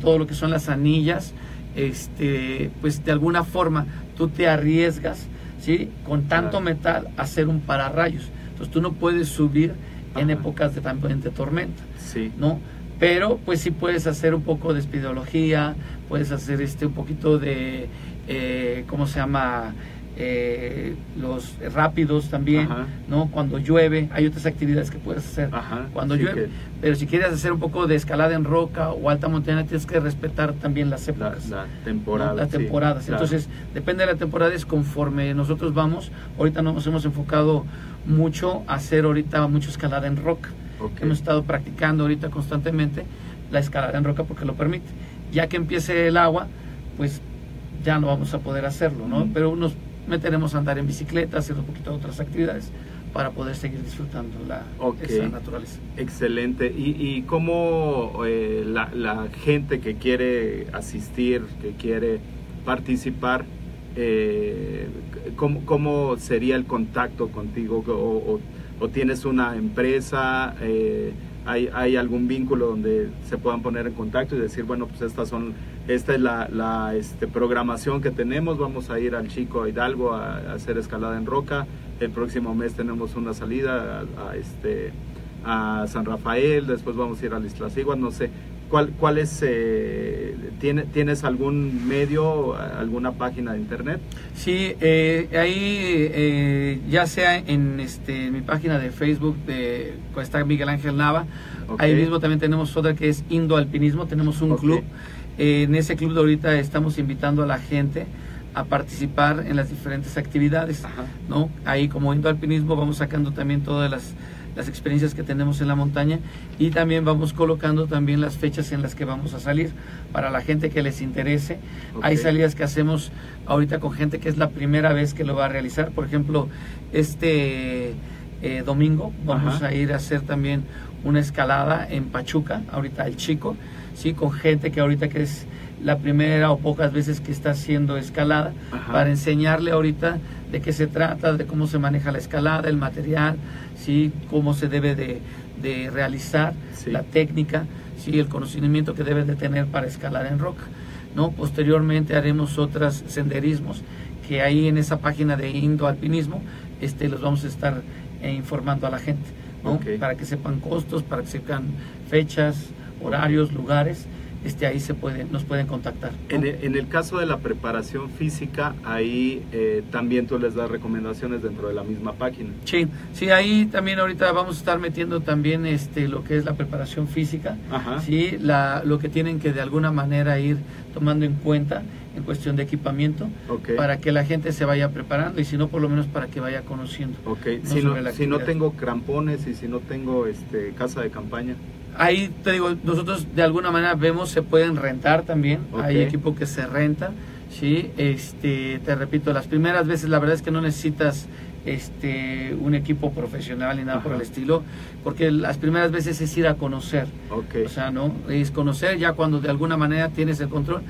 todo 0.00 0.18
lo 0.18 0.26
que 0.28 0.34
son 0.34 0.50
las 0.50 0.68
anillas, 0.68 1.34
este, 1.74 2.70
pues 2.80 3.04
de 3.04 3.10
alguna 3.10 3.42
forma 3.42 3.86
tú 4.16 4.28
te 4.28 4.48
arriesgas, 4.48 5.26
¿sí? 5.60 5.90
Con 6.06 6.28
tanto 6.28 6.60
metal 6.60 7.08
a 7.16 7.22
hacer 7.22 7.48
un 7.48 7.60
pararrayos. 7.60 8.30
Entonces 8.62 8.74
tú 8.74 8.80
no 8.80 8.92
puedes 8.92 9.28
subir 9.28 9.74
en 10.14 10.30
épocas 10.30 10.72
de, 10.72 10.80
de 10.80 11.30
tormenta, 11.30 11.82
sí. 11.98 12.30
¿no? 12.38 12.60
Pero 13.00 13.40
pues 13.44 13.60
sí 13.60 13.72
puedes 13.72 14.06
hacer 14.06 14.36
un 14.36 14.42
poco 14.42 14.72
de 14.72 14.78
espidología, 14.78 15.74
puedes 16.08 16.30
hacer 16.30 16.62
este 16.62 16.86
un 16.86 16.92
poquito 16.92 17.38
de, 17.38 17.88
eh, 18.28 18.84
¿cómo 18.86 19.08
se 19.08 19.18
llama? 19.18 19.74
Eh, 20.18 20.94
los 21.18 21.56
rápidos 21.72 22.28
también, 22.28 22.68
¿no? 23.08 23.30
Cuando 23.30 23.58
llueve, 23.58 24.10
hay 24.12 24.26
otras 24.26 24.44
actividades 24.44 24.90
que 24.90 24.98
puedes 24.98 25.24
hacer 25.24 25.48
cuando 25.92 26.16
llueve. 26.16 26.50
Pero 26.82 26.96
si 26.96 27.06
quieres 27.06 27.32
hacer 27.32 27.52
un 27.52 27.60
poco 27.60 27.86
de 27.86 27.94
escalada 27.94 28.34
en 28.34 28.44
roca 28.44 28.90
o 28.90 29.08
alta 29.08 29.28
montaña, 29.28 29.64
tienes 29.64 29.86
que 29.86 30.00
respetar 30.00 30.52
también 30.54 30.90
las 30.90 31.08
épocas. 31.08 31.48
La, 31.48 31.66
temporada. 31.84 32.34
Las 32.34 32.50
temporadas. 32.50 33.08
Entonces, 33.08 33.48
depende 33.72 34.04
de 34.04 34.12
la 34.12 34.18
temporada, 34.18 34.52
es 34.52 34.66
conforme 34.66 35.32
nosotros 35.32 35.72
vamos. 35.72 36.12
Ahorita 36.38 36.60
nos 36.60 36.86
hemos 36.86 37.04
enfocado 37.06 37.64
mucho 38.04 38.64
a 38.66 38.74
hacer 38.74 39.04
ahorita 39.04 39.46
mucho 39.46 39.70
escalada 39.70 40.06
en 40.06 40.16
roca. 40.16 40.50
Hemos 41.00 41.18
estado 41.18 41.44
practicando 41.44 42.04
ahorita 42.04 42.28
constantemente 42.28 43.04
la 43.50 43.60
escalada 43.60 43.96
en 43.96 44.04
roca 44.04 44.24
porque 44.24 44.44
lo 44.44 44.54
permite. 44.54 44.86
Ya 45.32 45.46
que 45.46 45.56
empiece 45.56 46.08
el 46.08 46.16
agua, 46.16 46.48
pues 46.96 47.22
ya 47.84 47.98
no 47.98 48.08
vamos 48.08 48.34
a 48.34 48.40
poder 48.40 48.66
hacerlo, 48.66 49.06
¿no? 49.08 49.28
Pero 49.32 49.56
nos 49.56 49.74
meteremos 50.06 50.54
a 50.54 50.58
andar 50.58 50.78
en 50.78 50.86
bicicleta, 50.86 51.38
hacer 51.38 51.56
un 51.56 51.64
poquito 51.64 51.90
de 51.90 51.96
otras 51.96 52.20
actividades 52.20 52.70
para 53.12 53.30
poder 53.30 53.54
seguir 53.54 53.82
disfrutando 53.82 54.36
la 54.48 54.64
naturaleza. 55.28 55.78
Excelente. 55.96 56.72
¿Y, 56.74 56.96
y 56.98 57.22
cómo 57.22 58.22
eh, 58.26 58.64
la, 58.66 59.28
gente 59.44 59.80
que 59.80 59.96
quiere 59.96 60.68
asistir, 60.72 61.42
que 61.60 61.72
quiere 61.72 62.20
participar, 62.64 63.44
eh, 63.96 64.88
¿cómo, 65.36 66.16
sería 66.16 66.56
el 66.56 66.64
contacto 66.64 67.28
contigo? 67.28 67.84
¿O, 67.86 68.40
tienes 68.88 69.24
una 69.24 69.56
empresa? 69.56 70.54
Eh, 70.60 71.12
hay, 71.44 71.68
hay, 71.72 71.96
algún 71.96 72.28
vínculo 72.28 72.68
donde 72.68 73.08
se 73.28 73.38
puedan 73.38 73.62
poner 73.62 73.86
en 73.86 73.94
contacto 73.94 74.36
y 74.36 74.40
decir, 74.40 74.64
bueno, 74.64 74.86
pues 74.86 75.02
estas 75.02 75.28
son 75.28 75.54
esta 75.88 76.14
es 76.14 76.20
la, 76.20 76.48
la 76.48 76.94
este, 76.94 77.26
programación 77.26 78.00
que 78.02 78.12
tenemos. 78.12 78.56
Vamos 78.56 78.88
a 78.90 79.00
ir 79.00 79.16
al 79.16 79.28
Chico 79.28 79.66
Hidalgo 79.66 80.12
a, 80.12 80.52
hacer 80.52 80.78
escalada 80.78 81.16
en 81.16 81.26
roca. 81.26 81.66
El 81.98 82.10
próximo 82.10 82.54
mes 82.54 82.74
tenemos 82.74 83.16
una 83.16 83.34
salida 83.34 84.04
a, 84.16 84.36
este, 84.36 84.92
a 85.44 85.86
San 85.88 86.04
Rafael. 86.04 86.68
Después 86.68 86.94
vamos 86.94 87.20
a 87.20 87.26
ir 87.26 87.34
a 87.34 87.40
Islas 87.40 87.74
No 87.98 88.12
sé. 88.12 88.30
¿Cuál, 88.72 88.88
cuál 88.98 89.18
es, 89.18 89.40
eh, 89.42 90.34
¿tiene, 90.58 90.84
¿Tienes 90.84 91.24
algún 91.24 91.86
medio, 91.86 92.56
alguna 92.56 93.12
página 93.12 93.52
de 93.52 93.58
internet? 93.58 94.00
Sí, 94.34 94.74
eh, 94.80 95.28
ahí 95.34 96.08
eh, 96.10 96.80
ya 96.88 97.06
sea 97.06 97.36
en 97.36 97.80
este, 97.80 98.30
mi 98.30 98.40
página 98.40 98.78
de 98.78 98.90
Facebook, 98.90 99.36
de, 99.44 99.92
está 100.16 100.42
Miguel 100.46 100.70
Ángel 100.70 100.96
Nava, 100.96 101.26
ahí 101.76 101.94
mismo 101.94 102.18
también 102.18 102.40
tenemos 102.40 102.74
otra 102.74 102.94
que 102.94 103.10
es 103.10 103.24
Indo 103.28 103.58
Alpinismo, 103.58 104.06
tenemos 104.06 104.40
un 104.40 104.56
club. 104.56 104.82
En 105.36 105.74
ese 105.74 105.94
club 105.94 106.14
de 106.14 106.20
ahorita 106.20 106.58
estamos 106.58 106.96
invitando 106.96 107.42
a 107.42 107.46
la 107.46 107.58
gente 107.58 108.06
a 108.54 108.64
participar 108.64 109.44
en 109.46 109.56
las 109.56 109.68
diferentes 109.68 110.16
actividades, 110.16 110.82
¿no? 111.28 111.50
Ahí 111.66 111.88
como 111.88 112.14
Indo 112.14 112.30
Alpinismo 112.30 112.74
vamos 112.74 112.96
sacando 112.96 113.32
también 113.32 113.60
todas 113.64 113.90
las, 113.90 114.14
experiencias 114.56 115.14
que 115.14 115.22
tenemos 115.22 115.60
en 115.60 115.68
la 115.68 115.74
montaña 115.74 116.18
y 116.58 116.70
también 116.70 117.04
vamos 117.04 117.32
colocando 117.32 117.86
también 117.86 118.20
las 118.20 118.36
fechas 118.36 118.72
en 118.72 118.82
las 118.82 118.94
que 118.94 119.04
vamos 119.04 119.34
a 119.34 119.40
salir 119.40 119.72
para 120.12 120.30
la 120.30 120.40
gente 120.40 120.70
que 120.70 120.82
les 120.82 121.00
interese. 121.00 121.58
Hay 122.02 122.16
salidas 122.16 122.54
que 122.54 122.64
hacemos 122.64 123.12
ahorita 123.46 123.80
con 123.80 123.92
gente 123.92 124.20
que 124.20 124.28
es 124.28 124.36
la 124.36 124.50
primera 124.50 124.92
vez 124.92 125.14
que 125.14 125.24
lo 125.24 125.34
va 125.34 125.46
a 125.46 125.48
realizar. 125.48 125.90
Por 125.90 126.04
ejemplo, 126.04 126.48
este 126.92 127.94
eh, 128.42 128.62
domingo 128.64 129.12
vamos 129.24 129.62
a 129.62 129.72
ir 129.72 129.92
a 129.92 129.96
hacer 129.96 130.22
también 130.22 130.64
una 131.04 131.20
escalada 131.20 131.86
en 131.88 132.04
Pachuca, 132.06 132.62
ahorita 132.70 133.06
el 133.06 133.16
chico 133.16 133.56
¿sí? 133.94 134.14
con 134.14 134.32
gente 134.32 134.70
que 134.70 134.80
ahorita 134.80 135.08
que 135.08 135.22
es 135.22 135.46
la 135.82 135.98
primera 135.98 136.50
o 136.52 136.58
pocas 136.58 136.92
veces 136.92 137.20
que 137.20 137.32
está 137.32 137.50
haciendo 137.50 137.96
escalada, 137.96 138.52
para 138.92 139.10
enseñarle 139.10 139.72
ahorita 139.72 140.18
de 140.52 140.60
qué 140.60 140.72
se 140.72 140.86
trata, 140.86 141.32
de 141.32 141.46
cómo 141.46 141.66
se 141.66 141.78
maneja 141.78 142.12
la 142.12 142.18
escalada, 142.18 142.68
el 142.68 142.76
material, 142.76 143.36
¿sí? 143.74 144.12
cómo 144.30 144.52
se 144.52 144.68
debe 144.68 144.94
de, 144.94 145.20
realizar, 145.90 146.52
la 146.86 147.02
técnica, 147.02 147.64
¿sí? 147.96 148.18
el 148.18 148.28
conocimiento 148.28 148.94
que 148.94 149.02
debe 149.02 149.24
de 149.24 149.34
tener 149.34 149.66
para 149.66 149.86
escalar 149.86 150.26
en 150.26 150.38
roca. 150.38 150.64
¿no? 151.16 151.30
Posteriormente 151.30 152.16
haremos 152.16 152.58
otros 152.58 153.02
senderismos 153.06 153.82
que 154.28 154.42
ahí 154.42 154.68
en 154.68 154.76
esa 154.76 154.98
página 154.98 155.36
de 155.36 155.50
Indo 155.50 155.86
Alpinismo 155.86 156.42
este, 156.80 157.08
los 157.08 157.22
vamos 157.22 157.44
a 157.44 157.48
estar 157.48 157.82
eh, 158.22 158.32
informando 158.32 158.86
a 158.86 158.90
la 158.90 158.98
gente, 158.98 159.30
¿no? 159.64 159.80
para 159.98 160.16
que 160.16 160.26
sepan 160.26 160.60
costos, 160.60 161.02
para 161.02 161.22
que 161.22 161.28
sepan 161.28 161.64
fechas, 162.10 162.66
horarios, 163.02 163.52
lugares, 163.52 164.06
este, 164.44 164.66
ahí 164.66 164.80
se 164.80 164.94
puede, 164.94 165.24
nos 165.24 165.44
pueden 165.44 165.66
contactar. 165.66 166.12
En, 166.28 166.44
el, 166.44 166.88
caso 166.88 167.18
de 167.18 167.26
la 167.26 167.38
preparación 167.38 168.10
física, 168.10 168.74
ahí 168.84 169.42
eh, 169.52 169.82
también 169.90 170.26
tú 170.26 170.38
les 170.38 170.54
das 170.54 170.70
recomendaciones 170.70 171.42
dentro 171.42 171.68
de 171.68 171.74
la 171.74 171.84
misma 171.84 172.14
página. 172.14 172.50
Sí, 172.64 172.88
sí, 173.12 173.30
ahí 173.30 173.66
también 173.66 173.98
ahorita 174.00 174.30
vamos 174.32 174.56
a 174.56 174.58
estar 174.58 174.78
metiendo 174.78 175.20
también 175.20 175.64
este, 175.64 176.08
lo 176.08 176.24
que 176.24 176.36
es 176.36 176.44
la 176.44 176.54
preparación 176.54 177.08
física, 177.08 177.56
sí, 178.04 178.36
la, 178.40 178.82
lo 178.84 178.98
que 178.98 179.08
tienen 179.08 179.38
que 179.38 179.52
de 179.52 179.60
alguna 179.60 179.92
manera 179.92 180.38
ir 180.38 180.58
tomando 180.92 181.24
en 181.24 181.34
cuenta 181.34 181.82
en 182.16 182.24
cuestión 182.24 182.56
de 182.56 182.64
equipamiento 182.64 183.28
para 183.76 183.98
que 183.98 184.12
la 184.12 184.24
gente 184.24 184.52
se 184.52 184.64
vaya 184.64 184.90
preparando 184.90 185.40
y 185.40 185.44
si 185.44 185.56
no 185.56 185.68
por 185.68 185.80
lo 185.80 185.88
menos 185.88 186.06
para 186.06 186.26
que 186.26 186.40
vaya 186.40 186.62
conociendo. 186.62 187.18
Okay. 187.24 187.62
Si, 187.64 187.82
no, 187.82 187.94
si 188.12 188.26
no 188.26 188.40
tengo 188.40 188.72
crampones 188.72 189.46
y 189.46 189.54
si 189.54 189.68
no 189.68 189.78
tengo 189.80 190.26
este 190.26 190.72
casa 190.76 191.00
de 191.00 191.10
campaña 191.10 191.54
ahí 191.96 192.32
te 192.42 192.52
digo, 192.52 192.74
nosotros 192.84 193.26
de 193.34 193.42
alguna 193.42 193.70
manera 193.70 193.94
vemos 193.94 194.30
se 194.30 194.42
pueden 194.42 194.76
rentar 194.76 195.22
también, 195.22 195.60
hay 195.80 196.00
equipo 196.00 196.34
que 196.34 196.46
se 196.46 196.66
renta, 196.66 197.12
sí, 197.50 197.90
este, 197.96 198.80
te 198.84 198.94
repito, 198.94 199.32
las 199.32 199.46
primeras 199.46 199.86
veces 199.86 200.08
la 200.08 200.18
verdad 200.18 200.34
es 200.36 200.42
que 200.42 200.50
no 200.50 200.60
necesitas 200.60 201.28
este 201.64 202.56
un 202.60 202.74
equipo 202.74 203.12
profesional 203.12 203.76
ni 203.76 203.84
nada 203.84 204.02
por 204.02 204.12
el 204.12 204.20
estilo, 204.20 204.62
porque 205.04 205.30
las 205.30 205.58
primeras 205.58 205.92
veces 205.92 206.20
es 206.20 206.36
ir 206.36 206.46
a 206.46 206.54
conocer, 206.54 207.06
o 207.30 207.68
sea, 207.68 207.90
no, 207.90 208.12
es 208.28 208.50
conocer 208.50 208.98
ya 208.98 209.12
cuando 209.12 209.40
de 209.40 209.50
alguna 209.50 209.76
manera 209.76 210.08
tienes 210.08 210.40
el 210.40 210.48
control 210.48 210.82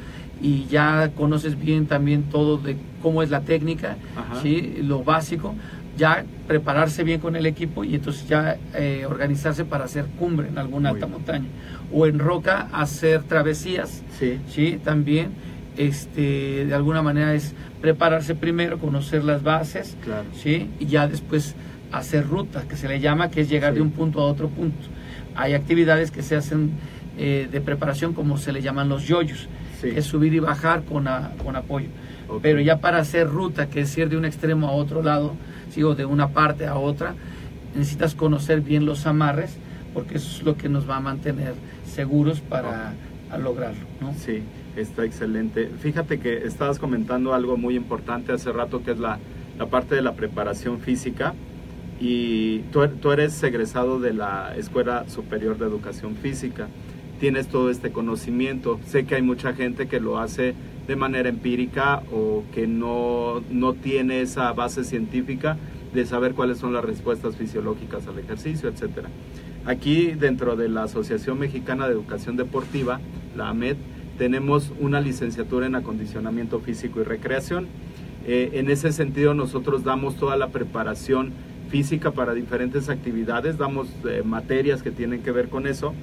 y 0.42 0.66
ya 0.66 1.12
conoces 1.14 1.58
bien 1.58 1.86
también 1.86 2.24
todo 2.24 2.58
de 2.58 2.76
cómo 3.00 3.22
es 3.22 3.30
la 3.30 3.42
técnica, 3.42 3.96
sí, 4.42 4.78
lo 4.82 5.04
básico 5.04 5.54
ya 5.96 6.24
prepararse 6.48 7.04
bien 7.04 7.20
con 7.20 7.36
el 7.36 7.46
equipo 7.46 7.84
y 7.84 7.94
entonces 7.94 8.26
ya 8.26 8.56
eh, 8.74 9.04
organizarse 9.06 9.64
para 9.64 9.84
hacer 9.84 10.06
cumbre 10.18 10.48
en 10.48 10.58
alguna 10.58 10.90
alta 10.90 11.06
montaña. 11.06 11.46
O 11.92 12.06
en 12.06 12.18
roca 12.18 12.68
hacer 12.72 13.22
travesías 13.24 14.02
sí. 14.18 14.38
sí 14.48 14.80
también 14.82 15.32
este 15.76 16.64
de 16.66 16.74
alguna 16.74 17.02
manera 17.02 17.34
es 17.34 17.54
prepararse 17.80 18.34
primero 18.34 18.78
conocer 18.78 19.24
las 19.24 19.42
bases 19.42 19.96
claro. 20.02 20.24
sí 20.34 20.68
y 20.78 20.86
ya 20.86 21.08
después 21.08 21.54
hacer 21.92 22.26
ruta 22.26 22.62
que 22.68 22.76
se 22.76 22.88
le 22.88 23.00
llama 23.00 23.30
que 23.30 23.42
es 23.42 23.48
llegar 23.48 23.74
de 23.74 23.82
un 23.82 23.90
punto 23.90 24.20
a 24.20 24.24
otro 24.24 24.48
punto. 24.48 24.88
Hay 25.34 25.54
actividades 25.54 26.10
que 26.10 26.22
se 26.22 26.36
hacen 26.36 26.70
eh, 27.18 27.48
de 27.50 27.60
preparación 27.60 28.14
como 28.14 28.38
se 28.38 28.52
le 28.52 28.62
llaman 28.62 28.88
los 28.88 29.06
yoyos 29.06 29.48
es 29.84 30.04
subir 30.06 30.34
y 30.34 30.38
bajar 30.40 30.84
con, 30.84 31.08
con 31.44 31.56
apoyo 31.56 31.88
pero 32.40 32.60
ya 32.60 32.78
para 32.78 32.98
hacer 32.98 33.28
ruta 33.28 33.68
que 33.68 33.80
es 33.80 33.98
ir 33.98 34.08
de 34.08 34.16
un 34.16 34.24
extremo 34.24 34.68
a 34.68 34.72
otro 34.72 35.02
lado 35.02 35.34
sigo 35.70 35.94
de 35.94 36.04
una 36.04 36.28
parte 36.28 36.66
a 36.66 36.76
otra, 36.76 37.14
necesitas 37.74 38.14
conocer 38.14 38.60
bien 38.60 38.86
los 38.86 39.06
amarres 39.06 39.56
porque 39.94 40.16
eso 40.16 40.38
es 40.38 40.42
lo 40.42 40.56
que 40.56 40.68
nos 40.68 40.88
va 40.88 40.96
a 40.96 41.00
mantener 41.00 41.54
seguros 41.86 42.40
para 42.40 42.94
lograrlo. 43.38 43.86
¿no? 44.00 44.14
Sí, 44.14 44.42
está 44.76 45.04
excelente. 45.04 45.70
Fíjate 45.80 46.18
que 46.18 46.46
estabas 46.46 46.78
comentando 46.78 47.34
algo 47.34 47.56
muy 47.56 47.76
importante 47.76 48.32
hace 48.32 48.52
rato 48.52 48.82
que 48.82 48.92
es 48.92 48.98
la, 48.98 49.18
la 49.58 49.66
parte 49.66 49.94
de 49.94 50.02
la 50.02 50.12
preparación 50.12 50.80
física 50.80 51.34
y 52.00 52.60
tú, 52.72 52.86
tú, 52.88 53.12
eres 53.12 53.42
egresado 53.42 54.00
de 54.00 54.12
la 54.12 54.54
Escuela 54.56 55.04
Superior 55.08 55.56
de 55.56 55.66
Educación 55.66 56.16
Física, 56.16 56.66
tienes 57.22 57.46
todo 57.46 57.70
este 57.70 57.92
conocimiento, 57.92 58.80
sé 58.84 59.04
que 59.04 59.14
hay 59.14 59.22
mucha 59.22 59.52
gente 59.52 59.86
que 59.86 60.00
lo 60.00 60.18
hace 60.18 60.54
de 60.88 60.96
manera 60.96 61.28
empírica 61.28 62.02
o 62.10 62.42
que 62.52 62.66
no, 62.66 63.44
no 63.48 63.74
tiene 63.74 64.22
esa 64.22 64.52
base 64.54 64.82
científica 64.82 65.56
de 65.94 66.04
saber 66.04 66.34
cuáles 66.34 66.58
son 66.58 66.72
las 66.72 66.84
respuestas 66.84 67.36
fisiológicas 67.36 68.08
al 68.08 68.18
ejercicio, 68.18 68.68
etcétera. 68.68 69.08
Aquí 69.66 70.06
dentro 70.18 70.56
de 70.56 70.68
la 70.68 70.82
Asociación 70.82 71.38
Mexicana 71.38 71.86
de 71.86 71.92
Educación 71.92 72.36
Deportiva, 72.36 72.98
la 73.36 73.50
AMED, 73.50 73.76
tenemos 74.18 74.72
una 74.80 75.00
licenciatura 75.00 75.66
en 75.66 75.76
acondicionamiento 75.76 76.58
físico 76.58 77.02
y 77.02 77.04
recreación. 77.04 77.68
Eh, 78.26 78.50
en 78.54 78.68
ese 78.68 78.90
sentido 78.90 79.32
nosotros 79.32 79.84
damos 79.84 80.16
toda 80.16 80.36
la 80.36 80.48
preparación 80.48 81.30
física 81.68 82.10
para 82.10 82.34
diferentes 82.34 82.88
actividades, 82.88 83.58
damos 83.58 83.86
eh, 84.10 84.22
materias 84.24 84.82
que 84.82 84.90
tienen 84.90 85.22
que 85.22 85.30
ver 85.30 85.48
con 85.50 85.68
eso, 85.68 85.94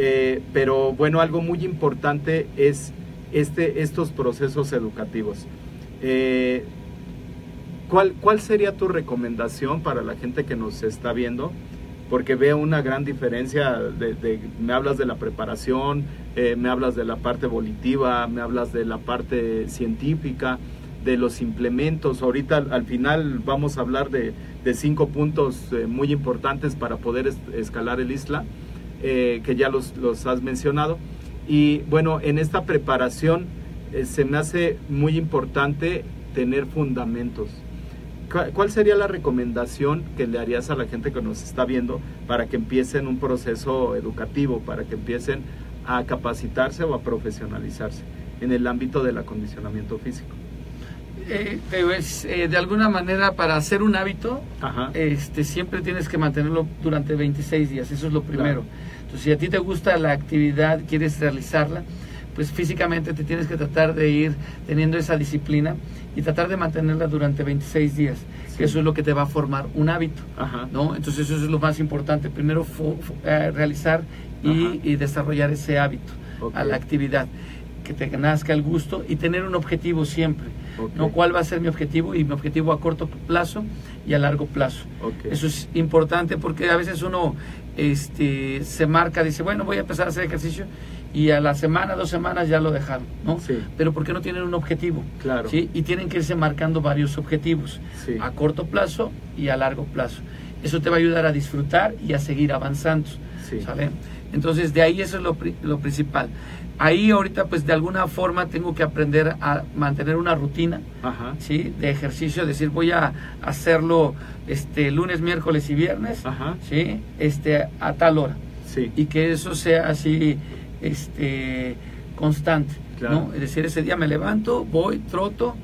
eh, 0.00 0.40
pero 0.52 0.92
bueno, 0.92 1.20
algo 1.20 1.42
muy 1.42 1.64
importante 1.64 2.46
es 2.56 2.92
este, 3.32 3.82
estos 3.82 4.10
procesos 4.10 4.72
educativos. 4.72 5.46
¿cuál, 7.88 8.14
¿Cuál 8.20 8.40
sería 8.40 8.76
tu 8.76 8.86
recomendación 8.86 9.82
para 9.82 10.02
la 10.02 10.14
gente 10.14 10.44
que 10.44 10.54
nos 10.54 10.84
está 10.84 11.12
viendo? 11.12 11.52
porque 12.08 12.34
veo 12.34 12.56
una 12.56 12.82
gran 12.82 13.04
diferencia, 13.04 13.78
de, 13.78 14.40
me 14.60 14.72
hablas 14.72 14.96
de 14.96 15.06
la 15.06 15.16
preparación, 15.16 16.04
eh, 16.36 16.56
me 16.56 16.68
hablas 16.68 16.94
de 16.94 17.04
la 17.04 17.16
parte 17.16 17.46
volitiva, 17.46 18.26
me 18.26 18.40
hablas 18.40 18.72
de 18.72 18.84
la 18.84 18.98
parte 18.98 19.68
científica, 19.68 20.58
de 21.04 21.16
los 21.16 21.40
implementos. 21.40 22.22
Ahorita 22.22 22.56
al, 22.56 22.84
final 22.84 23.40
vamos 23.44 23.78
a 23.78 23.82
hablar 23.82 24.10
de, 24.10 24.32
cinco 24.74 25.08
puntos 25.08 25.72
eh, 25.72 25.86
muy 25.86 26.12
importantes 26.12 26.76
para 26.76 26.98
poder 26.98 27.32
escalar 27.54 28.00
el 28.00 28.10
isla, 28.12 28.44
eh, 29.02 29.42
que 29.44 29.56
ya 29.56 29.68
los, 29.68 29.96
los, 29.96 30.26
has 30.26 30.42
mencionado. 30.42 30.98
Y 31.46 31.78
bueno, 31.90 32.20
en 32.20 32.38
esta 32.38 32.64
preparación 32.64 33.46
se 34.04 34.24
me 34.24 34.36
hace 34.36 34.76
muy 34.88 35.16
importante 35.16 36.04
tener 36.34 36.66
fundamentos 36.66 37.48
¿Cuál 38.28 38.70
sería 38.70 38.94
la 38.94 39.06
recomendación 39.06 40.04
que 40.18 40.26
le 40.26 40.38
harías 40.38 40.68
a 40.68 40.74
la 40.74 40.84
gente 40.84 41.12
que 41.12 41.22
nos 41.22 41.42
está 41.42 41.64
viendo 41.64 41.98
para 42.26 42.46
que 42.46 42.56
empiecen 42.56 43.06
un 43.06 43.18
proceso 43.18 43.96
educativo, 43.96 44.60
para 44.60 44.84
que 44.84 44.96
empiecen 44.96 45.40
a 45.86 46.04
capacitarse 46.04 46.84
o 46.84 46.92
a 46.92 47.00
profesionalizarse 47.00 48.02
en 48.42 48.52
el 48.52 48.66
ámbito 48.66 49.02
del 49.02 49.16
acondicionamiento 49.16 49.98
físico? 49.98 50.37
Eh, 51.28 51.58
eh, 51.72 52.48
de 52.48 52.56
alguna 52.56 52.88
manera 52.88 53.32
para 53.32 53.56
hacer 53.56 53.82
un 53.82 53.96
hábito, 53.96 54.42
este 54.94 55.44
siempre 55.44 55.80
tienes 55.82 56.08
que 56.08 56.18
mantenerlo 56.18 56.66
durante 56.82 57.14
26 57.14 57.70
días, 57.70 57.90
eso 57.90 58.06
es 58.06 58.12
lo 58.12 58.22
primero. 58.22 58.64
Entonces, 59.02 59.22
si 59.22 59.32
a 59.32 59.38
ti 59.38 59.48
te 59.48 59.58
gusta 59.58 59.96
la 59.96 60.12
actividad, 60.12 60.80
quieres 60.86 61.18
realizarla, 61.18 61.82
pues 62.34 62.52
físicamente 62.52 63.14
te 63.14 63.24
tienes 63.24 63.46
que 63.46 63.56
tratar 63.56 63.94
de 63.94 64.10
ir 64.10 64.32
teniendo 64.66 64.96
esa 64.96 65.16
disciplina 65.16 65.76
y 66.14 66.22
tratar 66.22 66.48
de 66.48 66.56
mantenerla 66.56 67.06
durante 67.06 67.42
26 67.42 67.96
días. 67.96 68.18
Eso 68.58 68.78
es 68.78 68.84
lo 68.84 68.92
que 68.94 69.02
te 69.02 69.12
va 69.12 69.22
a 69.22 69.26
formar 69.26 69.66
un 69.74 69.88
hábito, 69.88 70.22
¿no? 70.72 70.94
Entonces 70.94 71.30
eso 71.30 71.36
es 71.36 71.50
lo 71.50 71.58
más 71.58 71.78
importante. 71.80 72.28
Primero 72.28 72.66
eh, 73.24 73.50
realizar 73.54 74.02
y, 74.42 74.96
desarrollar 74.96 75.50
ese 75.50 75.78
hábito 75.78 76.12
a 76.54 76.64
la 76.64 76.76
actividad 76.76 77.26
que 77.88 77.94
te 77.94 78.18
nazca 78.18 78.52
el 78.52 78.62
gusto 78.62 79.02
y 79.08 79.16
tener 79.16 79.44
un 79.44 79.54
objetivo 79.54 80.04
siempre. 80.04 80.48
¿no? 80.94 81.08
¿Cuál 81.08 81.34
va 81.34 81.40
a 81.40 81.44
ser 81.44 81.60
mi 81.60 81.68
objetivo? 81.68 82.14
Y 82.14 82.22
mi 82.22 82.32
objetivo 82.32 82.72
a 82.72 82.80
corto 82.80 83.08
plazo 83.26 83.64
y 84.06 84.12
a 84.12 84.18
largo 84.18 84.46
plazo. 84.46 84.84
Eso 85.24 85.46
es 85.46 85.68
importante 85.72 86.36
porque 86.36 86.68
a 86.70 86.76
veces 86.76 87.02
uno 87.02 87.34
este, 87.76 88.62
se 88.64 88.86
marca, 88.86 89.24
dice, 89.24 89.42
bueno, 89.42 89.64
voy 89.64 89.78
a 89.78 89.80
empezar 89.80 90.06
a 90.06 90.10
hacer 90.10 90.24
ejercicio 90.24 90.66
y 91.14 91.30
a 91.30 91.40
la 91.40 91.54
semana, 91.54 91.96
dos 91.96 92.10
semanas 92.10 92.48
ya 92.48 92.60
lo 92.60 92.70
dejaron, 92.70 93.06
¿no? 93.24 93.40
Sí. 93.40 93.58
Pero 93.78 93.94
porque 93.94 94.12
no 94.12 94.20
tienen 94.20 94.42
un 94.42 94.52
objetivo? 94.52 95.02
Claro. 95.22 95.48
¿sí? 95.48 95.70
Y 95.72 95.82
tienen 95.82 96.10
que 96.10 96.18
irse 96.18 96.34
marcando 96.34 96.82
varios 96.82 97.16
objetivos, 97.16 97.80
a 98.20 98.30
corto 98.32 98.66
plazo 98.66 99.10
y 99.36 99.48
a 99.48 99.56
largo 99.56 99.84
plazo. 99.84 100.20
Eso 100.62 100.82
te 100.82 100.90
va 100.90 100.96
a 100.96 100.98
ayudar 100.98 101.24
a 101.24 101.32
disfrutar 101.32 101.94
y 102.06 102.12
a 102.12 102.18
seguir 102.18 102.52
avanzando, 102.52 103.08
¿sale? 103.64 103.90
Entonces, 104.32 104.74
de 104.74 104.82
ahí 104.82 105.00
eso 105.00 105.16
es 105.16 105.22
lo, 105.22 105.36
lo 105.62 105.78
principal. 105.78 106.28
Ahí 106.78 107.10
ahorita, 107.10 107.46
pues 107.46 107.66
de 107.66 107.72
alguna 107.72 108.06
forma 108.06 108.46
tengo 108.46 108.74
que 108.74 108.84
aprender 108.84 109.34
a 109.40 109.64
mantener 109.74 110.16
una 110.16 110.36
rutina, 110.36 110.80
¿sí? 111.40 111.74
De 111.80 111.90
ejercicio, 111.90 112.46
decir, 112.46 112.68
voy 112.68 112.92
a 112.92 113.12
hacerlo 113.42 114.14
este 114.46 114.92
lunes, 114.92 115.20
miércoles 115.20 115.68
y 115.70 115.74
viernes, 115.74 116.22
¿sí? 116.68 117.00
Este, 117.18 117.68
a 117.80 117.94
tal 117.94 118.18
hora. 118.18 118.36
Sí. 118.66 118.92
Y 118.94 119.06
que 119.06 119.32
eso 119.32 119.56
sea 119.56 119.88
así 119.88 120.38
este, 120.80 121.76
constante. 122.14 122.74
¿no? 123.00 123.32
Es 123.34 123.40
decir, 123.40 123.64
ese 123.64 123.82
día 123.82 123.96
me 123.96 124.08
levanto, 124.08 124.64
voy, 124.64 124.98
troto, 124.98 125.56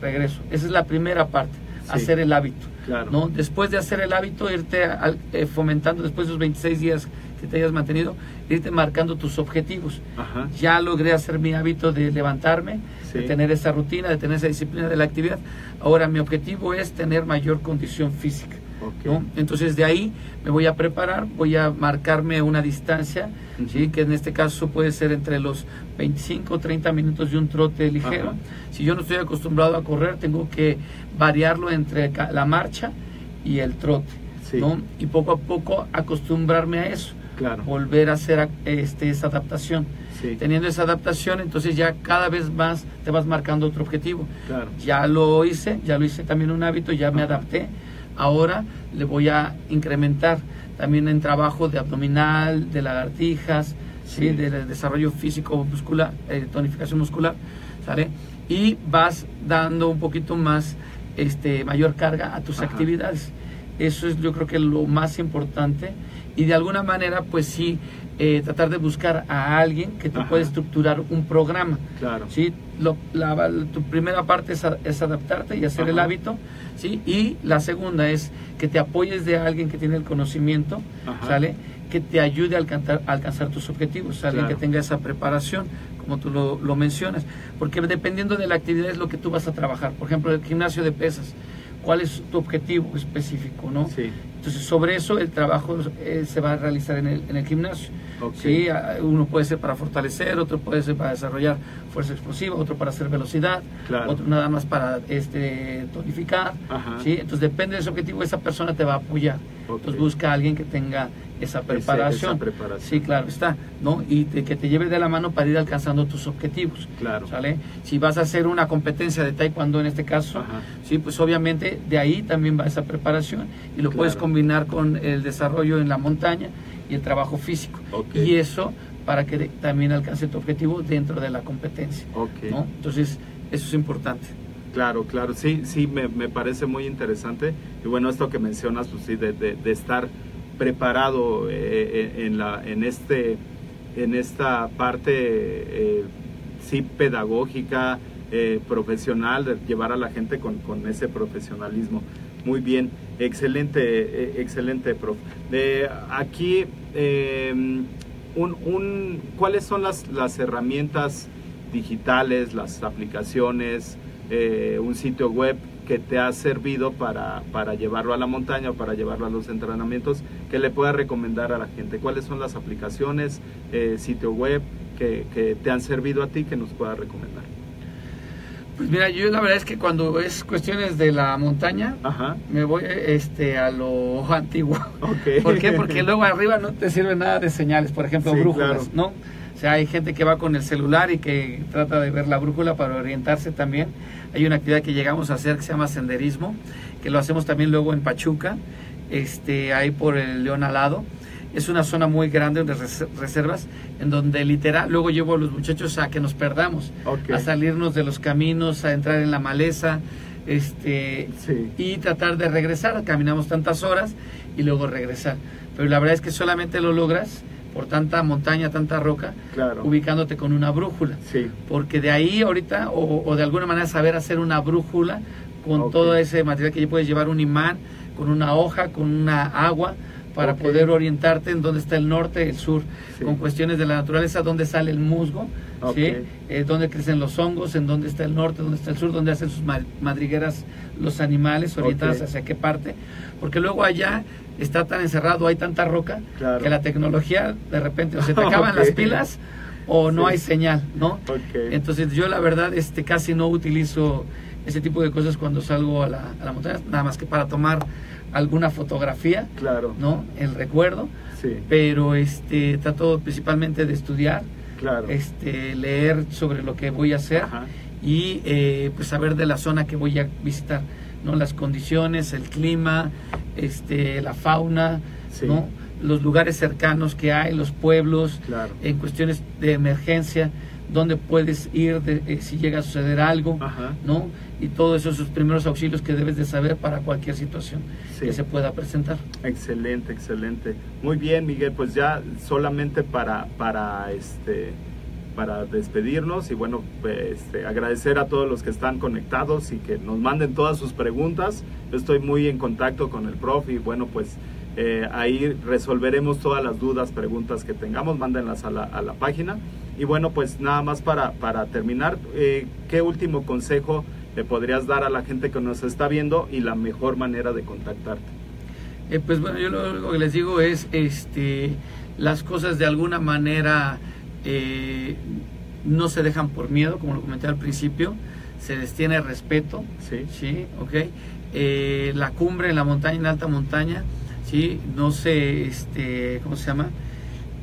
regreso. 0.00 0.40
Esa 0.50 0.66
es 0.66 0.72
la 0.72 0.84
primera 0.84 1.28
parte, 1.28 1.52
hacer 1.88 2.18
el 2.18 2.32
hábito. 2.32 2.66
¿no? 3.10 3.28
Después 3.28 3.70
de 3.70 3.78
hacer 3.78 4.00
el 4.00 4.12
hábito, 4.12 4.50
irte 4.50 4.84
eh, 5.32 5.46
fomentando, 5.46 6.02
después 6.02 6.26
de 6.26 6.32
esos 6.32 6.38
26 6.38 6.80
días 6.80 7.08
que 7.40 7.46
te 7.46 7.56
hayas 7.56 7.72
mantenido, 7.72 8.14
irte 8.48 8.70
marcando 8.70 9.16
tus 9.16 9.38
objetivos. 9.38 10.00
Ya 10.58 10.80
logré 10.80 11.12
hacer 11.12 11.38
mi 11.38 11.54
hábito 11.54 11.92
de 11.92 12.10
levantarme, 12.10 12.80
de 13.12 13.22
tener 13.22 13.50
esa 13.50 13.72
rutina, 13.72 14.08
de 14.08 14.16
tener 14.16 14.36
esa 14.36 14.48
disciplina 14.48 14.88
de 14.88 14.96
la 14.96 15.04
actividad. 15.04 15.38
Ahora 15.80 16.08
mi 16.08 16.18
objetivo 16.18 16.74
es 16.74 16.92
tener 16.92 17.24
mayor 17.24 17.60
condición 17.62 18.12
física. 18.12 18.56
Entonces 19.36 19.74
de 19.76 19.84
ahí 19.84 20.12
me 20.44 20.50
voy 20.50 20.66
a 20.66 20.74
preparar, 20.76 21.26
voy 21.26 21.56
a 21.56 21.70
marcarme 21.70 22.40
una 22.42 22.62
distancia, 22.62 23.28
¿sí? 23.72 23.88
que 23.88 24.02
en 24.02 24.12
este 24.12 24.32
caso 24.32 24.68
puede 24.68 24.92
ser 24.92 25.12
entre 25.12 25.40
los 25.40 25.66
25 25.98 26.54
o 26.54 26.58
30 26.58 26.92
minutos 26.92 27.30
de 27.30 27.38
un 27.38 27.48
trote 27.48 27.90
ligero. 27.90 28.34
Si 28.70 28.84
yo 28.84 28.94
no 28.94 29.00
estoy 29.02 29.16
acostumbrado 29.16 29.76
a 29.76 29.82
correr, 29.82 30.16
tengo 30.18 30.48
que 30.48 30.78
variarlo 31.18 31.70
entre 31.70 32.12
la 32.32 32.44
marcha 32.44 32.92
y 33.44 33.58
el 33.58 33.74
trote. 33.74 34.12
Y 34.98 35.06
poco 35.06 35.32
a 35.32 35.36
poco 35.36 35.86
acostumbrarme 35.92 36.78
a 36.78 36.86
eso. 36.86 37.14
Volver 37.64 38.10
a 38.10 38.14
hacer 38.14 38.48
este, 38.64 39.10
esa 39.10 39.28
adaptación. 39.28 39.86
Teniendo 40.38 40.66
esa 40.66 40.82
adaptación, 40.82 41.40
entonces 41.40 41.76
ya 41.76 41.94
cada 42.02 42.28
vez 42.28 42.50
más 42.50 42.84
te 43.04 43.12
vas 43.12 43.24
marcando 43.24 43.66
otro 43.66 43.84
objetivo. 43.84 44.26
Ya 44.84 45.06
lo 45.06 45.44
hice, 45.44 45.78
ya 45.84 45.98
lo 45.98 46.04
hice 46.04 46.24
también 46.24 46.50
un 46.50 46.62
hábito, 46.64 46.92
ya 46.92 47.12
me 47.12 47.22
adapté 47.22 47.68
Ahora 48.18 48.64
le 48.96 49.04
voy 49.04 49.28
a 49.28 49.54
incrementar 49.70 50.40
también 50.76 51.06
en 51.06 51.20
trabajo 51.20 51.68
de 51.68 51.78
abdominal, 51.78 52.70
de 52.72 52.82
lagartijas, 52.82 53.76
sí. 54.04 54.30
de 54.30 54.50
desarrollo 54.66 55.12
físico 55.12 55.64
muscular, 55.64 56.12
eh, 56.28 56.46
tonificación 56.52 56.98
muscular, 56.98 57.36
¿sale? 57.86 58.08
Y 58.48 58.76
vas 58.90 59.24
dando 59.46 59.88
un 59.88 60.00
poquito 60.00 60.34
más, 60.34 60.76
este, 61.16 61.64
mayor 61.64 61.94
carga 61.94 62.34
a 62.34 62.40
tus 62.40 62.60
actividades. 62.60 63.30
Eso 63.78 64.08
es 64.08 64.20
yo 64.20 64.32
creo 64.32 64.48
que 64.48 64.58
lo 64.58 64.84
más 64.86 65.20
importante 65.20 65.92
y 66.38 66.44
de 66.44 66.54
alguna 66.54 66.84
manera 66.84 67.22
pues 67.22 67.46
sí 67.46 67.80
eh, 68.20 68.42
tratar 68.44 68.70
de 68.70 68.76
buscar 68.76 69.24
a 69.28 69.58
alguien 69.58 69.98
que 69.98 70.08
te 70.08 70.20
pueda 70.20 70.40
estructurar 70.40 71.00
un 71.10 71.24
programa. 71.24 71.78
Claro. 71.98 72.26
¿sí? 72.30 72.54
Lo, 72.80 72.96
la, 73.12 73.50
tu 73.72 73.82
primera 73.82 74.22
parte 74.22 74.52
es, 74.52 74.64
es 74.84 75.02
adaptarte 75.02 75.56
y 75.56 75.64
hacer 75.64 75.88
el 75.88 75.98
hábito, 75.98 76.38
¿sí? 76.76 77.02
Y 77.06 77.36
la 77.42 77.58
segunda 77.58 78.08
es 78.08 78.30
que 78.56 78.68
te 78.68 78.78
apoyes 78.78 79.24
de 79.24 79.36
alguien 79.36 79.68
que 79.68 79.78
tiene 79.78 79.96
el 79.96 80.04
conocimiento, 80.04 80.80
¿sale? 81.26 81.56
Que 81.90 82.00
te 82.00 82.20
ayude 82.20 82.54
a 82.54 82.58
alcanzar, 82.58 83.02
alcanzar 83.06 83.48
tus 83.48 83.68
objetivos, 83.68 84.24
alguien 84.24 84.46
que 84.46 84.54
tenga 84.54 84.78
esa 84.78 84.98
preparación, 84.98 85.66
como 85.98 86.18
tú 86.18 86.30
lo, 86.30 86.56
lo 86.60 86.76
mencionas. 86.76 87.26
Porque 87.58 87.80
dependiendo 87.80 88.36
de 88.36 88.46
la 88.46 88.54
actividad 88.54 88.90
es 88.90 88.98
lo 88.98 89.08
que 89.08 89.16
tú 89.16 89.30
vas 89.30 89.48
a 89.48 89.52
trabajar. 89.52 89.90
Por 89.92 90.06
ejemplo, 90.06 90.32
el 90.32 90.44
gimnasio 90.44 90.84
de 90.84 90.92
pesas 90.92 91.34
cuál 91.82 92.02
es 92.02 92.22
tu 92.30 92.38
objetivo 92.38 92.96
específico, 92.96 93.70
¿no? 93.70 93.88
Sí. 93.88 94.10
Entonces, 94.38 94.62
sobre 94.62 94.94
eso 94.94 95.18
el 95.18 95.30
trabajo 95.30 95.78
eh, 96.00 96.24
se 96.26 96.40
va 96.40 96.52
a 96.52 96.56
realizar 96.56 96.96
en 96.96 97.08
el, 97.08 97.22
en 97.28 97.36
el 97.36 97.44
gimnasio. 97.46 97.90
¿sí? 98.40 98.68
Uno 99.02 99.26
puede 99.26 99.44
ser 99.44 99.58
para 99.58 99.74
fortalecer, 99.74 100.38
otro 100.38 100.58
puede 100.58 100.82
ser 100.82 100.96
para 100.96 101.10
desarrollar 101.10 101.56
fuerza 101.92 102.12
explosiva, 102.12 102.54
otro 102.54 102.76
para 102.76 102.90
hacer 102.90 103.08
velocidad, 103.08 103.62
otro 104.06 104.26
nada 104.26 104.48
más 104.48 104.64
para 104.64 105.00
este, 105.08 105.86
tonificar. 105.92 106.54
¿sí? 107.02 107.14
Entonces, 107.14 107.40
depende 107.40 107.74
de 107.74 107.80
ese 107.80 107.90
objetivo, 107.90 108.22
esa 108.22 108.38
persona 108.38 108.74
te 108.74 108.84
va 108.84 108.94
a 108.94 108.96
apoyar. 108.96 109.38
Entonces, 109.68 109.98
busca 110.00 110.30
a 110.30 110.34
alguien 110.34 110.54
que 110.54 110.64
tenga 110.64 111.08
esa 111.40 111.62
preparación. 111.62 112.38
Sí, 112.78 113.00
claro, 113.00 113.28
está, 113.28 113.56
¿no? 113.82 114.02
Y 114.08 114.24
que 114.24 114.56
te 114.56 114.68
lleve 114.68 114.86
de 114.86 114.98
la 114.98 115.08
mano 115.08 115.32
para 115.32 115.48
ir 115.48 115.58
alcanzando 115.58 116.06
tus 116.06 116.26
objetivos. 116.26 116.88
Claro. 116.98 117.26
¿Sale? 117.26 117.58
Si 117.82 117.98
vas 117.98 118.18
a 118.18 118.22
hacer 118.22 118.46
una 118.46 118.68
competencia 118.68 119.24
de 119.24 119.32
taekwondo 119.32 119.80
en 119.80 119.86
este 119.86 120.04
caso, 120.04 120.44
sí, 120.84 120.98
pues 120.98 121.18
obviamente 121.20 121.80
de 121.88 121.98
ahí 121.98 122.22
también 122.22 122.58
va 122.58 122.66
esa 122.66 122.82
preparación 122.82 123.46
y 123.76 123.82
lo 123.82 123.90
puedes 123.90 124.16
combinar 124.16 124.66
con 124.66 124.96
el 124.96 125.22
desarrollo 125.22 125.78
en 125.78 125.88
la 125.88 125.98
montaña 125.98 126.48
y 126.88 126.94
el 126.94 127.02
trabajo 127.02 127.38
físico. 127.38 127.80
Y 128.14 128.36
eso 128.36 128.72
para 129.08 129.24
que 129.24 129.48
también 129.62 129.92
alcance 129.92 130.26
tu 130.28 130.36
objetivo 130.36 130.82
dentro 130.82 131.18
de 131.18 131.30
la 131.30 131.40
competencia. 131.40 132.06
¿no? 132.50 132.66
Entonces, 132.76 133.18
eso 133.50 133.66
es 133.66 133.72
importante. 133.72 134.26
Claro, 134.74 135.04
claro, 135.04 135.32
sí, 135.32 135.62
sí, 135.64 135.86
me, 135.86 136.08
me, 136.08 136.28
parece 136.28 136.66
muy 136.66 136.86
interesante. 136.86 137.54
Y 137.82 137.88
bueno, 137.88 138.10
esto 138.10 138.28
que 138.28 138.38
mencionas, 138.38 138.88
pues 138.88 139.04
sí, 139.04 139.16
de, 139.16 139.32
de, 139.32 139.72
estar 139.72 140.08
preparado 140.58 141.48
eh, 141.48 141.54
eh, 141.54 142.26
en, 142.26 142.36
la, 142.36 142.62
en, 142.66 142.84
este, 142.84 143.38
en 143.96 144.14
esta 144.14 144.68
parte, 144.76 145.12
eh, 145.14 146.04
sí, 146.60 146.82
pedagógica, 146.82 147.98
profesional, 148.68 149.46
de 149.46 149.56
llevar 149.66 149.90
a 149.90 149.96
la 149.96 150.10
gente 150.10 150.38
con, 150.38 150.58
con 150.58 150.86
ese 150.86 151.08
profesionalismo. 151.08 152.02
Muy 152.44 152.60
bien, 152.60 152.90
excelente, 153.18 154.38
excelente, 154.38 154.94
prof. 154.94 155.16
Aquí, 156.10 156.66
em, 156.94 157.86
un, 158.36 158.54
un, 158.66 159.20
¿cuáles 159.38 159.64
son 159.64 159.82
las, 159.82 160.08
las 160.08 160.38
herramientas 160.38 161.26
digitales, 161.72 162.52
las 162.52 162.82
aplicaciones, 162.82 163.96
un 164.78 164.94
sitio 164.94 165.30
web 165.30 165.56
que 165.88 165.98
te 165.98 166.18
ha 166.18 166.30
servido 166.34 166.92
para, 166.92 167.42
para 167.50 167.74
llevarlo 167.74 168.12
a 168.12 168.18
la 168.18 168.26
montaña 168.26 168.70
o 168.70 168.74
para 168.74 168.92
llevarlo 168.92 169.24
a 169.24 169.30
los 169.30 169.48
entrenamientos, 169.48 170.22
que 170.50 170.58
le 170.58 170.68
pueda 170.68 170.92
recomendar 170.92 171.50
a 171.50 171.58
la 171.58 171.66
gente? 171.66 171.98
¿Cuáles 171.98 172.26
son 172.26 172.38
las 172.38 172.54
aplicaciones, 172.54 173.40
eh, 173.72 173.96
sitio 173.98 174.30
web 174.32 174.60
que, 174.98 175.26
que 175.32 175.56
te 175.56 175.70
han 175.70 175.80
servido 175.80 176.22
a 176.22 176.26
ti 176.26 176.44
que 176.44 176.56
nos 176.56 176.68
pueda 176.70 176.94
recomendar? 176.94 177.42
Pues 178.76 178.90
mira, 178.90 179.08
yo 179.08 179.30
la 179.30 179.40
verdad 179.40 179.56
es 179.56 179.64
que 179.64 179.78
cuando 179.78 180.20
es 180.20 180.44
cuestiones 180.44 180.98
de 180.98 181.10
la 181.10 181.36
montaña, 181.38 181.96
me 182.52 182.64
voy 182.64 182.84
este 182.86 183.56
a 183.56 183.70
lo 183.70 184.24
antiguo. 184.32 184.78
¿Por 185.42 185.58
qué? 185.58 185.72
Porque 185.72 186.02
luego 186.02 186.22
arriba 186.22 186.58
no 186.58 186.72
te 186.72 186.90
sirve 186.90 187.16
nada 187.16 187.40
de 187.40 187.48
señales, 187.48 187.92
por 187.92 188.04
ejemplo, 188.04 188.34
brújulas, 188.34 188.92
¿no? 188.92 189.12
O 189.58 189.60
sea, 189.60 189.72
hay 189.72 189.86
gente 189.86 190.14
que 190.14 190.22
va 190.22 190.38
con 190.38 190.54
el 190.54 190.62
celular 190.62 191.10
y 191.10 191.18
que 191.18 191.64
trata 191.72 191.98
de 191.98 192.12
ver 192.12 192.28
la 192.28 192.38
brújula 192.38 192.76
para 192.76 192.94
orientarse 192.94 193.50
también. 193.50 193.88
Hay 194.32 194.46
una 194.46 194.54
actividad 194.54 194.82
que 194.82 194.92
llegamos 194.92 195.30
a 195.30 195.34
hacer 195.34 195.56
que 195.56 195.62
se 195.62 195.72
llama 195.72 195.88
senderismo, 195.88 196.54
que 197.02 197.10
lo 197.10 197.18
hacemos 197.18 197.44
también 197.44 197.72
luego 197.72 197.92
en 197.92 198.00
Pachuca, 198.02 198.56
este, 199.10 199.74
ahí 199.74 199.90
por 199.90 200.16
el 200.16 200.44
León 200.44 200.62
Alado 200.62 201.02
es 201.54 201.68
una 201.68 201.82
zona 201.82 202.06
muy 202.06 202.28
grande 202.28 202.62
de 202.62 202.72
reservas 203.18 203.66
en 204.00 204.10
donde 204.10 204.44
literal 204.44 204.92
luego 204.92 205.10
llevo 205.10 205.34
a 205.34 205.38
los 205.38 205.50
muchachos 205.50 205.98
a 205.98 206.08
que 206.08 206.20
nos 206.20 206.34
perdamos, 206.34 206.92
a 207.34 207.38
salirnos 207.40 207.94
de 207.94 208.04
los 208.04 208.20
caminos, 208.20 208.84
a 208.84 208.92
entrar 208.92 209.20
en 209.22 209.32
la 209.32 209.40
maleza, 209.40 209.98
este 210.46 211.30
y 211.76 211.96
tratar 211.96 212.36
de 212.36 212.48
regresar. 212.48 213.02
Caminamos 213.02 213.48
tantas 213.48 213.82
horas 213.82 214.14
y 214.56 214.62
luego 214.62 214.86
regresar. 214.86 215.36
Pero 215.76 215.88
la 215.88 215.98
verdad 215.98 216.14
es 216.14 216.20
que 216.20 216.30
solamente 216.30 216.80
lo 216.80 216.92
logras 216.92 217.42
por 217.78 217.86
tanta 217.86 218.24
montaña, 218.24 218.70
tanta 218.70 218.98
roca, 218.98 219.34
ubicándote 219.84 220.36
con 220.36 220.52
una 220.52 220.72
brújula. 220.72 221.16
Porque 221.68 222.00
de 222.00 222.10
ahí 222.10 222.42
ahorita, 222.42 222.90
o, 222.90 223.36
de 223.36 223.44
alguna 223.44 223.66
manera 223.66 223.86
saber 223.86 224.16
hacer 224.16 224.40
una 224.40 224.58
brújula 224.58 225.20
con 225.64 225.92
todo 225.92 226.16
ese 226.16 226.42
material 226.42 226.72
que 226.72 226.80
ya 226.80 226.88
puedes 226.88 227.06
llevar 227.06 227.28
un 227.28 227.38
imán, 227.38 227.78
con 228.16 228.30
una 228.30 228.54
hoja, 228.54 228.88
con 228.88 229.04
una 229.04 229.44
agua, 229.44 229.94
para 230.34 230.56
poder 230.56 230.90
orientarte 230.90 231.52
en 231.52 231.62
dónde 231.62 231.78
está 231.78 231.96
el 231.96 232.08
norte, 232.08 232.48
el 232.48 232.56
sur, 232.56 232.82
con 233.24 233.36
cuestiones 233.36 233.78
de 233.78 233.86
la 233.86 233.94
naturaleza, 233.94 234.42
dónde 234.42 234.66
sale 234.66 234.90
el 234.90 234.98
musgo, 234.98 235.46
¿sí? 235.94 236.14
Eh, 236.48 236.64
dónde 236.66 236.90
crecen 236.90 237.20
los 237.20 237.38
hongos, 237.38 237.76
en 237.76 237.86
dónde 237.86 238.08
está 238.08 238.24
el 238.24 238.34
norte, 238.34 238.60
dónde 238.60 238.76
está 238.76 238.90
el 238.90 238.98
sur, 238.98 239.12
dónde 239.12 239.30
hacen 239.30 239.50
sus 239.50 239.62
madrigueras 240.00 240.64
los 241.00 241.20
animales, 241.20 241.78
orientadas 241.78 242.22
hacia 242.22 242.42
qué 242.42 242.56
parte, 242.56 242.96
porque 243.40 243.60
luego 243.60 243.84
allá 243.84 244.24
está 244.58 244.86
tan 244.86 245.00
encerrado, 245.00 245.46
hay 245.46 245.56
tanta 245.56 245.84
roca, 245.84 246.20
que 246.62 246.68
la 246.68 246.80
tecnología 246.80 247.54
de 247.70 247.80
repente 247.80 248.18
o 248.18 248.22
se 248.22 248.34
te 248.34 248.40
acaban 248.46 248.74
las 248.76 248.90
pilas 248.90 249.38
o 249.86 250.10
no 250.10 250.26
hay 250.26 250.38
señal, 250.38 250.82
¿no? 250.96 251.18
Entonces 251.54 252.12
yo 252.12 252.28
la 252.28 252.40
verdad 252.40 252.74
este 252.74 253.04
casi 253.04 253.34
no 253.34 253.48
utilizo 253.48 254.24
ese 254.66 254.80
tipo 254.80 255.02
de 255.02 255.10
cosas 255.10 255.36
cuando 255.36 255.62
salgo 255.62 256.02
a 256.02 256.08
la, 256.08 256.32
a 256.40 256.44
la 256.44 256.52
montaña, 256.52 256.78
nada 256.90 257.04
más 257.04 257.16
que 257.16 257.24
para 257.24 257.46
tomar 257.46 257.86
alguna 258.32 258.70
fotografía, 258.70 259.48
claro. 259.56 259.94
¿no? 259.98 260.24
El 260.38 260.54
recuerdo, 260.54 261.08
sí. 261.40 261.56
pero 261.68 262.14
este 262.14 262.78
trato 262.78 263.18
principalmente 263.20 263.86
de 263.86 263.94
estudiar, 263.94 264.42
claro. 264.78 265.08
este 265.08 265.74
leer 265.74 266.26
sobre 266.30 266.62
lo 266.62 266.76
que 266.76 266.90
voy 266.90 267.12
a 267.12 267.16
hacer 267.16 267.44
y 268.02 268.42
eh, 268.44 268.90
pues 268.94 269.08
saber 269.08 269.34
de 269.34 269.46
la 269.46 269.56
zona 269.56 269.86
que 269.86 269.96
voy 269.96 270.18
a 270.18 270.28
visitar, 270.42 270.82
¿no? 271.24 271.36
Las 271.36 271.54
condiciones, 271.54 272.32
el 272.32 272.42
clima, 272.42 273.10
este 273.56 274.20
la 274.22 274.34
fauna, 274.34 275.00
¿no? 275.42 275.68
Los 276.02 276.22
lugares 276.22 276.56
cercanos 276.56 277.14
que 277.14 277.32
hay, 277.32 277.54
los 277.54 277.72
pueblos, 277.72 278.40
en 278.82 278.98
cuestiones 278.98 279.42
de 279.60 279.72
emergencia, 279.72 280.50
dónde 280.92 281.16
puedes 281.16 281.68
ir 281.72 282.00
de, 282.02 282.22
eh, 282.26 282.38
si 282.40 282.56
llega 282.58 282.78
a 282.78 282.82
suceder 282.82 283.20
algo, 283.20 283.58
¿no? 284.04 284.28
y 284.60 284.68
todos 284.68 285.06
esos 285.06 285.28
primeros 285.28 285.66
auxilios 285.66 286.02
que 286.02 286.14
debes 286.14 286.36
de 286.36 286.44
saber 286.44 286.76
para 286.76 286.98
cualquier 287.00 287.36
situación 287.36 287.82
que 288.18 288.32
se 288.32 288.44
pueda 288.44 288.72
presentar. 288.72 289.18
Excelente, 289.44 290.12
excelente. 290.12 290.74
Muy 291.02 291.16
bien, 291.16 291.46
Miguel, 291.46 291.72
pues 291.72 291.94
ya 291.94 292.22
solamente 292.44 293.02
para, 293.02 293.46
para 293.56 294.10
este 294.12 294.72
para 295.38 295.66
despedirnos 295.66 296.50
y 296.50 296.54
bueno, 296.54 296.82
este, 297.08 297.64
agradecer 297.64 298.18
a 298.18 298.26
todos 298.26 298.50
los 298.50 298.64
que 298.64 298.70
están 298.70 298.98
conectados 298.98 299.70
y 299.70 299.76
que 299.76 299.96
nos 299.96 300.18
manden 300.18 300.52
todas 300.52 300.78
sus 300.78 300.92
preguntas. 300.92 301.62
Yo 301.92 301.96
estoy 301.96 302.18
muy 302.18 302.48
en 302.48 302.58
contacto 302.58 303.08
con 303.08 303.28
el 303.28 303.34
prof 303.34 303.68
y 303.68 303.78
bueno, 303.78 304.08
pues 304.08 304.36
eh, 304.76 305.08
ahí 305.12 305.56
resolveremos 305.64 306.40
todas 306.40 306.64
las 306.64 306.80
dudas, 306.80 307.12
preguntas 307.12 307.62
que 307.62 307.72
tengamos, 307.72 308.18
mándenlas 308.18 308.64
a 308.64 308.72
la, 308.72 308.82
a 308.82 309.00
la 309.00 309.12
página. 309.12 309.58
Y 309.96 310.02
bueno, 310.02 310.30
pues 310.30 310.58
nada 310.58 310.82
más 310.82 311.02
para, 311.02 311.30
para 311.30 311.66
terminar, 311.66 312.18
eh, 312.34 312.66
¿qué 312.88 313.00
último 313.00 313.46
consejo 313.46 314.04
le 314.34 314.42
podrías 314.42 314.88
dar 314.88 315.04
a 315.04 315.08
la 315.08 315.22
gente 315.22 315.52
que 315.52 315.60
nos 315.60 315.84
está 315.84 316.08
viendo 316.08 316.48
y 316.50 316.62
la 316.62 316.74
mejor 316.74 317.16
manera 317.16 317.52
de 317.52 317.62
contactarte? 317.62 318.26
Eh, 319.08 319.20
pues 319.24 319.40
bueno, 319.40 319.60
yo 319.60 319.68
lo 319.68 319.88
único 319.88 320.10
que 320.10 320.18
les 320.18 320.32
digo 320.32 320.60
es, 320.60 320.88
este, 320.90 321.76
las 322.18 322.42
cosas 322.42 322.80
de 322.80 322.86
alguna 322.86 323.20
manera 323.20 324.00
eh, 324.50 325.16
no 325.84 326.08
se 326.08 326.22
dejan 326.22 326.48
por 326.48 326.70
miedo, 326.70 326.98
como 326.98 327.14
lo 327.14 327.20
comenté 327.20 327.46
al 327.46 327.56
principio, 327.56 328.14
se 328.60 328.76
les 328.76 328.92
tiene 328.94 329.20
respeto, 329.20 329.84
sí, 330.00 330.24
sí, 330.32 330.66
ok. 330.80 331.10
Eh, 331.54 332.12
la 332.14 332.30
cumbre 332.30 332.70
en 332.70 332.76
la 332.76 332.84
montaña, 332.84 333.18
en 333.18 333.26
alta 333.26 333.46
montaña, 333.46 334.04
sí, 334.46 334.80
no 334.96 335.10
sé, 335.10 335.66
este, 335.66 336.40
¿cómo 336.42 336.56
se 336.56 336.66
llama? 336.66 336.90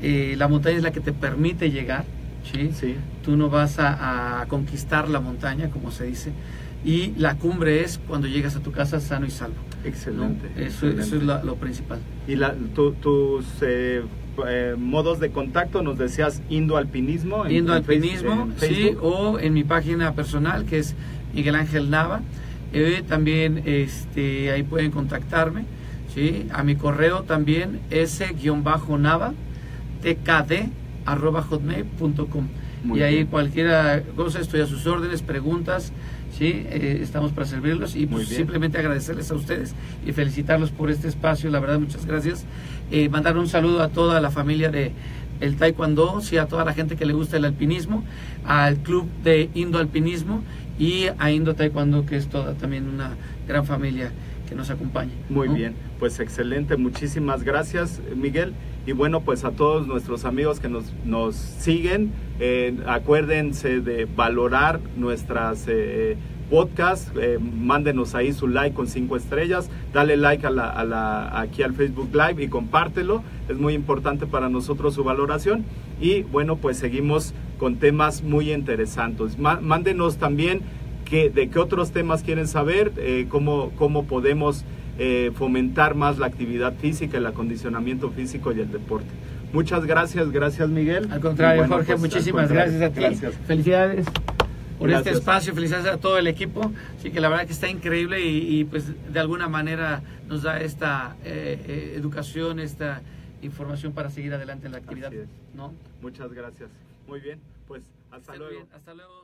la 0.01 0.47
montaña 0.47 0.77
es 0.77 0.83
la 0.83 0.91
que 0.91 0.99
te 0.99 1.13
permite 1.13 1.71
llegar, 1.71 2.05
¿sí? 2.51 2.69
sí. 2.79 2.95
Tú 3.23 3.35
no 3.35 3.49
vas 3.49 3.79
a, 3.79 4.41
a, 4.41 4.45
conquistar 4.45 5.09
la 5.09 5.19
montaña, 5.19 5.71
como 5.71 5.89
se 5.89 6.05
dice, 6.05 6.31
y 6.83 7.13
la 7.17 7.35
cumbre 7.35 7.83
es 7.83 7.99
cuando 8.07 8.27
llegas 8.27 8.55
a 8.55 8.59
tu 8.59 8.71
casa 8.71 8.99
sano 8.99 9.25
y 9.25 9.31
salvo. 9.31 9.55
Excelente. 9.83 10.49
Eso, 10.55 10.87
es 10.87 11.11
lo, 11.11 11.55
principal. 11.55 11.99
¿Y 12.27 12.35
la, 12.35 12.53
tus 12.53 13.45
eh, 13.61 14.03
eh, 14.47 14.75
modos 14.77 15.19
de 15.19 15.31
contacto? 15.31 15.81
Nos 15.81 15.97
decías 15.97 16.41
Indoalpinismo. 16.49 17.47
Indoalpinismo, 17.47 18.49
sí, 18.57 18.95
o 19.01 19.39
en 19.39 19.53
mi 19.53 19.63
página 19.63 20.13
personal 20.13 20.65
que 20.65 20.79
es 20.79 20.95
Miguel 21.33 21.55
Ángel 21.55 21.89
Nava. 21.89 22.21
Eh, 22.73 23.03
también 23.07 23.63
este, 23.65 24.51
ahí 24.51 24.63
pueden 24.63 24.91
contactarme. 24.91 25.65
¿sí? 26.13 26.47
A 26.53 26.63
mi 26.63 26.75
correo 26.75 27.23
también 27.23 27.81
s-nava 27.89 29.33
tkd 30.01 30.69
arroba 31.05 31.41
hotmail.com 31.41 32.47
y 32.93 33.01
ahí 33.01 33.25
cualquier 33.25 34.03
cosa 34.15 34.39
estoy 34.39 34.61
a 34.61 34.67
sus 34.67 34.85
órdenes, 34.85 35.23
preguntas, 35.23 35.91
¿sí? 36.37 36.65
Eh, 36.69 36.99
estamos 37.01 37.31
para 37.31 37.47
servirlos 37.47 37.95
y 37.95 38.05
pues, 38.05 38.27
simplemente 38.27 38.77
agradecerles 38.77 39.31
a 39.31 39.35
ustedes 39.35 39.73
y 40.05 40.11
felicitarlos 40.11 40.71
por 40.71 40.91
este 40.91 41.07
espacio, 41.07 41.49
la 41.49 41.59
verdad 41.59 41.79
muchas 41.79 42.05
gracias. 42.05 42.45
Eh, 42.91 43.09
mandar 43.09 43.37
un 43.37 43.47
saludo 43.47 43.81
a 43.81 43.89
toda 43.89 44.19
la 44.19 44.31
familia 44.31 44.69
de 44.69 44.91
el 45.41 45.57
Taekwondo, 45.57 46.21
sí, 46.21 46.37
a 46.37 46.47
toda 46.47 46.63
la 46.63 46.73
gente 46.73 46.95
que 46.95 47.05
le 47.05 47.13
gusta 47.13 47.37
el 47.37 47.45
alpinismo, 47.45 48.03
al 48.45 48.77
club 48.77 49.07
de 49.23 49.49
Indo 49.53 49.79
Alpinismo 49.79 50.43
y 50.79 51.07
a 51.17 51.31
Indo 51.31 51.55
Taekwondo, 51.55 52.05
que 52.05 52.15
es 52.17 52.27
toda 52.27 52.53
también 52.53 52.87
una 52.87 53.15
gran 53.47 53.65
familia 53.65 54.11
que 54.47 54.55
nos 54.55 54.69
acompaña. 54.69 55.11
Muy 55.29 55.49
bien, 55.49 55.73
pues 55.99 56.19
excelente, 56.19 56.77
muchísimas 56.77 57.43
gracias 57.43 58.01
Miguel. 58.15 58.53
Y 58.85 58.91
bueno, 58.91 59.21
pues 59.21 59.43
a 59.45 59.51
todos 59.51 59.87
nuestros 59.87 60.25
amigos 60.25 60.59
que 60.59 60.69
nos, 60.69 60.93
nos 61.05 61.35
siguen, 61.35 62.11
eh, 62.39 62.75
acuérdense 62.85 63.81
de 63.81 64.05
valorar 64.05 64.79
nuestras 64.95 65.65
eh, 65.67 66.17
podcasts, 66.49 67.11
eh, 67.19 67.39
mándenos 67.41 68.13
ahí 68.13 68.31
su 68.31 68.47
like 68.47 68.75
con 68.75 68.87
cinco 68.87 69.17
estrellas, 69.17 69.69
dale 69.91 70.17
like 70.17 70.45
a 70.45 70.51
la, 70.51 70.69
a 70.69 70.83
la, 70.83 71.39
aquí 71.39 71.63
al 71.63 71.73
Facebook 71.73 72.09
Live 72.13 72.43
y 72.43 72.47
compártelo, 72.47 73.23
es 73.49 73.57
muy 73.57 73.73
importante 73.73 74.27
para 74.27 74.49
nosotros 74.49 74.93
su 74.93 75.03
valoración. 75.03 75.65
Y 75.99 76.23
bueno, 76.23 76.57
pues 76.57 76.77
seguimos 76.77 77.33
con 77.57 77.77
temas 77.77 78.21
muy 78.21 78.51
interesantes. 78.51 79.37
mándenos 79.39 80.17
también 80.17 80.61
que, 81.05 81.29
de 81.29 81.49
qué 81.49 81.59
otros 81.59 81.91
temas 81.91 82.23
quieren 82.23 82.47
saber, 82.47 82.91
eh, 82.97 83.27
cómo, 83.29 83.71
cómo 83.77 84.05
podemos 84.05 84.65
eh, 84.97 85.31
fomentar 85.35 85.95
más 85.95 86.17
la 86.17 86.27
actividad 86.27 86.73
física, 86.75 87.17
el 87.17 87.25
acondicionamiento 87.25 88.09
físico 88.11 88.51
y 88.51 88.61
el 88.61 88.71
deporte. 88.71 89.07
Muchas 89.53 89.85
gracias, 89.85 90.31
gracias 90.31 90.69
Miguel. 90.69 91.07
Al 91.11 91.21
contrario, 91.21 91.67
Jorge, 91.67 91.93
pues, 91.93 91.99
muchísimas 91.99 92.51
gracias 92.51 92.81
a 92.81 92.89
ti. 92.89 93.15
Felicidades 93.47 94.05
por 94.77 94.89
este 94.89 95.11
espacio, 95.11 95.53
felicidades 95.53 95.87
a 95.87 95.97
todo 95.97 96.17
el 96.17 96.27
equipo. 96.27 96.71
Sí, 97.01 97.11
que 97.11 97.19
la 97.19 97.29
verdad 97.29 97.45
que 97.45 97.53
está 97.53 97.69
increíble 97.69 98.21
y, 98.21 98.65
pues 98.65 98.91
de 99.11 99.19
alguna 99.19 99.47
manera 99.47 100.01
nos 100.27 100.43
da 100.43 100.59
esta 100.59 101.15
eh, 101.23 101.61
eh, 101.67 101.93
educación, 101.95 102.59
esta 102.59 103.01
información 103.41 103.93
para 103.93 104.09
seguir 104.09 104.33
adelante 104.33 104.65
en 104.65 104.73
la 104.73 104.79
actividad. 104.79 105.11
¿no? 105.53 105.73
Muchas 106.01 106.31
gracias. 106.33 106.69
Muy 107.07 107.19
bien, 107.19 107.39
pues 107.67 107.83
hasta 108.11 108.35
luego. 108.35 108.67
hasta 108.73 108.93
luego. 108.93 109.14